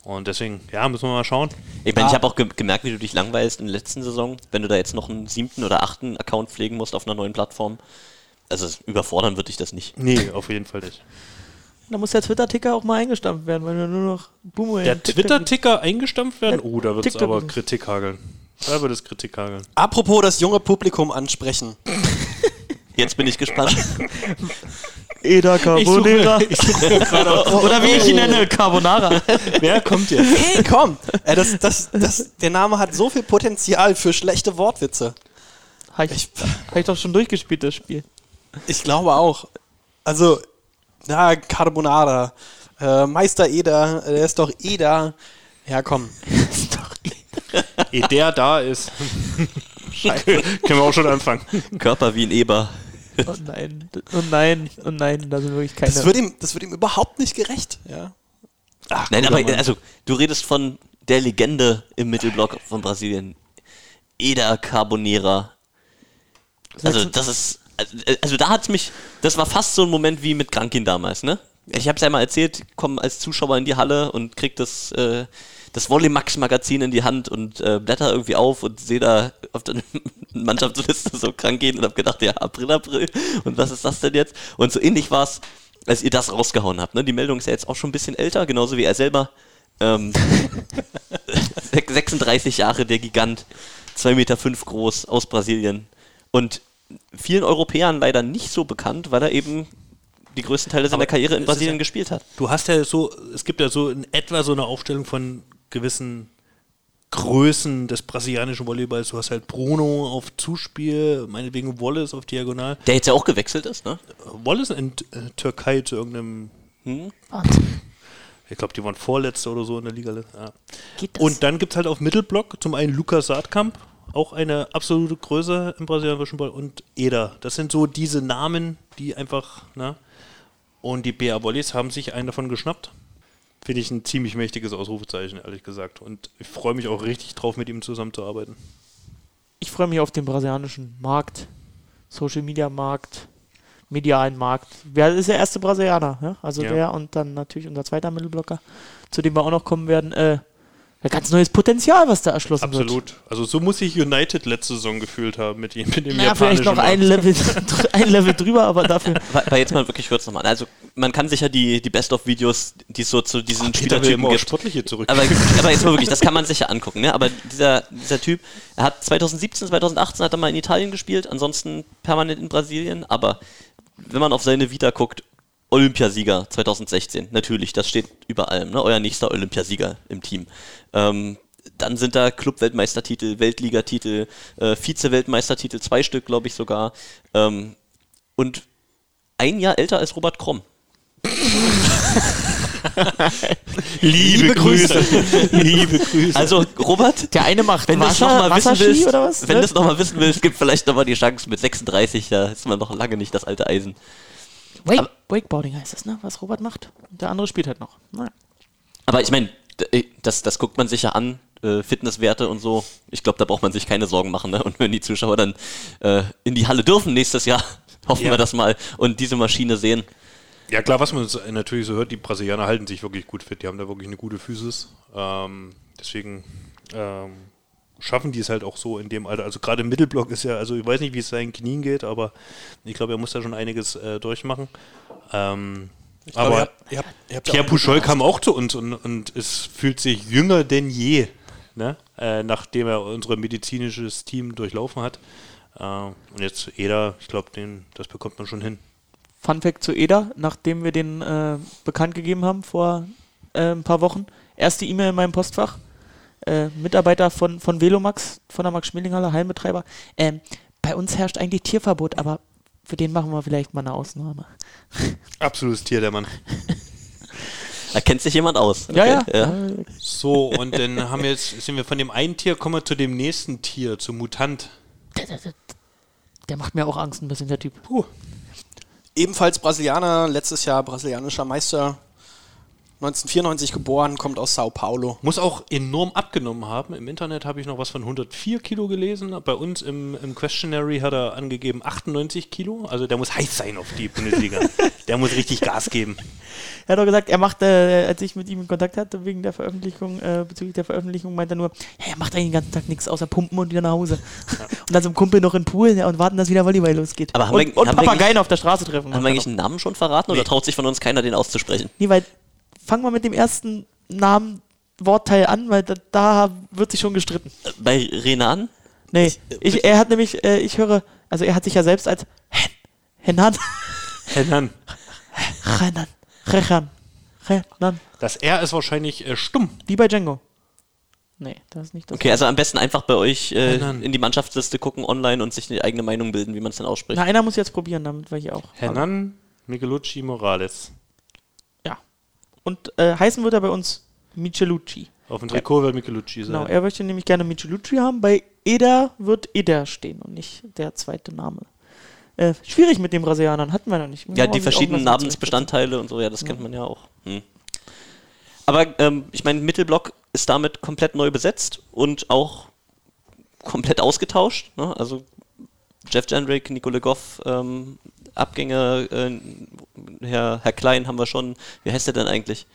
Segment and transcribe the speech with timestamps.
[0.07, 1.49] Und deswegen, ja, müssen wir mal schauen.
[1.83, 4.37] Ich meine, ich habe auch ge gemerkt, wie du dich langweilst in der letzten Saison,
[4.53, 7.33] wenn du da jetzt noch einen siebten oder achten Account pflegen musst auf einer neuen
[7.33, 7.79] Plattform.
[8.49, 9.99] Also überfordern würde ich das nicht.
[9.99, 11.03] Nee, auf jeden Fall nicht.
[11.91, 14.85] Da muss der Twitter-Ticker auch mal eingestampft werden, weil wir nur noch Boomerang.
[14.85, 16.61] Der Twitter-Ticker eingestampft werden?
[16.61, 17.45] Oh, da wird es aber.
[17.45, 18.19] Kritik hageln.
[18.65, 19.63] Da wird es Kritik hageln.
[19.75, 21.75] Apropos das junge Publikum ansprechen.
[22.95, 23.77] Jetzt bin ich gespannt.
[25.27, 26.39] Eda Carbonera.
[26.49, 27.65] Ich suche auf.
[27.65, 29.21] Oder wie ich ihn nenne, Carbonara.
[29.61, 30.27] Wer kommt jetzt?
[30.39, 30.97] Hey, komm!
[31.25, 35.15] Das, das, das, der Name hat so viel Potenzial für schlechte Wortwitze.
[35.93, 36.31] Habe ich,
[36.69, 38.05] hab ich doch schon durchgespielt, das Spiel.
[38.67, 39.49] Ich glaube auch.
[40.05, 40.41] Also,
[41.07, 42.33] na, Carbonara.
[42.81, 45.15] Äh, Meister Eder, der ist doch Eder.
[45.67, 46.09] Ja, komm.
[48.11, 48.91] Der da ist.
[50.03, 50.29] Können
[50.67, 51.41] wir auch schon anfangen.
[51.79, 52.69] Körper wie ein Eber.
[53.27, 55.93] Oh nein, oh nein, oh nein, da sind wirklich keine.
[55.93, 57.79] Das wird ihm, das wird ihm überhaupt nicht gerecht.
[57.89, 58.13] Ja.
[58.89, 59.55] Ach, Nein, aber Mann.
[59.55, 63.35] also du redest von der Legende im Mittelblock von Brasilien.
[64.19, 65.53] Eda Carbonera.
[66.83, 68.93] Also das ist also, also da hat's mich
[69.23, 71.39] das war fast so ein Moment wie mit Krankin damals, ne?
[71.69, 74.93] Ich habe es ja mal erzählt, komm als Zuschauer in die Halle und krieg das
[74.93, 75.27] äh,
[75.77, 79.63] das Volleymax Magazin in die Hand und äh, blätter irgendwie auf und sehe da auf
[79.63, 79.75] der
[80.33, 83.11] Mannschaftsliste so krank gehen und habe gedacht, ja, April, April
[83.45, 84.35] und was ist das denn jetzt?
[84.57, 85.43] Und so ähnlich war's,
[85.87, 86.95] als ihr das rausgehauen habt.
[86.95, 87.05] Ne?
[87.05, 89.29] Die Meldung ist ja jetzt auch schon ein bisschen älter, genauso wie er selber.
[89.79, 90.15] Ähm,
[91.73, 93.45] 36 Jahre, der Gigant,
[93.99, 95.87] 2,5 Meter fünf groß aus Brasilien.
[96.31, 96.63] Und
[97.15, 99.67] vielen Europäern leider nicht so bekannt, weil er eben
[100.37, 102.25] die größten Teile seiner Karriere in Brasilien ja- gespielt hat.
[102.37, 106.31] Du hast ja so, es gibt ja so in etwa so eine Aufstellung von gewissen
[107.13, 109.11] Größen des brasilianischen Volleyballs.
[109.11, 112.77] Du hast halt Bruno auf Zuspiel, meinetwegen Wallace auf Diagonal.
[112.87, 113.99] Der jetzt ja auch gewechselt ist, ne?
[114.45, 116.51] Wallace in äh, Türkei zu irgendeinem,
[117.31, 117.81] Wahnsinn.
[118.51, 120.13] ich glaube, die waren Vorletzte oder so in der Liga.
[120.15, 120.53] Ja.
[121.19, 123.79] Und dann gibt es halt auf Mittelblock zum einen Lukas Saatkamp,
[124.13, 127.37] auch eine absolute Größe im brasilianischen Ball, und Eder.
[127.41, 129.95] Das sind so diese Namen, die einfach, ne?
[130.87, 132.93] Und die BA Volleys haben sich einen davon geschnappt.
[133.65, 136.01] Finde ich ein ziemlich mächtiges Ausrufezeichen, ehrlich gesagt.
[136.01, 138.55] Und ich freue mich auch richtig drauf, mit ihm zusammenzuarbeiten.
[139.59, 141.49] ich freue mich auf den brasilianischen Markt,
[142.09, 143.27] Social Media Markt,
[143.91, 144.69] medialen Markt.
[144.85, 146.19] Wer ist der erste Brasilianer?
[146.23, 146.37] Ja?
[146.41, 146.73] Also Ja.
[146.73, 148.61] der und dann natürlich unser zweiter Mittelblocker,
[149.11, 150.13] zu dem wir auch noch kommen werden.
[150.13, 150.39] Äh,
[151.07, 152.83] ein ganz neues Potenzial, was da erschlossen wird.
[152.83, 153.15] Absolut.
[153.31, 156.65] Also so muss sich United letzte Saison gefühlt haben mit, dem- mit dem Ja, vielleicht
[156.65, 157.01] noch ein.
[157.01, 157.35] Level,
[157.93, 159.15] ein Level drüber, aber dafür.
[159.49, 160.45] Weil jetzt mal wirklich kurz nochmal.
[160.45, 164.29] Also man kann sich ja die, die Best-of-Videos, die es so zu diesen will Spielertypen
[164.29, 165.11] gibt, Sportliche zurück.
[165.11, 165.23] Aber,
[165.59, 167.01] aber jetzt mal wirklich, das kann man sich ja angucken.
[167.03, 167.15] Ne?
[167.15, 168.41] Aber dieser, dieser Typ,
[168.77, 173.05] er hat 2017, 2018 hat er mal in Italien gespielt, ansonsten permanent in Brasilien.
[173.05, 173.41] Aber
[173.97, 175.23] wenn man auf seine Vita guckt,
[175.77, 178.71] Olympiasieger 2016, natürlich, das steht über allem.
[178.71, 178.83] Ne?
[178.83, 180.47] Euer nächster Olympiasieger im Team.
[180.95, 181.37] Ähm,
[181.77, 186.95] dann sind da Club-Weltmeistertitel, Weltligatitel, äh, Vize-Weltmeistertitel, zwei Stück, glaube ich sogar.
[187.35, 187.77] Ähm,
[188.37, 188.63] und
[189.37, 190.63] ein Jahr älter als Robert Kromm.
[194.01, 195.05] Liebe, Grüße.
[195.53, 196.39] Liebe Grüße.
[196.39, 199.47] Also, Robert, Der eine macht wenn Wasser, nochmal wissen Wasserski willst, oder was?
[199.47, 199.61] wenn Ne?
[199.61, 202.79] du es nochmal wissen willst, gibt vielleicht nochmal die Chance mit 36, da ist man
[202.79, 203.95] noch lange nicht das alte Eisen.
[204.87, 206.19] Wake, aber- Wakeboarding heißt das, ne?
[206.23, 206.91] Was Robert macht.
[207.11, 207.99] Und der andere spielt halt noch.
[208.13, 208.31] Naja.
[209.07, 209.49] Aber ich meine,
[210.23, 212.85] das, das guckt man sich ja an, äh, Fitnesswerte und so.
[213.11, 214.51] Ich glaube, da braucht man sich keine Sorgen machen.
[214.51, 214.63] Ne?
[214.63, 215.55] Und wenn die Zuschauer dann
[216.01, 217.63] äh, in die Halle dürfen nächstes Jahr,
[218.09, 218.31] hoffen Ja.
[218.33, 220.05] wir das mal und diese Maschine sehen.
[220.71, 223.63] Ja klar, was man so- natürlich so hört, die Brasilianer halten sich wirklich gut fit.
[223.63, 224.89] Die haben da wirklich eine gute Physis.
[225.15, 225.71] Ähm,
[226.01, 226.43] deswegen
[226.93, 227.33] ähm,
[227.99, 229.45] schaffen die es halt auch so in dem Alter.
[229.45, 232.05] Also gerade im Mittelblock ist ja, also ich weiß nicht, wie es seinen Knien geht,
[232.05, 232.33] aber
[232.85, 234.69] ich glaube, er muss da schon einiges äh, durchmachen.
[235.33, 235.91] Ähm,
[236.27, 239.35] glaube, aber ihr habt- ihr habt- ihr Pierre guten kam auch zu uns und, und
[239.37, 241.29] es fühlt sich jünger denn je,
[241.75, 241.97] ne?
[242.19, 245.19] äh, nachdem er unser medizinisches Team durchlaufen hat.
[245.79, 247.51] Äh, und jetzt Eder, ich glaube,
[247.95, 248.79] das bekommt man schon hin.
[249.41, 253.07] Fun Fact zu Eder, nachdem wir den äh, bekannt gegeben haben vor
[253.53, 254.27] äh, ein paar Wochen.
[254.57, 255.79] Erste E-Mail in meinem Postfach.
[256.47, 259.85] Äh, Mitarbeiter von, von Velomax, von der Max-Schmeling-Halle, Heimbetreiber.
[260.17, 260.41] Ähm,
[260.81, 262.41] bei uns herrscht eigentlich Tierverbot, aber
[262.85, 264.47] für den machen wir vielleicht mal eine Ausnahme.
[265.41, 266.27] Absolutes Tier, der Mann.
[267.93, 268.89] Da kennt sich jemand aus.
[268.93, 269.21] Ja, ja.
[269.21, 269.67] Okay, ja.
[269.69, 272.85] Äh, So, und dann haben wir jetzt, sind wir von dem einen Tier, kommen wir
[272.85, 274.69] zu dem nächsten Tier, zum Mutant.
[275.17, 275.55] der, der, der,
[276.49, 277.81] der macht mir auch Angst ein bisschen, der Typ.
[277.85, 278.05] Puh.
[279.15, 281.97] Ebenfalls Brasilianer, letztes Jahr brasilianischer Meister,
[283.07, 285.19] 1994 geboren, kommt aus Sao Paulo.
[285.23, 286.95] Muss auch enorm abgenommen haben.
[286.95, 289.35] Im Internet habe ich noch was von 104 Kilo gelesen.
[289.45, 292.87] Bei uns im, im Questionary hat er angegeben 98 Kilo.
[292.87, 294.61] Also der muss heiß sein auf die Bundesliga.
[295.09, 296.17] der muss richtig Gas geben.
[296.87, 299.43] Er hat doch gesagt, er macht, äh, als ich mit ihm in Kontakt hatte, wegen
[299.43, 302.73] der Veröffentlichung, äh, bezüglich der Veröffentlichung, meinte er nur, ja, er macht eigentlich den ganzen
[302.73, 304.19] Tag nichts außer pumpen und wieder nach Hause.
[304.89, 307.35] Und dann zum Kumpel noch in den Pool ja, und warten, dass wieder Volleyball losgeht.
[307.35, 309.13] Aber haben und, wir- und haben Papageien eigentlich- auf der Straße treffen.
[309.13, 311.91] Haben wir eigentlich einen Namen schon verraten oder traut sich von uns keiner, den auszusprechen?
[311.99, 312.25] Nee, weil,
[312.87, 314.63] fangen wir mit dem ersten Namen,
[314.99, 317.51] Wortteil an, weil da, da wird sich schon gestritten.
[317.79, 318.71] Bei Renan?
[319.13, 322.25] Nee, ich, er hat nämlich, äh, ich höre, also er hat sich ja selbst als
[322.49, 322.71] Hen,
[323.19, 323.57] Henan,
[324.27, 324.71] Hennan.
[325.81, 326.07] Renan.
[326.47, 326.91] Renan.
[327.49, 328.01] Renan.
[328.21, 329.71] Das R ist wahrscheinlich äh, stumm.
[329.87, 330.41] Wie bei Django.
[331.39, 332.15] Nee, das ist nicht das.
[332.15, 335.71] Okay, also am besten einfach bei euch äh, in die Mannschaftsliste gucken online und sich
[335.71, 337.19] eine eigene Meinung bilden, wie man es dann ausspricht.
[337.19, 338.65] Na, einer muss jetzt probieren, damit wir hier auch.
[338.73, 339.35] Hernan
[339.67, 340.93] Michelucci Morales.
[342.67, 342.71] Ja.
[342.71, 345.09] Und äh, heißen wird er bei uns Michelucci.
[345.29, 346.53] Auf dem Trikot wird Michelucci sein.
[346.53, 348.21] Genau, er möchte nämlich gerne Michelucci haben.
[348.21, 351.63] Bei Eder wird Eder stehen und nicht der zweite Name.
[352.37, 354.27] Äh, schwierig mit den Brasilianern, hatten wir noch nicht.
[354.35, 357.09] Ja, die verschiedenen Namensbestandteile und so, ja, das kennt man ja auch.
[357.25, 357.43] Hm.
[358.67, 362.69] Aber ähm, ich meine, Mittelblock ist damit komplett neu besetzt und auch
[363.65, 364.71] komplett ausgetauscht.
[364.77, 364.95] Ne?
[364.99, 365.25] Also
[366.11, 367.99] Jeff Jendrick, Nicole Goff, ähm,
[368.37, 371.57] Abgänge, äh, Herr, Herr Klein haben wir schon.
[371.85, 372.67] Wie heißt der denn eigentlich?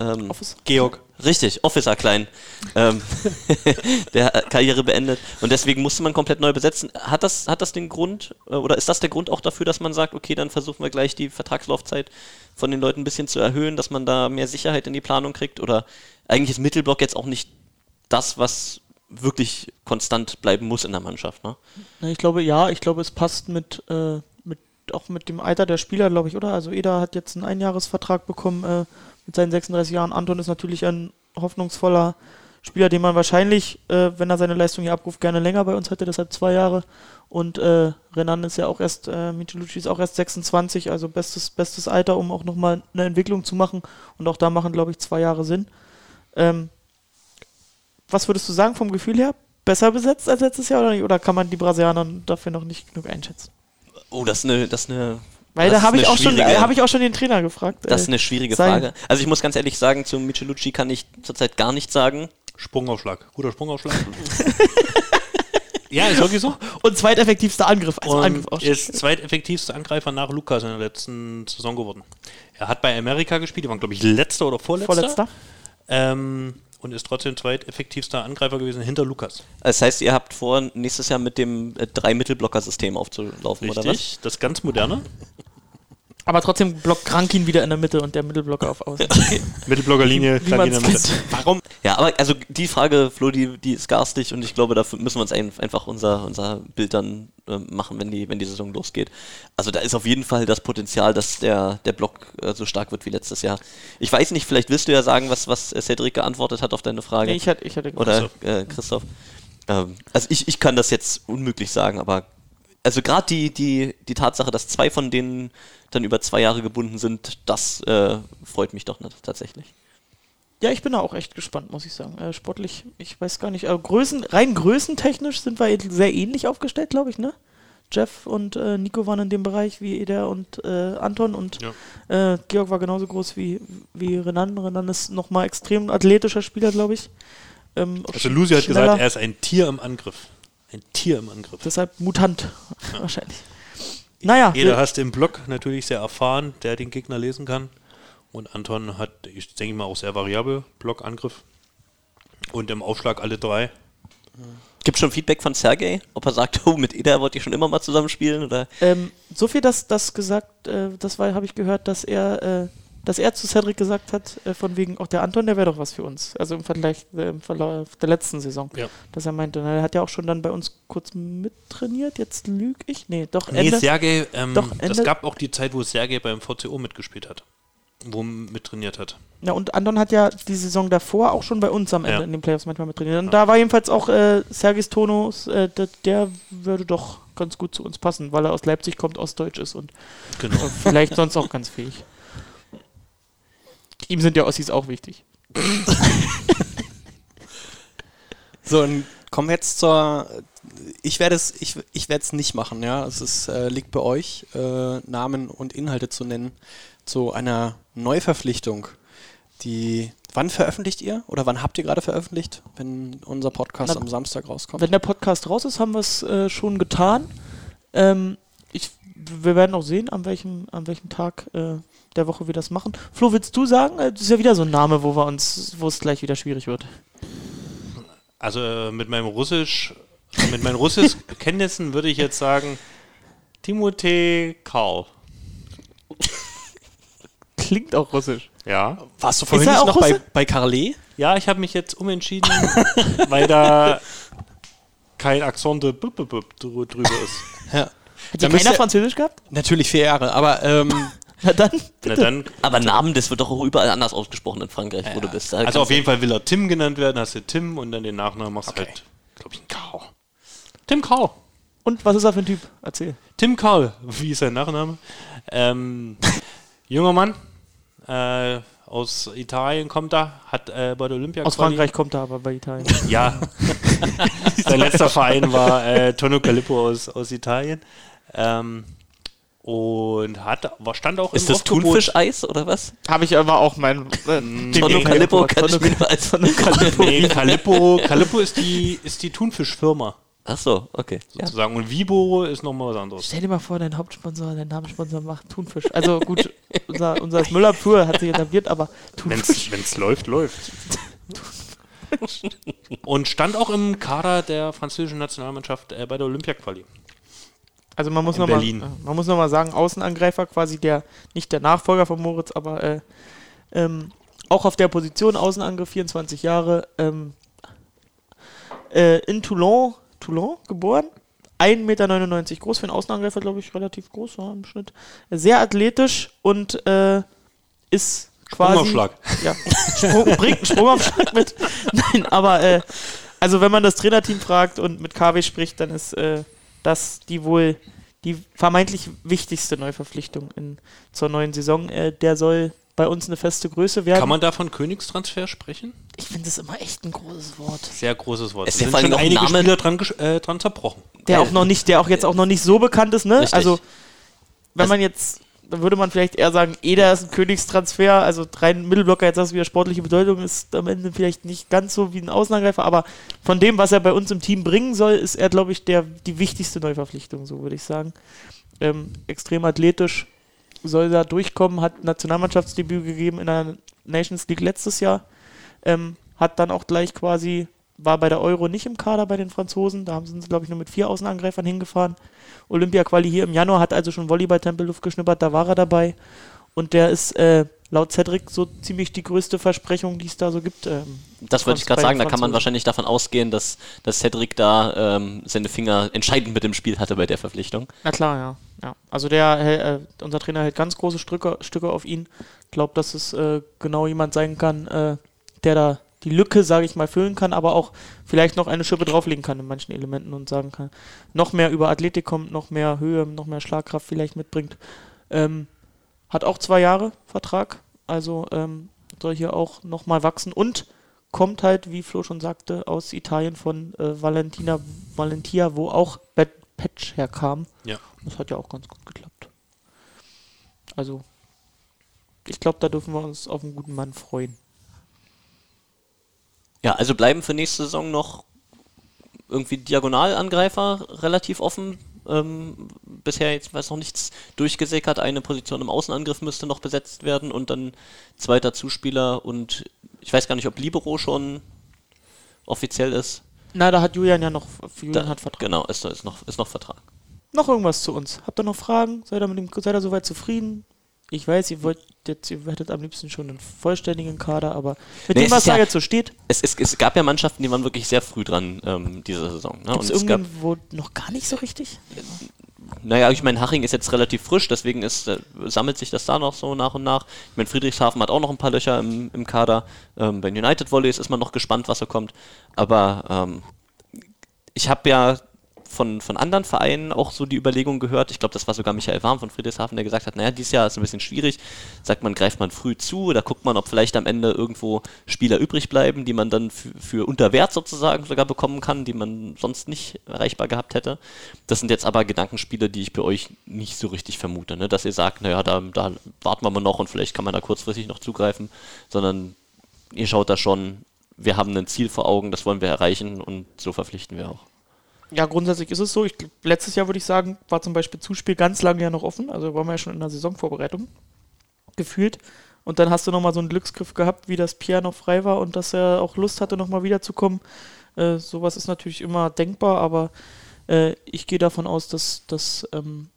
[0.00, 0.56] Ähm, Office.
[0.64, 1.00] Georg.
[1.24, 2.26] Richtig, Officer Klein.
[2.74, 3.00] ähm,
[4.14, 5.20] der hat Karriere beendet.
[5.40, 6.90] Und deswegen musste man komplett neu besetzen.
[6.98, 9.78] Hat das, hat das den Grund, äh, oder ist das der Grund auch dafür, dass
[9.78, 12.10] man sagt, okay, dann versuchen wir gleich die Vertragslaufzeit
[12.56, 15.32] von den Leuten ein bisschen zu erhöhen, dass man da mehr Sicherheit in die Planung
[15.32, 15.60] kriegt?
[15.60, 15.86] Oder
[16.26, 17.50] eigentlich ist Mittelblock jetzt auch nicht
[18.08, 21.56] das, was wirklich konstant bleiben muss in der Mannschaft, ne?
[22.00, 24.24] Na, ich glaube, ja, ich glaube, es passt mit, äh, mit
[24.92, 26.52] auch mit dem Alter der Spieler, glaube ich, oder?
[26.52, 28.84] Also Eder hat jetzt einen Einjahresvertrag bekommen äh,
[29.26, 30.12] mit seinen 36 Jahren.
[30.12, 32.14] Anton ist natürlich ein hoffnungsvoller
[32.62, 35.90] Spieler, den man wahrscheinlich, äh, wenn er seine Leistung hier abruft, gerne länger bei uns
[35.90, 36.82] hätte, deshalb zwei Jahre.
[37.28, 41.50] Und äh, Renan ist ja auch erst, äh, Michelucci ist auch erst 26, also bestes,
[41.50, 43.82] bestes Alter, um auch nochmal eine Entwicklung zu machen.
[44.18, 45.66] Und auch da machen, glaube ich, zwei Jahre Sinn.
[46.36, 46.70] Ähm,
[48.08, 49.34] was würdest du sagen vom Gefühl her?
[49.64, 51.02] Besser besetzt als letztes Jahr oder nicht?
[51.02, 53.50] Oder kann man die Brasilianer dafür noch nicht genug einschätzen?
[54.14, 55.18] Oh, das ist eine, das ist eine
[55.54, 57.78] Weil das da habe ich, auch schon- hab ich auch schon den Trainer gefragt.
[57.82, 58.94] Das ist äh, eine schwierige sein- Frage.
[59.08, 62.28] Also ich muss ganz ehrlich sagen, zu Michelucci kann ich zurzeit gar nichts sagen.
[62.56, 63.32] Sprungaufschlag.
[63.34, 63.94] Guter Sprungaufschlag.
[65.90, 66.54] ja, ist wirklich so.
[66.82, 67.98] Und zweiteffektivster Angriff.
[68.00, 72.02] Also Angriff Und auch ist zweiteffektivster Angreifer nach Lukas in der letzten Saison geworden.
[72.58, 74.94] Er hat bei Amerika gespielt, die waren, glaube ich, letzter oder vorletzter.
[74.94, 75.28] Vorletzter.
[75.88, 76.54] Ähm,
[76.84, 79.42] und ist trotzdem zweiteffektivster Angreifer gewesen hinter Lukas.
[79.60, 83.86] Das heißt, ihr habt vor, nächstes Jahr mit dem äh, Drei-Mittelblocker-System aufzulaufen, oder was?
[83.86, 85.00] Richtig, das ganz moderne.
[86.26, 89.06] Aber trotzdem blockt Krankin wieder in der Mitte und der Mittelblocker auf Außen.
[89.66, 91.22] Mittelblockerlinie, Wie man's kennt.
[91.30, 91.60] Warum?
[91.82, 95.16] Ja, aber also die Frage, Flo, die, die ist garstig und ich glaube, dafür müssen
[95.18, 98.72] wir uns ein, einfach unser, unser Bild dann ähm, machen, wenn die, wenn die Saison
[98.72, 99.10] losgeht.
[99.56, 102.90] Also da ist auf jeden Fall das Potenzial, dass der, der Block äh, so stark
[102.90, 103.58] wird wie letztes Jahr.
[103.98, 106.80] Ich weiß nicht, vielleicht willst du ja sagen, was, was äh, Cedric geantwortet hat auf
[106.80, 107.32] deine Frage.
[107.32, 109.02] Nee, ich hatte, ich hatte Oder äh, Christoph.
[109.68, 112.26] Ähm, also ich, ich kann das jetzt unmöglich sagen, aber
[112.84, 115.50] also gerade die, die, die Tatsache, dass zwei von denen
[115.90, 119.66] dann über zwei Jahre gebunden sind, das äh, freut mich doch nicht, tatsächlich.
[120.62, 122.16] Ja, ich bin da auch echt gespannt, muss ich sagen.
[122.18, 123.64] Äh, sportlich, ich weiß gar nicht.
[123.64, 127.34] Äh, Größen, rein größentechnisch sind wir sehr ähnlich aufgestellt, glaube ich, ne?
[127.92, 131.58] Jeff und äh, Nico waren in dem Bereich wie Eder und äh, Anton und
[132.08, 133.60] äh, Georg war genauso groß wie,
[133.92, 134.56] wie Renan.
[134.58, 137.10] Renan ist nochmal extrem athletischer Spieler, glaube ich.
[137.76, 140.28] Ähm, Also Lucy hat gesagt, er ist ein Tier im Angriff.
[140.74, 141.60] Ein Tier im Angriff.
[141.64, 142.48] Deshalb Mutant,
[142.98, 143.36] wahrscheinlich.
[144.22, 147.68] Naja, Jeder hast im Block natürlich sehr erfahren, der den Gegner lesen kann.
[148.32, 151.44] Und Anton hat, ich denke mal, auch sehr variabel Blockangriff.
[152.50, 153.70] Und im Aufschlag alle drei.
[154.82, 157.68] Gibt schon Feedback von Sergej, ob er sagt, oh, mit Eda wollte ich schon immer
[157.68, 158.42] mal zusammenspielen?
[158.42, 158.66] Oder?
[158.80, 162.68] Ähm, so viel, dass das gesagt, äh, das war, habe ich gehört, dass er, äh,
[163.04, 165.78] dass er zu Cedric gesagt hat, äh, von wegen, auch der Anton, der wäre doch
[165.78, 166.36] was für uns.
[166.36, 168.70] Also im Vergleich, äh, im Verlauf der letzten Saison.
[168.76, 168.88] Ja.
[169.12, 172.46] Dass er meinte, na, er hat ja auch schon dann bei uns kurz mittrainiert, jetzt
[172.46, 173.08] lüge ich.
[173.08, 173.78] Nee, doch, Nee, Ende.
[173.78, 177.42] Sergej, ähm, Doch, das Ende- gab auch die Zeit, wo Sergej beim VCO mitgespielt hat.
[178.06, 179.16] Wo er mittrainiert hat.
[179.42, 182.24] Ja, und Anton hat ja die Saison davor auch schon bei uns am Ende Ja.
[182.24, 183.18] in den Playoffs manchmal mittrainiert.
[183.18, 187.74] Und da war jedenfalls auch äh, Sergis Tonos, äh, der, der würde doch ganz gut
[187.74, 189.92] zu uns passen, weil er aus Leipzig kommt, ostdeutsch ist und
[190.38, 190.56] Genau.
[190.82, 192.04] vielleicht sonst auch ganz fähig.
[194.08, 195.24] Ihm sind ja Ossis auch wichtig.
[198.64, 200.26] So, und kommen wir jetzt zur.
[201.02, 203.06] Ich werde es, ich, ich werde es nicht machen, ja.
[203.06, 206.52] Es ist, äh, liegt bei euch, äh, Namen und Inhalte zu nennen
[207.04, 208.88] zu einer Neuverpflichtung.
[209.62, 210.10] Die.
[210.32, 211.22] Wann veröffentlicht ihr?
[211.28, 214.82] Oder wann habt ihr gerade veröffentlicht, wenn unser Podcast Na, am Samstag rauskommt?
[214.82, 217.28] Wenn der Podcast raus ist, haben wir es äh, schon getan.
[217.92, 218.36] Ähm,
[218.72, 221.76] ich, wir werden auch sehen, an welchem, an welchem Tag äh,
[222.16, 222.92] der Woche wir das machen.
[223.12, 223.98] Flo, willst du sagen?
[223.98, 226.36] Äh, Das ist ja wieder so ein Name, wo wir uns, wo es gleich wieder
[226.36, 226.86] schwierig wird.
[228.38, 229.94] Also äh, mit meinem Russisch,
[230.50, 232.78] mit meinen Russisch-Kenntnissen würde ich jetzt sagen,
[233.64, 235.06] Timothée Karl.
[237.56, 238.50] Klingt auch russisch.
[238.66, 238.98] Ja.
[239.20, 240.22] Warst du vorhin nicht auch noch bei, Russe?
[240.32, 240.96] bei Carlet?
[241.16, 242.50] Ja, ich habe mich jetzt umentschieden,
[243.28, 244.00] weil da
[245.18, 247.72] kein Akzent de bup, bup, bup drü- drüber ist.
[247.72, 247.78] Ja.
[247.80, 247.92] Hat
[248.42, 249.40] Da ja keiner Französisch gehabt?
[249.50, 250.90] Natürlich vier Jahre, aber ähm,
[251.42, 251.70] Na dann,
[252.04, 255.28] Na dann, Aber Namen, das wird doch auch überall anders ausgesprochen in Frankreich, wo du
[255.28, 255.52] bist.
[255.52, 258.02] Da also auf jeden Fall will er Tim genannt werden, hast du Tim und dann
[258.02, 259.02] den Nachnamen machst du halt,
[259.34, 260.02] glaube ich, ein Kau.
[260.86, 261.34] Tim Kau.
[261.82, 262.60] und was ist er für ein Typ?
[262.82, 263.14] Erzähl.
[263.36, 264.98] Tim Kaul, wie ist sein Nachname?
[265.50, 266.16] Ähm,
[266.88, 267.34] junger Mann
[268.06, 272.38] äh, aus Italien kommt da, hat äh, bei der Olympia Aus Frankreich kommt er aber
[272.38, 272.86] bei Italien.
[273.08, 273.40] Ja.
[274.56, 277.80] sein letzter Verein war äh, Tonno Calippo aus, aus Italien.
[278.34, 278.84] Ähm,
[279.64, 282.92] und hat, war, stand auch Ist im das Aufgebot- Thunfischeis oder was?
[283.08, 284.06] Habe ich aber auch mein.
[284.28, 284.40] Äh,
[284.78, 290.58] Tonno Calippo kann ich mir als Nee, Calippo, Calippo ist die, ist die Thunfischfirma Ach
[290.58, 291.20] so, okay.
[291.32, 291.46] Ja.
[291.46, 291.74] sozusagen.
[291.74, 293.24] Und Vibo ist nochmal was anderes.
[293.24, 295.86] Stell dir mal vor, dein Hauptsponsor, dein Namenssponsor macht Thunfisch.
[295.94, 296.52] Also gut,
[296.86, 299.70] unser, unser Müller Pur hat sich etabliert, aber Thunfisch.
[299.70, 300.70] Wenn es läuft, läuft.
[303.06, 306.84] Und stand auch im Kader der französischen Nationalmannschaft äh, bei der Olympia-Quali.
[307.96, 308.82] Also man muss nochmal Berlin.
[309.04, 313.00] man muss noch mal sagen, Außenangreifer quasi der, nicht der Nachfolger von Moritz, aber äh,
[313.72, 314.10] ähm,
[314.48, 317.34] auch auf der Position Außenangriff, 24 Jahre, ähm,
[318.92, 321.04] äh, in Toulon, Toulon geboren,
[321.58, 324.92] 1,99 Meter groß, für einen Außenangreifer glaube ich relativ groß ja, im Schnitt.
[325.30, 327.22] Sehr athletisch und äh,
[327.90, 328.86] ist quasi...
[328.86, 329.12] Sprungaufschlag.
[329.42, 329.54] Ja,
[329.96, 331.54] Sprung, bringt einen Sprungaufschlag mit.
[331.92, 332.80] Nein, aber äh,
[333.40, 336.12] also wenn man das Trainerteam fragt und mit KW spricht, dann ist
[336.84, 337.76] äh, das die wohl
[338.24, 340.78] die vermeintlich wichtigste Neuverpflichtung in,
[341.12, 341.88] zur neuen Saison.
[341.90, 344.20] Äh, der soll bei uns eine feste Größe werden.
[344.20, 345.92] Kann man da von Königstransfer sprechen?
[346.16, 347.84] ich finde das immer echt ein großes Wort.
[347.84, 348.68] Sehr großes Wort.
[348.68, 351.02] Es Es ist ja sind schon einige Name- Spieler dran, äh, dran zerbrochen.
[351.26, 353.40] Der auch noch nicht, der auch jetzt auch noch nicht so bekannt ist, ne?
[353.40, 353.54] Richtig.
[353.54, 353.80] Also
[354.74, 358.46] wenn Also- man jetzt, dann würde man vielleicht eher sagen, Eder ist ein Königstransfer, also
[358.58, 362.12] rein Mittelblocker, jetzt sagst du wieder sportliche Bedeutung, ist am Ende vielleicht nicht ganz so
[362.12, 363.04] wie ein Außenangreifer, aber
[363.42, 366.02] von dem, was er bei uns im Team bringen soll, ist er, glaube ich, der,
[366.02, 368.12] die wichtigste Neuverpflichtung, so würde ich sagen.
[368.80, 370.26] Ähm, extrem athletisch,
[370.82, 375.24] soll da durchkommen, hat Nationalmannschaftsdebüt gegeben in der Nations League letztes Jahr,
[375.84, 377.66] ähm, hat dann auch gleich quasi,
[377.96, 380.68] war bei der Euro nicht im Kader bei den Franzosen, da haben sie, glaube ich,
[380.68, 382.16] nur mit vier Außenangreifern hingefahren.
[382.68, 386.14] Olympia-Quali hier im Januar, hat also schon Volleyball-Tempel Luft geschnuppert, da war er dabei.
[386.74, 390.60] Und der ist äh, laut Cedric so ziemlich die größte Versprechung, die es da so
[390.60, 390.88] gibt.
[390.88, 394.56] Ähm, Das wollte ich gerade sagen, da kann man wahrscheinlich davon ausgehen, dass, dass Cedric
[394.56, 397.86] da ähm, seine Finger entscheidend mit dem Spiel hatte bei der Verpflichtung.
[398.02, 398.56] Na klar, ja.
[398.82, 398.96] ja.
[399.08, 402.28] Also der, hält- äh, unser Trainer hält ganz große Stücke, Stücke auf ihn.
[402.72, 405.16] Glaubt, dass es äh, genau jemand sein kann, äh,
[405.62, 407.92] der da die Lücke, sage ich mal, füllen kann, aber auch
[408.24, 410.90] vielleicht noch eine Schippe drauflegen kann in manchen Elementen und sagen kann,
[411.32, 414.76] noch mehr über Athletik kommt, noch mehr Höhe, noch mehr Schlagkraft vielleicht mitbringt.
[415.30, 415.66] Ähm,
[416.28, 418.88] hat auch zwei Jahre Vertrag, also ähm,
[419.20, 420.86] soll hier auch nochmal wachsen und
[421.30, 424.80] kommt halt, wie Flo schon sagte, aus Italien von äh, Valentina
[425.16, 427.66] Valentia, wo auch Bad Patch herkam.
[427.84, 427.98] Ja.
[428.24, 429.48] Das hat ja auch ganz gut geklappt.
[430.96, 431.22] Also,
[432.46, 434.56] ich glaube, da dürfen wir uns auf einen guten Mann freuen.
[436.84, 438.44] Ja, also bleiben für nächste Saison noch
[439.48, 441.98] irgendwie Diagonalangreifer relativ offen.
[442.28, 445.18] Ähm, bisher jetzt weiß noch nichts durchgesickert.
[445.18, 447.92] Eine Position im Außenangriff müsste noch besetzt werden und dann
[448.36, 449.86] zweiter Zuspieler und
[450.20, 451.62] ich weiß gar nicht, ob Libero schon
[452.66, 453.42] offiziell ist.
[453.72, 454.66] Na, da hat Julian ja noch,
[454.96, 455.60] Julian Da, hat Vertrag.
[455.60, 457.00] Genau, ist, ist, noch, ist noch Vertrag.
[457.52, 458.42] Noch irgendwas zu uns?
[458.46, 459.22] Habt ihr noch Fragen?
[459.24, 460.84] Seid ihr, mit dem, seid ihr soweit zufrieden?
[461.34, 465.36] Ich weiß, ihr wollt jetzt, ihr hättet am liebsten schon einen vollständigen Kader, aber mit
[465.36, 467.70] Nee, dem, was da ja- jetzt so steht, Es, es, es gab ja Mannschaften, die
[467.70, 469.78] waren wirklich sehr früh dran ähm, diese Saison.
[469.84, 469.92] Ne?
[469.92, 471.98] gibt Und es gab, irgendwo noch gar nicht so richtig?
[473.02, 476.38] naja, ich meine, Haching ist jetzt relativ frisch, deswegen ist, äh, sammelt sich das da
[476.38, 477.26] noch so nach und nach.
[477.50, 479.86] Ich meine, Friedrichshafen hat auch noch ein paar Löcher im, im Kader.
[480.16, 482.32] Ähm, bei United Volleys ist man noch gespannt, was so kommt.
[482.76, 483.62] Aber ähm,
[484.74, 485.38] ich habe ja
[485.94, 489.22] von, von anderen Vereinen auch so die Überlegung gehört, ich glaube, das war sogar Michael
[489.22, 491.58] Warm von Friedrichshafen, der gesagt hat, naja, dieses Jahr ist ein bisschen schwierig,
[492.02, 495.58] sagt man, greift man früh zu, da guckt man, ob vielleicht am Ende irgendwo Spieler
[495.58, 499.56] übrig bleiben, die man dann für, für unter Wert sozusagen sogar bekommen kann, die man
[499.58, 501.18] sonst nicht erreichbar gehabt hätte.
[501.66, 504.88] Das sind jetzt aber Gedankenspiele, die ich bei euch nicht so richtig vermute, ne?
[504.88, 507.60] dass ihr sagt, naja, da, da warten wir mal noch und vielleicht kann man da
[507.60, 508.68] kurzfristig noch zugreifen,
[509.08, 509.54] sondern
[510.12, 510.98] ihr schaut da schon,
[511.36, 514.73] wir haben ein Ziel vor Augen, das wollen wir erreichen und so verpflichten wir auch.
[515.30, 516.24] Ja, grundsätzlich ist es so.
[516.24, 519.50] Ich, letztes Jahr würde ich sagen, war zum Beispiel Zuspiel ganz lange ja noch offen.
[519.50, 521.08] Also waren wir ja schon in der Saisonvorbereitung
[521.96, 522.38] gefühlt.
[522.84, 525.58] Und dann hast du nochmal so einen Glücksgriff gehabt, wie das Pierre noch frei war
[525.58, 527.60] und dass er auch Lust hatte, nochmal wiederzukommen.
[528.16, 530.30] Äh, sowas ist natürlich immer denkbar, aber
[530.86, 533.30] äh, ich gehe davon aus, dass, dass, ähm,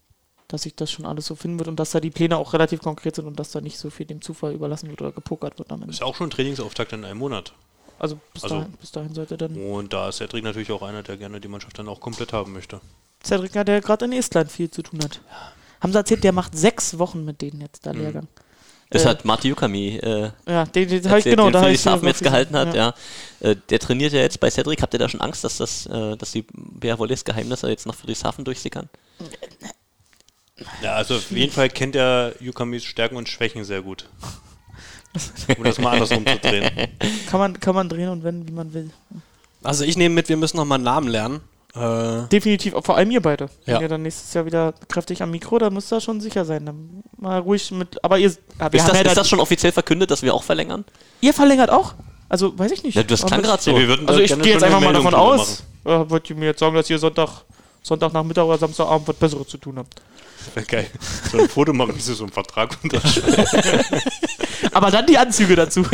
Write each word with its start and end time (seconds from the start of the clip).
dass 0.50 0.64
sich 0.64 0.76
das 0.76 0.92
schon 0.92 1.06
alles 1.06 1.26
so 1.26 1.36
finden 1.36 1.60
wird 1.60 1.70
und 1.70 1.80
dass 1.80 1.92
da 1.92 2.02
die 2.02 2.12
Pläne 2.12 2.38
auch 2.38 2.54
relativ 2.54 2.82
konkret 2.82 3.16
sind 3.16 3.26
und 3.26 3.40
dass 3.40 3.52
da 3.52 3.62
nicht 3.62 3.78
so 3.78 3.90
viel 3.90 4.06
dem 4.06 4.22
Zufall 4.22 4.54
überlassen 4.54 4.90
wird 4.90 5.02
oder 5.02 5.14
gepokert 5.14 5.58
wird 5.60 5.72
am 5.72 5.82
Ende. 5.82 5.94
Ist 5.94 6.02
ja 6.02 6.06
auch 6.06 6.16
schon 6.16 6.30
Trainingsauftakt 6.30 6.92
in 6.92 7.06
einem 7.06 7.20
Monat. 7.20 7.54
Also 8.00 8.20
bis, 8.34 8.44
Also- 8.44 8.56
dahin, 8.60 8.72
bis 8.74 8.92
dahin 8.92 9.14
sollte 9.14 9.38
dann. 9.38 9.56
Und 9.56 9.94
da 9.94 10.10
ist 10.10 10.18
Cedric 10.18 10.44
natürlich 10.44 10.72
auch 10.72 10.82
einer, 10.84 11.04
der 11.04 11.18
gerne 11.18 11.40
die 11.42 11.48
Mannschaft 11.48 11.78
dann 11.80 11.88
auch 11.88 12.00
komplett 12.00 12.34
haben 12.34 12.54
möchte. 12.54 12.80
Cedric, 13.24 13.52
der 13.54 13.82
gerade 13.82 14.06
in 14.06 14.14
Estland 14.14 14.52
viel 14.52 14.70
zu 14.70 14.84
tun 14.84 15.00
hat. 15.04 15.20
Haben 15.82 15.92
sie 15.92 15.98
erzählt, 15.98 16.24
der 16.24 16.32
macht 16.32 16.56
sechs 16.58 16.98
Wochen 17.00 17.26
mit 17.26 17.42
denen 17.42 17.62
jetzt, 17.62 17.86
Mhm. 17.86 17.92
da 17.92 17.98
Lehrgang. 18.00 18.28
Das 18.90 19.04
Äh, 19.04 19.08
hat 19.10 19.26
Marti 19.26 19.50
Yukami 19.50 19.98
äh, 19.98 20.32
Ja, 20.48 20.66
den, 20.66 20.88
den 20.88 21.10
habe 21.10 21.20
ich 21.20 21.26
genau, 21.26 21.46
den 21.48 21.54
da 21.54 21.64
Felix 21.64 21.82
ich 21.82 21.88
Hafen 21.88 22.08
jetzt 22.08 22.24
gehalten 22.24 22.56
hat, 22.56 22.68
gesehen. 22.68 22.94
ja. 23.42 23.50
Äh, 23.50 23.56
der 23.70 23.80
trainiert 23.80 24.14
ja 24.14 24.20
jetzt 24.22 24.40
bei 24.40 24.50
Cedric. 24.50 24.82
Habt 24.82 24.94
ihr 24.94 25.00
da 25.00 25.10
schon 25.10 25.20
Angst, 25.20 25.44
dass 25.44 25.58
das, 25.58 25.88
äh, 25.88 26.16
dass 26.16 26.32
die 26.32 26.46
Wolles 26.54 27.26
Geheimnisse 27.26 27.68
jetzt 27.70 27.86
nach 27.86 27.96
Friedrichshafen 27.96 28.46
durchsickern? 28.46 28.88
Ja, 30.82 30.94
also 30.96 31.16
auf 31.16 31.30
jeden 31.32 31.52
Fall 31.52 31.70
kennt 31.70 31.96
er 31.96 32.34
Yukamis 32.40 32.86
Stärken 32.86 33.18
und 33.18 33.28
Schwächen 33.30 33.64
sehr 33.66 33.82
gut. 33.82 34.08
Um 35.58 35.64
das 35.64 35.80
mal 35.80 35.94
andersrum 35.94 36.26
zu 36.26 36.38
drehen. 36.40 36.70
Kann 37.30 37.40
man, 37.40 37.60
kann 37.60 37.76
man 37.76 37.90
drehen 37.90 38.10
und 38.10 38.24
wenden, 38.24 38.48
wie 38.48 38.52
man 38.54 38.74
will. 38.74 38.90
Also 39.64 39.84
ich 39.84 39.98
nehme 39.98 40.16
mit, 40.16 40.30
wir 40.30 40.38
müssen 40.38 40.58
noch 40.58 40.66
mal 40.66 40.76
einen 40.76 40.84
Namen 40.86 41.08
lernen. 41.10 41.42
Äh, 41.76 42.28
Definitiv, 42.32 42.74
vor 42.84 42.96
allem 42.98 43.12
ihr 43.12 43.22
beide. 43.22 43.50
Wenn 43.66 43.76
Ja. 43.76 43.82
ihr 43.82 43.88
dann 43.90 44.02
nächstes 44.02 44.34
Jahr 44.34 44.46
wieder 44.46 44.74
kräftig 44.88 45.22
am 45.22 45.32
Mikro, 45.32 45.60
da 45.60 45.70
müsst 45.70 45.92
ihr 45.92 46.00
schon 46.02 46.22
sicher 46.22 46.46
sein. 46.46 46.66
Dann 46.66 47.04
mal 47.18 47.40
ruhig 47.40 47.70
mit. 47.72 48.04
Aber 48.04 48.18
ihr, 48.18 48.28
Ist 48.28 48.40
das, 48.58 48.74
ja 48.74 49.04
da- 49.04 49.10
ist 49.12 49.18
das 49.18 49.30
schon 49.30 49.40
offiziell 49.40 49.72
verkündet, 49.72 50.10
dass 50.10 50.22
wir 50.24 50.34
auch 50.34 50.44
verlängern? 50.44 50.86
ihr 51.22 51.34
verlängert 51.34 51.70
auch? 51.70 51.94
Also, 52.30 52.58
weiß 52.58 52.72
ich 52.72 52.84
nicht. 52.84 52.96
Ja, 52.96 53.04
das 53.04 53.22
Aber 53.22 53.30
klang 53.30 53.42
gerade 53.44 53.62
so. 53.64 53.78
Ja, 53.78 53.96
Also 54.06 54.20
ich 54.22 54.34
gehe 54.42 54.54
jetzt 54.54 54.64
einfach 54.64 54.82
mal 54.82 54.94
davon 54.94 55.14
aus. 55.14 55.64
Ja, 55.86 56.10
wollt 56.10 56.30
ihr 56.30 56.36
mir 56.36 56.46
jetzt 56.48 56.60
sagen, 56.60 56.76
dass 56.76 56.90
ihr 56.90 57.00
Sonntag, 57.00 57.30
Sonntagnachmittag 57.84 58.44
oder 58.44 58.58
Samstagabend 58.58 59.08
was 59.08 59.16
Besseres 59.16 59.48
zu 59.48 59.58
tun 59.58 59.78
habt. 59.78 60.02
Wäre 60.54 60.66
geil. 60.66 60.88
So 61.32 61.40
ein 61.40 61.50
Foto 61.50 61.74
machen, 61.74 61.96
wie 61.96 62.02
sie 62.02 62.14
so 62.14 62.24
einen 62.24 62.34
Vertrag 62.34 62.78
unterschreiben. 62.84 63.46
Aber 64.72 64.92
dann 64.92 65.06
die 65.06 65.18
Anzüge 65.18 65.56
dazu. 65.56 65.86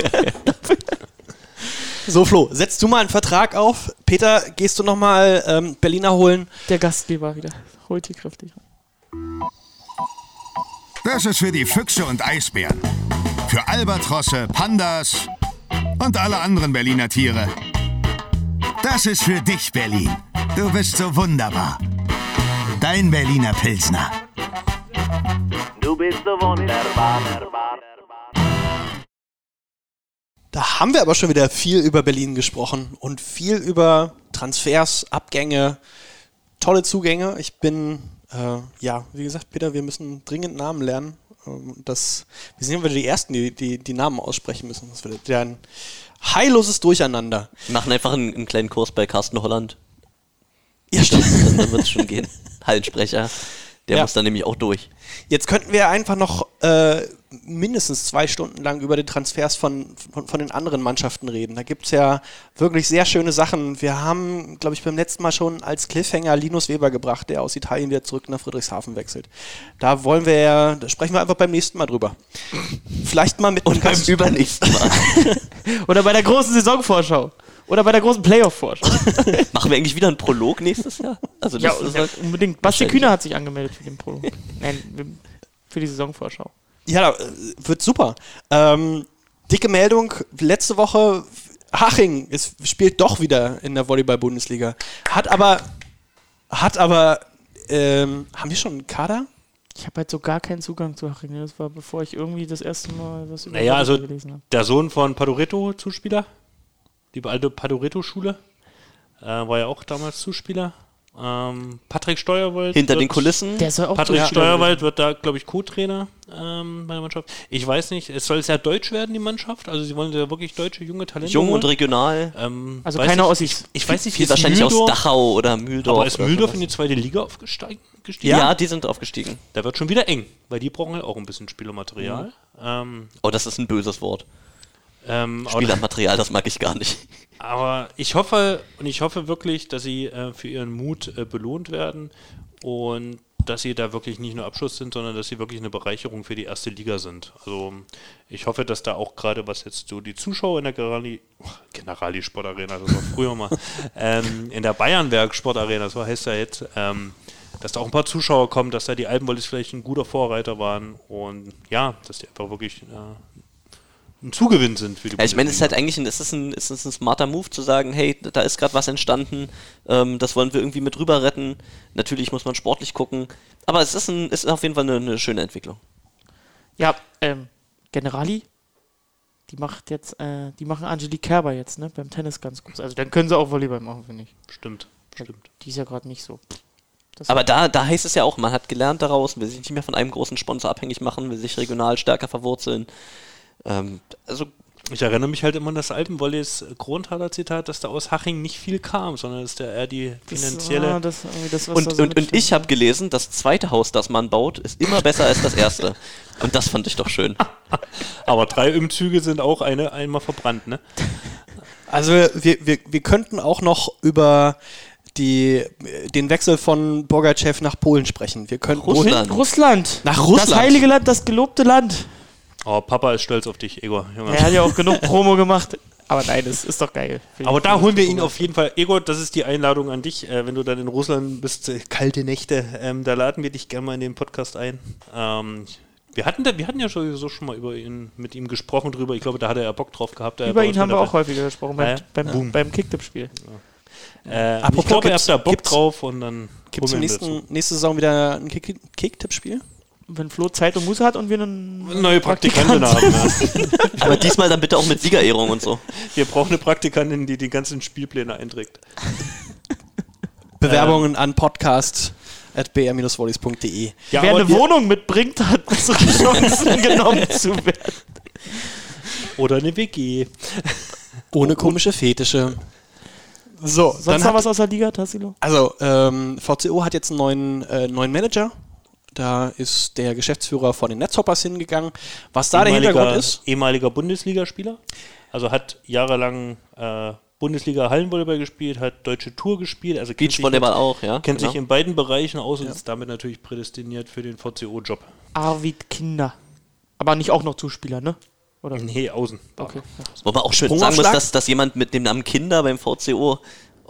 so 2.08 2.26
Flo, 2.26 2.49
setzt 2.51 2.82
du 2.82 2.88
mal 2.88 3.01
einen 3.01 3.10
Vertrag 3.10 3.56
auf. 3.56 3.93
Peter, 4.06 4.43
gehst 4.56 4.80
du 4.80 4.84
noch 4.84 4.95
mal 4.95 5.43
ähm, 5.47 5.78
Berliner 5.80 6.14
holen? 6.14 6.47
Der 6.70 6.80
Gastgeber 6.80 7.36
wieder. 7.36 7.49
Holt 7.89 8.08
hier 8.08 8.16
kräftig. 8.16 8.51
Das 11.04 11.26
ist 11.26 11.39
für 11.39 11.51
die 11.51 11.66
Füchse 11.66 12.06
und 12.06 12.26
Eisbären. 12.26 12.80
Für 13.49 13.68
Albatrosse, 13.68 14.47
Pandas 14.47 15.28
und 15.99 16.18
alle 16.18 16.39
anderen 16.39 16.74
Berliner 16.74 17.10
Tiere. 17.10 17.47
Das 18.82 19.06
ist 19.06 19.24
für 19.24 19.41
dich, 19.41 19.72
Berlin. 19.72 20.16
Du 20.56 20.72
bist 20.72 20.97
so 20.97 21.16
wunderbar. 21.16 21.78
Dein 22.80 23.12
Berliner 23.12 23.54
Pilsner. 23.54 24.22
Du 25.82 25.95
bist 25.95 26.20
so 26.26 26.32
wunderbar. 26.41 27.22
Da 30.51 30.80
haben 30.80 30.93
wir 30.93 31.01
aber 31.01 31.16
schon 31.16 31.30
wieder 31.30 31.49
viel 31.49 31.80
über 31.80 32.03
Berlin 32.03 32.36
gesprochen 32.36 32.95
und 32.99 33.20
viel 33.22 33.57
über 33.57 34.16
Transfers, 34.32 35.11
Abgänge, 35.11 35.78
tolle 36.59 36.84
Zugänge. 36.84 37.36
Ich 37.39 37.55
bin, 37.55 37.99
äh, 38.32 38.57
ja, 38.80 39.05
wie 39.14 39.24
gesagt, 39.24 39.49
Peter, 39.49 39.74
wir 39.74 39.82
müssen 39.82 40.24
dringend 40.26 40.55
Namen 40.55 40.82
lernen. 40.82 41.18
Ähm, 41.47 41.76
Das, 41.86 42.26
wir 42.57 42.66
sind 42.68 42.78
ja 42.78 42.84
wieder 42.84 42.93
die 42.93 43.07
Ersten, 43.07 43.34
die, 43.34 43.51
die 43.51 43.78
die 43.80 43.93
Namen 43.93 44.20
aussprechen 44.20 44.68
müssen. 44.68 44.89
Das 44.89 45.03
wird 45.03 45.28
ja 45.28 45.41
ein 45.41 45.57
heilloses 46.24 46.80
Durcheinander. 46.80 47.49
Wir 47.68 47.74
machen 47.74 47.91
einfach 47.91 48.14
einen, 48.14 48.34
einen 48.34 48.45
kleinen 48.45 48.70
Kurs 48.70 48.91
bei 48.91 49.05
Carsten 49.07 49.41
Holland. 49.41 49.78
Ja, 50.93 51.03
stimmt. 51.03 51.26
Dann, 51.26 51.57
dann 51.57 51.72
wird 51.72 51.82
es 51.82 51.89
schon 51.89 52.05
gehen. 52.07 52.28
Hallensprecher. 52.66 53.30
Der 53.89 53.97
Ja. 53.97 54.03
muss 54.03 54.13
dann 54.13 54.23
nämlich 54.23 54.45
auch 54.45 54.55
durch. 54.55 54.89
Jetzt 55.27 55.47
könnten 55.47 55.73
wir 55.73 55.89
einfach 55.89 56.15
noch 56.15 56.47
äh, 56.61 57.01
mindestens 57.45 58.05
zwei 58.05 58.27
Stunden 58.27 58.63
lang 58.63 58.79
über 58.79 58.95
die 58.95 59.03
Transfers 59.05 59.57
von, 59.57 59.88
von, 60.13 60.25
von 60.27 60.39
den 60.39 60.51
anderen 60.51 60.81
Mannschaften 60.81 61.27
reden. 61.27 61.55
Da 61.55 61.63
gibt 61.63 61.84
es 61.86 61.91
ja 61.91 62.21
wirklich 62.55 62.88
sehr 62.88 63.03
schöne 63.03 63.34
Sachen. 63.34 63.81
Wir 63.81 64.01
haben, 64.01 64.57
glaube 64.59 64.73
ich, 64.75 64.84
beim 64.84 64.95
letzten 64.95 65.21
Mal 65.23 65.34
schon 65.34 65.61
als 65.63 65.89
Cliffhanger 65.89 66.36
Linus 66.38 66.69
Weber 66.69 66.91
gebracht, 66.91 67.29
der 67.29 67.41
aus 67.41 67.57
Italien 67.57 67.89
wieder 67.89 68.03
zurück 68.03 68.29
nach 68.29 68.39
Friedrichshafen 68.39 68.95
wechselt. 68.95 69.27
Da 69.79 70.05
wollen 70.05 70.25
wir 70.25 70.39
ja, 70.39 70.75
da 70.75 70.88
sprechen 70.88 71.13
wir 71.13 71.19
einfach 71.21 71.36
beim 71.36 71.51
nächsten 71.51 71.77
Mal 71.77 71.88
drüber. 71.88 72.15
Vielleicht 73.03 73.41
mal 73.41 73.51
mit 73.51 73.65
Und 73.65 73.81
beim 73.81 73.91
Gast- 73.91 74.07
übernächsten 74.07 74.71
Mal. 74.71 74.91
Oder 75.89 76.03
bei 76.03 76.13
der 76.13 76.23
großen 76.23 76.53
Saisonvorschau. 76.53 77.31
Oder 77.68 77.84
bei 77.84 77.91
der 77.91 78.01
großen 78.01 78.22
Playoff-Vorschau. 78.22 78.86
machen 79.53 79.72
wir 79.72 79.78
eigentlich 79.78 79.95
wieder 79.95 80.07
einen 80.07 80.18
Prolog 80.18 80.61
nächstes 80.61 80.97
Jahr? 80.97 81.18
Also 81.39 81.57
ja, 81.57 81.74
ja, 81.93 82.07
unbedingt. 82.22 82.61
Basti. 82.61 82.88
Kühner 82.88 83.09
hat 83.09 83.22
sich 83.22 83.36
angemeldet 83.36 83.76
für 83.76 83.84
den 83.84 83.97
Pro. 83.97 84.22
Nein, 84.59 85.18
für 85.70 85.80
die 85.80 85.88
Saisonvorschau. 85.88 86.51
Ja, 86.88 87.11
äh, 87.11 87.16
wird 87.64 87.82
super. 87.82 88.16
Ähm, 88.49 89.05
dicke 89.51 89.70
Meldung, 89.70 90.14
letzte 90.39 90.78
Woche 90.78 91.24
Haching 91.74 92.28
ist, 92.28 92.68
spielt 92.68 92.99
doch 93.01 93.20
wieder 93.20 93.64
in 93.64 93.76
der 93.76 93.88
Volleyball-Bundesliga. 93.88 94.76
Hat 95.09 95.28
aber, 95.30 95.61
hat 96.49 96.78
aber, 96.78 97.22
ähm, 97.70 98.28
haben 98.36 98.49
wir 98.49 98.57
schon 98.57 98.74
einen 98.74 98.88
Kader? 98.88 99.26
Ich 99.76 99.86
habe 99.86 99.97
halt 99.97 100.11
so 100.11 100.20
gar 100.20 100.39
keinen 100.39 100.61
Zugang 100.61 100.95
zu 100.95 101.09
Haching. 101.09 101.34
Das 101.34 101.57
war 101.57 101.70
bevor 101.70 102.03
ich 102.03 102.14
irgendwie 102.14 102.45
das 102.45 102.61
erste 102.61 102.93
Mal 102.93 103.26
was 103.30 103.47
über 103.47 103.57
Naja, 103.57 103.76
also 103.76 103.93
Volleyball 103.93 104.07
gelesen 104.07 104.32
habe. 104.34 104.41
der 104.51 104.64
Sohn 104.66 104.89
von 104.89 105.16
Padoretto, 105.16 105.74
Zuspieler. 105.74 106.26
Die 107.16 107.24
alte 107.24 107.49
Padoretto-Schule. 107.49 108.36
Äh, 109.22 109.26
war 109.26 109.59
ja 109.59 109.68
auch 109.68 109.84
damals 109.84 110.20
Zuspieler. 110.20 110.74
Ähm, 111.16 111.80
Patrick 111.89 112.18
Steuerwald. 112.18 112.74
hinter 112.74 112.95
den 112.95 113.07
Kulissen. 113.07 113.59
Der 113.59 113.70
soll 113.70 113.86
auch 113.86 113.95
Patrick 113.95 114.26
Steuerwald 114.26 114.82
wird 114.82 114.97
da, 114.97 115.14
glaube 115.14 115.38
ich, 115.38 115.45
Co-Trainer 115.45 116.07
ähm, 116.36 116.86
bei 116.88 116.95
der 116.95 117.01
Mannschaft. 117.01 117.32
Ich 117.51 117.66
weiß 117.68 117.91
nicht, 117.91 118.09
es 118.09 118.26
soll 118.26 118.41
sehr 118.41 118.57
deutsch 118.57 118.91
werden, 118.91 119.14
die 119.14 119.20
Mannschaft. 119.20 119.70
Also 119.70 119.84
sie 119.84 119.95
wollen 119.95 120.11
ja 120.11 120.28
wirklich 120.32 120.55
deutsche, 120.55 120.84
junge 120.84 121.05
Talente 121.05 121.32
Jung 121.32 121.49
und 121.51 121.61
holen. 121.64 121.70
regional. 121.70 122.34
ähm, 122.36 122.82
Also 122.84 122.97
weiß 122.97 123.07
keine 123.07 123.32
ich. 123.41 123.55
Ich 123.74 123.88
weiß 123.88 124.05
nicht, 124.05 124.16
Viel 124.16 124.28
wahrscheinlich 124.28 124.64
aus 124.64 124.74
Mühldorf- 124.74 124.89
Dachau 124.89 125.34
oder 125.34 125.55
Mühldorf. 125.55 125.97
Aber 125.99 126.07
ist 126.07 126.18
Mühldorf 126.18 126.55
in 126.55 126.61
die 126.61 126.68
zweite 126.68 126.95
Liga 126.95 127.22
aufgestiegen? 127.22 127.78
Ja. 128.22 128.55
die 128.55 128.66
sind 128.66 128.88
aufgestiegen. 128.88 129.38
Da 129.53 129.64
wird 129.64 129.78
schon 129.78 129.89
wieder 129.89 130.09
eng, 130.09 130.26
weil 130.49 130.59
die 130.59 130.72
brauchen 130.72 130.95
halt 130.95 131.03
auch 131.03 131.16
ein 131.16 131.28
bisschen 131.28 131.47
Spielermaterial. 131.47 132.34
Ähm, 132.59 133.09
Oh, 133.22 133.30
das 133.30 133.45
ist 133.45 133.59
ein 133.59 133.68
böses 133.68 134.01
Wort. 134.01 134.26
Ähm, 135.08 135.47
Spielermaterial, 135.49 136.18
das 136.18 136.30
mag 136.30 136.47
ich 136.47 136.60
gar 136.60 136.76
nicht. 136.76 136.97
Aber 137.39 137.89
ich 137.97 138.16
hoffe 138.16 138.62
und 138.80 138.86
ich 138.86 139.01
hoffe 139.01 139.28
wirklich, 139.28 139.68
dass 139.68 139.84
sie 139.84 140.08
äh, 140.08 140.34
für 140.34 140.47
ihren 140.47 140.72
Mut 140.72 141.18
äh, 141.18 141.26
belohnt 141.26 141.72
werden 141.72 142.10
und 142.64 143.20
dass 143.45 143.62
sie 143.62 143.76
da 143.76 143.91
wirklich 143.91 144.20
nicht 144.20 144.36
nur 144.36 144.45
Abschluss 144.45 144.78
sind, 144.78 144.93
sondern 144.93 145.16
dass 145.16 145.28
sie 145.28 145.39
wirklich 145.39 145.60
eine 145.60 145.70
Bereicherung 145.70 146.24
für 146.24 146.36
die 146.36 146.45
erste 146.45 146.70
Liga 146.70 146.97
sind. 146.99 147.34
Also 147.45 147.74
ich 148.30 148.47
hoffe, 148.47 148.66
dass 148.66 148.84
da 148.84 148.93
auch 148.93 149.16
gerade 149.16 149.47
was 149.47 149.66
jetzt 149.66 149.89
so 149.89 150.01
die 150.01 150.16
Zuschauer 150.16 150.60
in 150.60 150.64
der 150.64 150.74
Generali, 150.74 151.22
oh, 151.39 151.49
Generali 151.74 152.22
Sportarena, 152.22 152.78
das 152.78 152.93
war 152.93 153.01
früher 153.14 153.36
mal, 153.36 153.49
ähm, 153.95 154.49
in 154.51 154.64
der 154.64 154.74
Bayernwerk 154.74 155.36
Sportarena, 155.36 155.89
so 155.89 156.06
heißt 156.06 156.28
er 156.28 156.39
jetzt, 156.39 156.66
ähm, 156.76 157.14
dass 157.60 157.72
da 157.72 157.80
auch 157.80 157.86
ein 157.86 157.91
paar 157.91 158.06
Zuschauer 158.06 158.49
kommen, 158.49 158.72
dass 158.72 158.86
da 158.86 158.95
die 158.95 159.08
Alpenwollis 159.08 159.45
vielleicht 159.45 159.74
ein 159.74 159.84
guter 159.84 160.06
Vorreiter 160.06 160.60
waren 160.60 160.95
und 161.08 161.54
ja, 161.70 161.95
dass 162.08 162.20
die 162.20 162.28
einfach 162.28 162.49
wirklich 162.49 162.84
äh, 162.84 163.32
ein 164.24 164.32
Zugewinn 164.32 164.78
sind 164.78 164.97
für 164.97 165.09
die 165.09 165.17
Ja, 165.17 165.24
ich 165.24 165.36
meine, 165.36 165.49
es 165.49 165.57
ist 165.57 165.61
halt 165.61 165.74
eigentlich 165.74 165.97
ein, 165.97 166.05
es 166.05 166.19
ist 166.19 166.32
ein, 166.32 166.53
es 166.53 166.71
ist 166.71 166.86
ein 166.86 166.91
smarter 166.91 167.28
Move 167.28 167.49
zu 167.49 167.61
sagen, 167.61 167.91
hey, 167.93 168.17
da 168.21 168.41
ist 168.41 168.57
gerade 168.57 168.74
was 168.74 168.88
entstanden, 168.88 169.49
ähm, 169.88 170.17
das 170.17 170.36
wollen 170.36 170.53
wir 170.53 170.61
irgendwie 170.61 170.82
mit 170.82 170.97
rüber 170.97 171.24
retten. 171.24 171.57
Natürlich 171.93 172.32
muss 172.32 172.45
man 172.45 172.55
sportlich 172.55 172.93
gucken, 172.93 173.28
aber 173.65 173.82
es 173.82 173.93
ist, 173.95 174.07
ein, 174.07 174.32
es 174.32 174.45
ist 174.45 174.49
auf 174.49 174.63
jeden 174.63 174.76
Fall 174.76 174.86
eine, 174.86 174.95
eine 174.95 175.19
schöne 175.19 175.41
Entwicklung. 175.41 175.78
Ja, 176.78 176.95
ähm, 177.21 177.47
Generali, 177.91 178.43
die 179.49 179.57
macht 179.57 179.91
jetzt, 179.91 180.19
äh, 180.19 180.51
die 180.57 180.65
machen 180.65 180.86
Angelique 180.86 181.21
Kerber 181.21 181.51
jetzt, 181.51 181.78
ne, 181.78 181.91
beim 181.93 182.09
Tennis 182.09 182.39
ganz 182.39 182.63
gut. 182.63 182.80
Also 182.80 182.95
dann 182.95 183.11
können 183.11 183.30
sie 183.30 183.38
auch 183.38 183.51
Volleyball 183.51 183.82
machen, 183.82 184.05
finde 184.05 184.24
ich. 184.24 184.36
Stimmt, 184.49 184.88
stimmt. 185.13 185.49
Die 185.61 185.69
ist 185.69 185.76
ja 185.76 185.84
gerade 185.84 186.07
nicht 186.07 186.24
so. 186.24 186.39
Das 187.15 187.30
Aber 187.30 187.43
da, 187.43 187.67
da 187.67 187.86
heißt 187.86 188.05
es 188.05 188.15
ja 188.15 188.24
auch, 188.24 188.38
man 188.38 188.51
hat 188.51 188.67
gelernt 188.69 189.01
daraus, 189.01 189.38
will 189.39 189.47
sich 189.47 189.59
nicht 189.59 189.71
mehr 189.71 189.84
von 189.84 189.93
einem 189.93 190.09
großen 190.09 190.38
Sponsor 190.38 190.71
abhängig 190.71 190.99
machen, 190.99 191.30
will 191.30 191.38
sich 191.38 191.57
regional 191.57 191.97
stärker 191.97 192.28
verwurzeln. 192.28 192.88
Ähm, 193.66 193.99
also 194.28 194.45
Ich 194.91 195.01
erinnere 195.01 195.30
mich 195.30 195.43
halt 195.43 195.56
immer 195.56 195.70
an 195.70 195.76
das 195.76 195.91
Alpenwolleys 195.91 196.66
Kronthaler 196.78 197.32
Zitat, 197.32 197.70
dass 197.70 197.80
da 197.80 197.88
aus 197.88 198.12
Haching 198.12 198.41
nicht 198.41 198.60
viel 198.60 198.80
kam, 198.80 199.16
sondern 199.16 199.41
dass 199.41 199.56
der 199.56 199.74
eher 199.74 199.88
die 199.88 200.14
das, 200.30 200.41
finanzielle. 200.41 200.99
das, 200.99 201.22
das, 201.51 201.70
was 201.70 201.78
und, 201.78 201.95
so 201.95 202.04
und, 202.04 202.18
und 202.18 202.36
ich 202.36 202.51
habe 202.51 202.68
gelesen, 202.68 203.10
das 203.10 203.32
zweite 203.32 203.72
Haus, 203.72 203.93
das 203.93 204.10
man 204.10 204.30
baut, 204.30 204.60
ist 204.60 204.82
immer 204.82 205.01
besser 205.01 205.26
als 205.26 205.41
das 205.41 205.54
erste. 205.54 205.95
Und 206.41 206.54
das 206.54 206.68
fand 206.68 206.88
ich 206.88 206.97
doch 206.97 207.08
schön. 207.08 207.38
aber 208.26 208.45
drei 208.45 208.78
Umzüge 208.78 209.22
sind 209.22 209.39
auch 209.39 209.62
eine 209.62 209.93
einmal 209.93 210.22
verbrannt, 210.22 210.68
ne? 210.68 210.80
Also 211.89 212.12
wir, 212.12 212.58
wir, 212.66 212.80
wir 212.89 213.01
könnten 213.01 213.39
auch 213.39 213.62
noch 213.62 213.93
über 214.01 214.58
die, 215.18 215.64
den 216.16 216.30
Wechsel 216.30 216.58
von 216.58 217.06
Bogachev 217.06 217.62
nach 217.64 217.80
Polen 217.80 218.06
sprechen. 218.06 218.49
Wir 218.49 218.58
könnten 218.58 218.84
Russland. 218.84 219.32
Russland. 219.32 220.01
Nach 220.04 220.20
Russland. 220.20 220.49
Das 220.49 220.56
heilige 220.58 220.88
Land, 220.88 221.08
das 221.08 221.24
gelobte 221.24 221.64
Land. 221.64 222.08
Oh, 222.66 222.82
Papa 222.82 223.14
ist 223.14 223.22
stolz 223.24 223.45
auf 223.47 223.57
dich, 223.57 223.84
Egor. 223.84 224.05
Junge. 224.18 224.36
Er 224.38 224.43
hat 224.43 224.53
ja 224.53 224.61
auch 224.64 224.74
genug 224.74 225.01
Promo 225.01 225.36
gemacht. 225.36 225.78
Aber 226.07 226.24
nein, 226.24 226.43
das 226.45 226.66
ist 226.66 226.82
doch 226.82 226.91
geil. 226.93 227.22
Aber 227.45 227.59
da 227.61 227.80
holen 227.80 227.95
wir 227.97 228.03
ihn 228.05 228.20
auf 228.20 228.39
jeden 228.39 228.53
Fall. 228.53 228.72
Egor, 228.76 229.01
das 229.01 229.20
ist 229.20 229.36
die 229.36 229.45
Einladung 229.45 229.89
an 229.89 230.01
dich. 230.01 230.30
Äh, 230.30 230.45
wenn 230.45 230.53
du 230.55 230.64
dann 230.64 230.78
in 230.80 230.88
Russland 230.88 231.41
bist, 231.41 231.70
äh, 231.70 231.80
kalte 231.89 232.24
Nächte, 232.24 232.66
ähm, 232.82 233.03
da 233.03 233.14
laden 233.14 233.41
wir 233.43 233.49
dich 233.49 233.68
gerne 233.70 233.86
mal 233.86 233.93
in 233.95 233.99
den 234.01 234.14
Podcast 234.16 234.55
ein. 234.57 234.80
Ähm, 235.16 235.66
wir, 236.14 236.26
hatten 236.26 236.43
da, 236.43 236.57
wir 236.57 236.68
hatten 236.68 236.80
ja 236.80 236.89
sowieso 236.89 237.30
schon 237.30 237.47
mal 237.47 237.55
über 237.55 237.74
ihn, 237.76 238.11
mit 238.18 238.36
ihm 238.36 238.47
gesprochen 238.47 238.91
drüber. 238.91 239.16
Ich 239.16 239.22
glaube, 239.22 239.39
da 239.39 239.47
hat 239.47 239.57
er 239.57 239.64
ja 239.64 239.72
Bock 239.72 239.91
drauf 239.93 240.14
gehabt. 240.14 240.41
Über 240.41 240.64
ihn 240.66 240.78
haben 240.78 240.89
wir 240.89 240.99
auch 240.99 241.14
häufiger 241.14 241.45
gesprochen 241.45 241.78
beim, 241.78 241.97
Ja, 241.97 242.03
beim, 242.14 242.28
Boom. 242.28 242.51
beim 242.51 242.72
Kicktipp-Spiel. 242.72 243.30
Äh, 244.26 244.55
Apropos, 244.61 244.84
ich 244.84 244.88
glaube, 244.88 245.09
er 245.09 245.16
hat 245.16 245.30
da 245.30 245.38
Bock 245.38 245.64
drauf 245.64 246.03
und 246.03 246.22
dann 246.22 246.49
Gibt 246.72 246.88
es 246.88 246.93
nächste 247.49 247.74
Saison 247.76 247.95
wieder 247.97 248.36
ein 248.36 248.47
Kick- 248.49 248.80
Kick-Tipp-Spiel? 248.95 249.61
Wenn 250.08 250.30
Flo 250.30 250.49
Zeit 250.49 250.76
und 250.78 250.86
Muße 250.86 251.04
hat 251.04 251.16
und 251.16 251.30
wir 251.30 251.41
einen 251.41 252.01
Neue 252.01 252.20
Praktikantin 252.20 252.86
haben. 252.86 253.12
Ja. 253.12 253.66
Aber 254.01 254.18
diesmal 254.18 254.49
dann 254.49 254.60
bitte 254.60 254.78
auch 254.78 254.86
mit 254.86 255.01
Siegerehrung 255.01 255.49
und 255.49 255.62
so. 255.62 255.80
Wir 256.16 256.26
brauchen 256.26 256.49
eine 256.49 256.58
Praktikantin, 256.58 257.26
die 257.26 257.38
die 257.38 257.49
ganzen 257.49 257.82
Spielpläne 257.82 258.36
einträgt. 258.36 258.80
Bewerbungen 260.60 261.16
an 261.16 261.34
podcast 261.34 262.14
at 262.56 262.74
br-volleys.de. 262.74 263.91
Ja, 264.12 264.22
Wer 264.22 264.32
aber 264.32 264.39
eine 264.41 264.49
Wohnung 264.49 264.88
mitbringt, 264.88 265.39
hat 265.39 265.66
bessere 265.70 265.97
Chancen 266.06 266.82
genommen 266.82 267.30
zu 267.30 267.49
werden. 267.66 267.93
Oder 269.38 269.58
eine 269.58 269.76
WG. 269.76 270.28
Ohne 271.32 271.56
komische 271.56 271.91
Fetische. 271.91 272.56
So, 273.62 273.91
Sonst 273.91 274.08
dann 274.08 274.20
noch 274.20 274.28
hat, 274.28 274.34
was 274.36 274.47
aus 274.47 274.58
der 274.58 274.68
Liga, 274.68 274.91
Tassilo? 274.91 275.36
also 275.39 275.74
ähm, 275.80 276.38
VCO 276.38 276.84
hat 276.84 276.93
jetzt 276.93 277.12
einen 277.12 277.18
neuen, 277.18 277.64
äh, 277.64 277.88
neuen 277.88 278.12
Manager. 278.12 278.51
Da 279.14 279.49
ist 279.57 279.97
der 279.97 280.16
Geschäftsführer 280.16 280.74
von 280.74 280.89
den 280.89 280.99
Netzhoppers 280.99 281.43
hingegangen. 281.43 281.91
Was 282.34 282.49
da 282.49 282.64
der 282.64 282.74
Hintergrund 282.74 283.16
ist, 283.16 283.41
Ehemaliger 283.45 283.89
Bundesligaspieler. 283.89 284.78
Also 285.32 285.51
hat 285.51 285.78
jahrelang 285.86 286.57
äh, 286.76 287.14
Bundesliga 287.39 287.89
Hallenvolleyball 287.89 288.38
gespielt, 288.38 288.80
hat 288.80 289.05
deutsche 289.05 289.36
Tour 289.36 289.59
gespielt. 289.59 289.99
Also 289.99 290.14
kennt 290.14 290.32
sich 290.32 290.38
Beachvolleyball 290.38 290.72
mit- 290.72 290.78
auch, 290.78 291.01
ja. 291.03 291.20
Kennt 291.20 291.39
genau. 291.39 291.51
sich 291.51 291.57
in 291.57 291.68
beiden 291.68 291.95
Bereichen 291.95 292.39
aus 292.39 292.61
und 292.61 292.68
ist 292.68 292.88
damit 292.88 293.07
natürlich 293.07 293.41
prädestiniert 293.43 294.09
für 294.09 294.22
den 294.22 294.38
VCO-Job. 294.38 294.99
Arvid 295.34 295.89
Kinder. 295.89 296.34
Aber 296.99 297.16
nicht 297.16 297.32
auch 297.32 297.43
noch 297.43 297.55
Zuspieler, 297.55 297.99
ne? 297.99 298.16
Oder? 298.61 298.78
Nee, 298.78 299.09
außen. 299.09 299.39
Okay. 299.57 299.82
Ja. 299.97 300.03
Wo 300.24 300.32
man 300.32 300.43
auch 300.43 300.53
schön 300.53 300.70
sagen 300.80 300.95
muss, 300.95 301.11
dass, 301.11 301.32
dass 301.32 301.47
jemand 301.47 301.76
mit 301.76 301.93
dem 301.93 302.03
Namen 302.03 302.24
Kinder 302.24 302.64
beim 302.64 302.78
VCO 302.78 303.39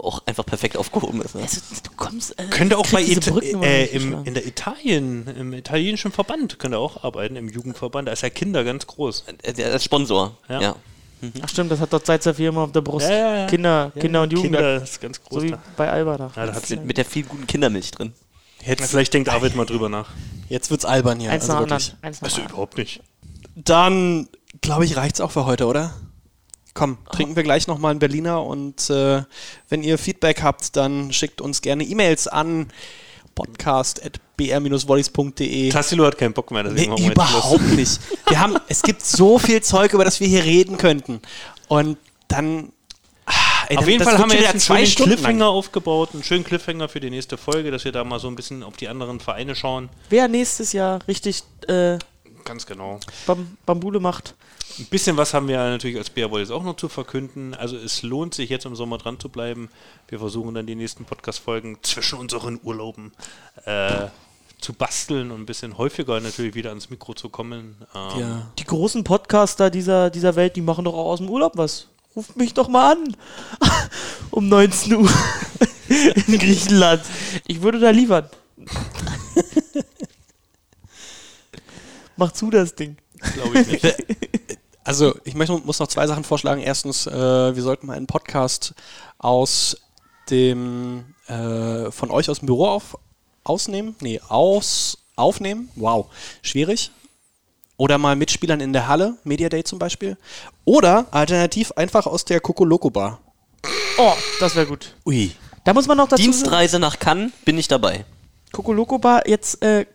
auch 0.04 0.22
einfach 0.26 0.46
perfekt 0.46 0.78
aufgehoben 0.78 1.22
ist. 1.22 1.36
Ne? 1.36 1.42
Also, 1.42 1.62
du 1.84 1.92
kommst. 1.96 2.38
Äh, 2.40 2.46
Könnte 2.50 2.78
auch 2.78 2.88
bei 2.88 3.02
Ita 3.02 3.38
äh, 3.62 3.86
im, 3.86 4.24
in 4.26 4.34
der 4.34 4.46
Italien, 4.46 5.28
im 5.28 5.54
italienischen 5.54 6.12
Verband 6.12 6.60
könnte 6.60 6.78
auch 6.78 7.04
arbeiten, 7.04 7.36
im 7.36 7.50
Jugendverband. 7.50 8.08
Da 8.08 8.12
ist 8.14 8.22
ja 8.24 8.30
Kinder 8.30 8.64
ganz 8.64 8.86
groß. 8.88 9.26
Äh, 9.44 9.54
Der 9.54 9.72
als 9.72 9.84
Sponsor. 9.84 10.38
Ja. 10.50 10.62
Ja. 10.62 10.76
Ach 11.42 11.48
stimmt, 11.48 11.72
das 11.72 11.80
hat 11.80 11.94
dort 11.94 12.06
seit 12.06 12.22
sehr 12.22 12.34
viel 12.34 12.48
immer 12.50 12.62
auf 12.62 12.72
der 12.74 12.82
Brust. 12.82 13.08
Ja, 13.08 13.16
ja, 13.16 13.36
ja. 13.38 13.48
Kinder, 13.48 13.92
Ja, 13.96 14.02
Kinder 14.02 14.24
und 14.24 14.34
Jugend. 14.34 14.52
Kinder 14.56 14.84
ist 14.84 15.00
ganz 15.00 15.22
groß. 15.24 15.40
so 15.40 15.44
wie 15.44 15.52
da. 15.52 15.64
bei 15.78 15.90
Alba 15.90 16.18
da. 16.18 16.32
Ja, 16.36 16.48
da 16.48 16.62
Mit, 16.70 16.86
mit 16.86 16.98
der 16.98 17.06
viel 17.06 17.24
guten 17.24 17.48
Kindermilch 17.48 17.92
drin. 17.92 18.12
jetzt, 18.66 18.90
vielleicht 18.92 19.14
denkt 19.14 19.30
Arvid 19.30 19.56
mal 19.56 19.66
drüber 19.66 19.88
nach. 19.88 20.10
jetzt 20.50 20.70
wird's 20.70 20.84
albern 20.84 21.22
hier. 21.22 21.32
Eins 21.32 21.50
also 21.50 21.54
nach 21.54 21.70
wirklich. 21.70 21.96
Eins 22.02 22.22
nach 22.22 22.30
Also 22.30 22.42
überhaupt 22.42 22.78
nicht. 22.78 23.02
Dann, 23.56 24.28
glaube 24.62 24.84
ich, 24.84 24.98
reicht's 24.98 25.22
auch 25.22 25.32
für 25.32 25.46
heute, 25.46 25.66
oder? 25.68 25.94
Komm, 26.74 26.98
trinken 27.12 27.36
wir 27.36 27.44
gleich 27.44 27.68
nochmal 27.68 27.92
einen 27.92 28.00
Berliner 28.00 28.42
und 28.44 28.90
äh, 28.90 29.22
wenn 29.70 29.84
ihr 29.84 30.00
Feedback 30.00 30.42
habt, 30.42 30.76
dann 30.76 31.14
schickt 31.14 31.40
uns 31.42 31.62
gerne 31.62 31.84
E-Mails 31.84 32.28
an 32.28 32.70
podcast.br-volleys.de. 33.36 35.70
Tassilo 35.70 36.06
hat 36.06 36.18
keinen 36.18 36.34
Bock 36.34 36.52
mehr, 36.52 36.64
Nee, 36.64 36.70
deswegen 36.72 36.92
machen 36.92 37.04
wir 37.04 37.10
jetzt 37.10 37.18
Schluss. 37.22 37.30
überhaupt 37.30 37.64
nicht. 37.76 38.00
Wir 38.28 38.40
haben, 38.40 38.58
es 38.68 38.82
gibt 38.82 39.04
so 39.06 39.40
viel 39.40 39.62
Zeug, 39.62 39.94
über 39.94 40.06
das 40.06 40.20
wir 40.20 40.28
hier 40.28 40.44
reden 40.44 40.78
könnten. 40.78 41.22
Und 41.68 41.98
dann. 42.28 42.72
ah, 43.26 43.32
ey, 43.70 43.78
Auf 43.78 43.88
jeden 43.88 44.04
Fall 44.04 44.18
haben 44.18 44.32
wir 44.32 44.40
jetzt 44.40 44.52
einen 44.52 44.60
zwei 44.60 44.76
schönen 44.78 44.88
Stunden 44.88 45.12
Cliffhanger 45.16 45.46
lang. 45.46 45.54
aufgebaut, 45.54 46.10
einen 46.14 46.24
schönen 46.24 46.44
Cliffhanger 46.44 46.90
für 46.90 47.00
die 47.00 47.10
nächste 47.10 47.38
Folge, 47.38 47.72
dass 47.72 47.86
wir 47.86 47.92
da 47.92 48.04
mal 48.04 48.20
so 48.20 48.28
ein 48.28 48.36
bisschen 48.36 48.64
auf 48.64 48.78
die 48.78 48.88
anderen 48.88 49.20
Vereine 49.20 49.56
schauen. 49.56 49.90
Wer 50.10 50.28
nächstes 50.28 50.74
Jahr 50.74 51.00
richtig 51.08 51.44
äh, 51.68 51.98
Ganz 52.46 52.66
genau. 52.66 53.00
Bam 53.26 53.58
Bambule 53.66 54.02
macht. 54.02 54.36
Ein 54.80 54.86
bisschen 54.86 55.18
was 55.18 55.34
haben 55.34 55.48
wir 55.48 55.58
natürlich 55.58 55.98
als 55.98 56.10
BR 56.10 56.30
jetzt 56.40 56.52
auch 56.52 56.64
noch 56.64 56.76
zu 56.76 56.90
verkünden. 56.90 57.54
Also 57.54 57.78
es 57.78 58.02
lohnt 58.02 58.34
sich 58.34 58.50
jetzt 58.50 58.66
im 58.66 58.76
Sommer 58.76 58.98
dran 58.98 59.20
zu 59.20 59.30
bleiben. 59.30 59.70
Wir 60.08 60.18
versuchen 60.20 60.56
dann 60.56 60.66
die 60.66 60.76
nächsten 60.76 61.06
Podcast-Folgen 61.06 61.78
zwischen 61.84 62.18
unseren 62.18 62.60
Urlauben 62.64 63.12
äh, 63.66 64.08
zu 64.60 64.74
basteln 64.74 65.30
und 65.30 65.42
ein 65.42 65.46
bisschen 65.46 65.78
häufiger 65.78 66.20
natürlich 66.20 66.56
wieder 66.56 66.70
ans 66.70 66.90
Mikro 66.90 67.14
zu 67.14 67.30
kommen. 67.30 67.76
Ähm, 67.94 68.20
Ja. 68.20 68.52
Die 68.58 68.64
großen 68.64 69.04
Podcaster 69.04 69.70
dieser, 69.70 70.10
dieser 70.10 70.36
Welt, 70.36 70.56
die 70.56 70.62
machen 70.62 70.86
doch 70.86 70.94
auch 70.94 71.12
aus 71.12 71.20
dem 71.20 71.30
Urlaub 71.30 71.56
was. 71.56 71.88
Ruft 72.16 72.36
mich 72.36 72.54
doch 72.54 72.68
mal 72.68 72.94
an. 72.94 73.18
um 74.32 74.48
19 74.50 74.96
Uhr 74.96 75.10
in 76.28 76.40
Griechenland. 76.40 77.04
Ich 77.46 77.62
würde 77.62 77.80
da 77.80 77.92
liefern. 77.92 78.28
Mach 82.16 82.32
zu 82.32 82.50
das 82.50 82.74
Ding. 82.76 82.98
Glaube 83.34 83.60
ich 83.62 83.68
nicht. 83.68 83.96
Also, 84.86 85.16
ich 85.24 85.34
möchte, 85.34 85.58
muss 85.60 85.80
noch 85.80 85.88
zwei 85.88 86.08
Sachen 86.08 86.26
vorschlagen. 86.26 86.60
Erstens, 86.60 87.08
äh, 87.08 87.56
wir 87.56 87.64
sollten 87.64 87.88
mal 87.88 87.96
einen 87.96 88.06
Podcast 88.06 88.74
aus 89.18 89.78
dem, 90.30 91.06
äh, 91.28 91.90
von 91.90 92.12
euch 92.12 92.30
aus 92.30 92.40
dem 92.40 92.48
Büro 92.48 92.68
auf, 92.68 92.98
ausnehmen. 93.46 93.96
Nee, 94.02 94.20
aus, 94.28 94.98
aufnehmen. 95.16 95.70
Wow, 95.76 96.08
schwierig. 96.42 96.92
Oder 97.78 97.98
mal 97.98 98.16
Mitspielern 98.16 98.60
in 98.60 98.74
der 98.74 98.88
Halle, 98.88 99.18
Media 99.24 99.50
Day 99.50 99.64
zum 99.64 99.80
Beispiel. 99.80 100.18
Oder 100.66 101.06
alternativ 101.12 101.72
einfach 101.74 102.06
aus 102.06 102.26
der 102.26 102.40
Kokoloko 102.40 102.90
Bar. 102.90 103.20
Oh, 103.98 104.14
das 104.40 104.56
wäre 104.56 104.68
gut. 104.68 104.96
Ui. 105.06 105.32
Da 105.64 105.74
muss 105.74 105.88
man 105.88 105.98
noch 105.98 106.10
dazu 106.10 106.22
Dienstreise 106.22 106.78
nach 106.78 107.00
Cannes 107.00 107.32
bin 107.46 107.58
ich 107.58 107.68
dabei. 107.68 108.06
Kokoloko 108.52 109.00
Bar, 109.00 109.28
jetzt, 109.28 109.64
äh, 109.64 109.86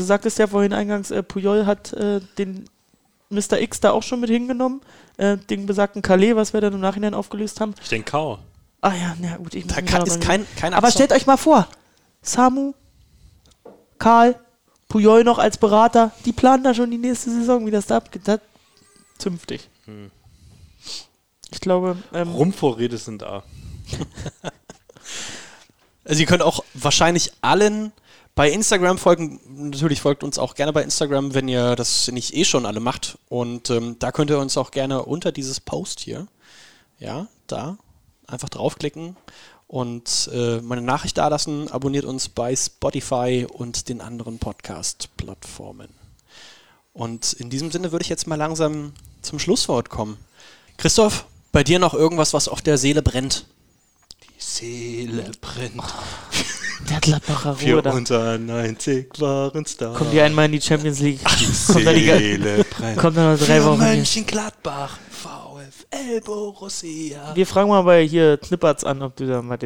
du 0.00 0.04
sagtest 0.04 0.38
ja 0.38 0.46
vorhin 0.46 0.72
eingangs, 0.72 1.10
äh, 1.10 1.22
Puyol 1.22 1.66
hat 1.66 1.92
äh, 1.92 2.20
den 2.38 2.64
Mr. 3.28 3.60
X 3.60 3.80
da 3.80 3.92
auch 3.92 4.02
schon 4.02 4.20
mit 4.20 4.30
hingenommen. 4.30 4.80
Äh, 5.16 5.36
den 5.36 5.66
besagten 5.66 6.02
Calais, 6.02 6.34
was 6.34 6.52
wir 6.52 6.60
dann 6.60 6.72
im 6.72 6.80
Nachhinein 6.80 7.14
aufgelöst 7.14 7.60
haben. 7.60 7.74
Ich 7.82 7.88
denke 7.88 8.10
Kau. 8.10 8.38
Ah 8.80 8.94
ja, 8.94 9.14
na 9.20 9.36
gut, 9.36 9.54
ich 9.54 9.66
muss 9.66 9.74
Da 9.74 9.82
kann, 9.82 10.04
da 10.04 10.12
ist 10.12 10.20
kein, 10.20 10.46
kein 10.56 10.72
Aber 10.72 10.90
stellt 10.90 11.12
euch 11.12 11.26
mal 11.26 11.36
vor, 11.36 11.68
Samu, 12.22 12.72
Karl, 13.98 14.34
Puyol 14.88 15.22
noch 15.22 15.38
als 15.38 15.58
Berater, 15.58 16.12
die 16.24 16.32
planen 16.32 16.64
da 16.64 16.72
schon 16.72 16.90
die 16.90 16.98
nächste 16.98 17.30
Saison, 17.30 17.66
wie 17.66 17.70
das 17.70 17.86
da 17.86 17.98
abgeht. 17.98 18.22
Das 18.24 18.40
zünftig. 19.18 19.68
Ich 21.50 21.60
glaube, 21.60 21.98
ähm, 22.14 22.30
Rumvorrede 22.30 22.96
sind 22.96 23.22
da. 23.22 23.44
Also 26.02 26.22
ihr 26.22 26.26
könnt 26.26 26.42
auch 26.42 26.64
wahrscheinlich 26.74 27.32
allen 27.40 27.92
bei 28.40 28.50
Instagram 28.50 28.96
folgen. 28.96 29.38
Natürlich 29.48 30.00
folgt 30.00 30.24
uns 30.24 30.38
auch 30.38 30.54
gerne 30.54 30.72
bei 30.72 30.82
Instagram, 30.82 31.34
wenn 31.34 31.46
ihr 31.46 31.76
das 31.76 32.10
nicht 32.10 32.34
eh 32.34 32.46
schon 32.46 32.64
alle 32.64 32.80
macht. 32.80 33.18
Und 33.28 33.68
ähm, 33.68 33.96
da 33.98 34.12
könnt 34.12 34.30
ihr 34.30 34.38
uns 34.38 34.56
auch 34.56 34.70
gerne 34.70 35.02
unter 35.02 35.30
dieses 35.30 35.60
Post 35.60 36.00
hier, 36.00 36.26
ja, 36.98 37.26
da 37.48 37.76
einfach 38.26 38.48
draufklicken 38.48 39.14
und 39.66 40.30
äh, 40.32 40.62
meine 40.62 40.80
Nachricht 40.80 41.18
da 41.18 41.28
lassen. 41.28 41.70
Abonniert 41.70 42.06
uns 42.06 42.30
bei 42.30 42.56
Spotify 42.56 43.46
und 43.46 43.90
den 43.90 44.00
anderen 44.00 44.38
Podcast-Plattformen. 44.38 45.90
Und 46.94 47.34
in 47.34 47.50
diesem 47.50 47.70
Sinne 47.70 47.92
würde 47.92 48.04
ich 48.04 48.08
jetzt 48.08 48.26
mal 48.26 48.36
langsam 48.36 48.94
zum 49.20 49.38
Schlusswort 49.38 49.90
kommen. 49.90 50.16
Christoph, 50.78 51.26
bei 51.52 51.62
dir 51.62 51.78
noch 51.78 51.92
irgendwas, 51.92 52.32
was 52.32 52.48
auf 52.48 52.62
der 52.62 52.78
Seele 52.78 53.02
brennt? 53.02 53.44
Seele 54.40 55.30
brennt. 55.40 55.82
der 56.88 57.00
Gladbacher 57.00 57.54
Für 57.54 57.74
Ruhe 57.74 57.82
da. 57.82 57.90
unser 57.92 58.38
90 58.38 59.08
waren 59.18 59.66
Star. 59.66 59.94
Kommt 59.94 60.12
die 60.12 60.20
einmal 60.20 60.46
in 60.46 60.52
die 60.52 60.60
Champions 60.60 61.00
League. 61.00 61.20
kommt, 61.66 61.86
da 61.86 61.92
die, 61.92 62.06
brennt. 62.06 62.98
kommt 62.98 63.16
dann 63.16 63.32
noch 63.32 63.38
drei 63.38 63.62
Wochen. 63.64 63.84
hier. 63.84 63.96
Mönchengladbach, 63.96 64.98
VfL 65.10 66.20
Borussia. 66.24 67.32
Wir 67.34 67.46
fragen 67.46 67.68
mal 67.68 67.82
bei 67.82 68.06
hier 68.06 68.38
Knipperts 68.38 68.82
an, 68.84 69.02
ob 69.02 69.14
du 69.16 69.26
da 69.26 69.42
mal 69.42 69.58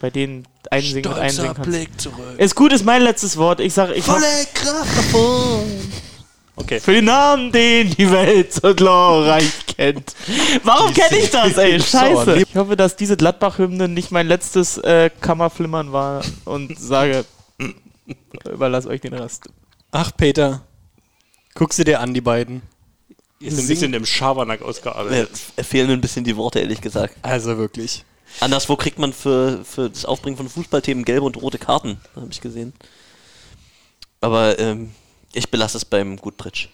bei 0.00 0.10
denen 0.10 0.48
einsingen 0.70 1.12
und 1.12 1.18
einsingen 1.18 1.54
kannst. 1.54 1.70
Blick 1.70 2.00
zurück. 2.00 2.38
Ist 2.38 2.54
gut, 2.54 2.72
ist 2.72 2.84
mein 2.84 3.02
letztes 3.02 3.36
Wort. 3.36 3.60
Ich 3.60 3.74
sage, 3.74 3.92
ich 3.94 4.04
Volle 4.04 4.24
Kraft 4.54 4.96
davon. 4.96 5.62
Okay. 6.54 6.80
für 6.80 6.92
den 6.92 7.06
Namen, 7.06 7.50
den 7.50 7.90
die 7.90 8.10
Welt 8.10 8.52
so 8.52 8.74
glorreich 8.74 9.61
kennt. 9.82 10.14
Warum 10.62 10.92
kenne 10.94 11.18
ich 11.18 11.30
das, 11.30 11.56
ey? 11.58 11.80
Scheiße. 11.80 12.36
Ich 12.36 12.54
hoffe, 12.54 12.76
dass 12.76 12.96
diese 12.96 13.16
Gladbach-Hymne 13.16 13.88
nicht 13.88 14.10
mein 14.10 14.26
letztes 14.26 14.78
äh, 14.78 15.10
Kammerflimmern 15.20 15.92
war 15.92 16.22
und 16.44 16.78
sage, 16.78 17.24
überlass 18.50 18.86
euch 18.86 19.00
den 19.00 19.14
Rest. 19.14 19.48
Ach, 19.90 20.12
Peter, 20.16 20.62
guck 21.54 21.72
sie 21.72 21.84
dir 21.84 22.00
an, 22.00 22.14
die 22.14 22.20
beiden. 22.20 22.62
Ist 23.40 23.58
ein 23.58 23.66
bisschen 23.66 23.92
im 23.92 24.06
Schabernack 24.06 24.60
Mir 24.60 24.66
ausgearbeitet. 24.66 25.30
fehlen 25.62 25.90
ein 25.90 26.00
bisschen 26.00 26.22
die 26.22 26.36
Worte, 26.36 26.60
ehrlich 26.60 26.80
gesagt. 26.80 27.16
Also 27.22 27.58
wirklich. 27.58 28.04
Anderswo 28.40 28.76
kriegt 28.76 28.98
man 29.00 29.12
für, 29.12 29.64
für 29.64 29.90
das 29.90 30.04
Aufbringen 30.04 30.36
von 30.36 30.48
Fußballthemen 30.48 31.04
gelbe 31.04 31.26
und 31.26 31.36
rote 31.36 31.58
Karten, 31.58 32.00
habe 32.14 32.28
ich 32.30 32.40
gesehen. 32.40 32.72
Aber 34.20 34.58
ähm, 34.60 34.92
ich 35.32 35.50
belasse 35.50 35.76
es 35.76 35.84
beim 35.84 36.16
Gutbridge. 36.16 36.68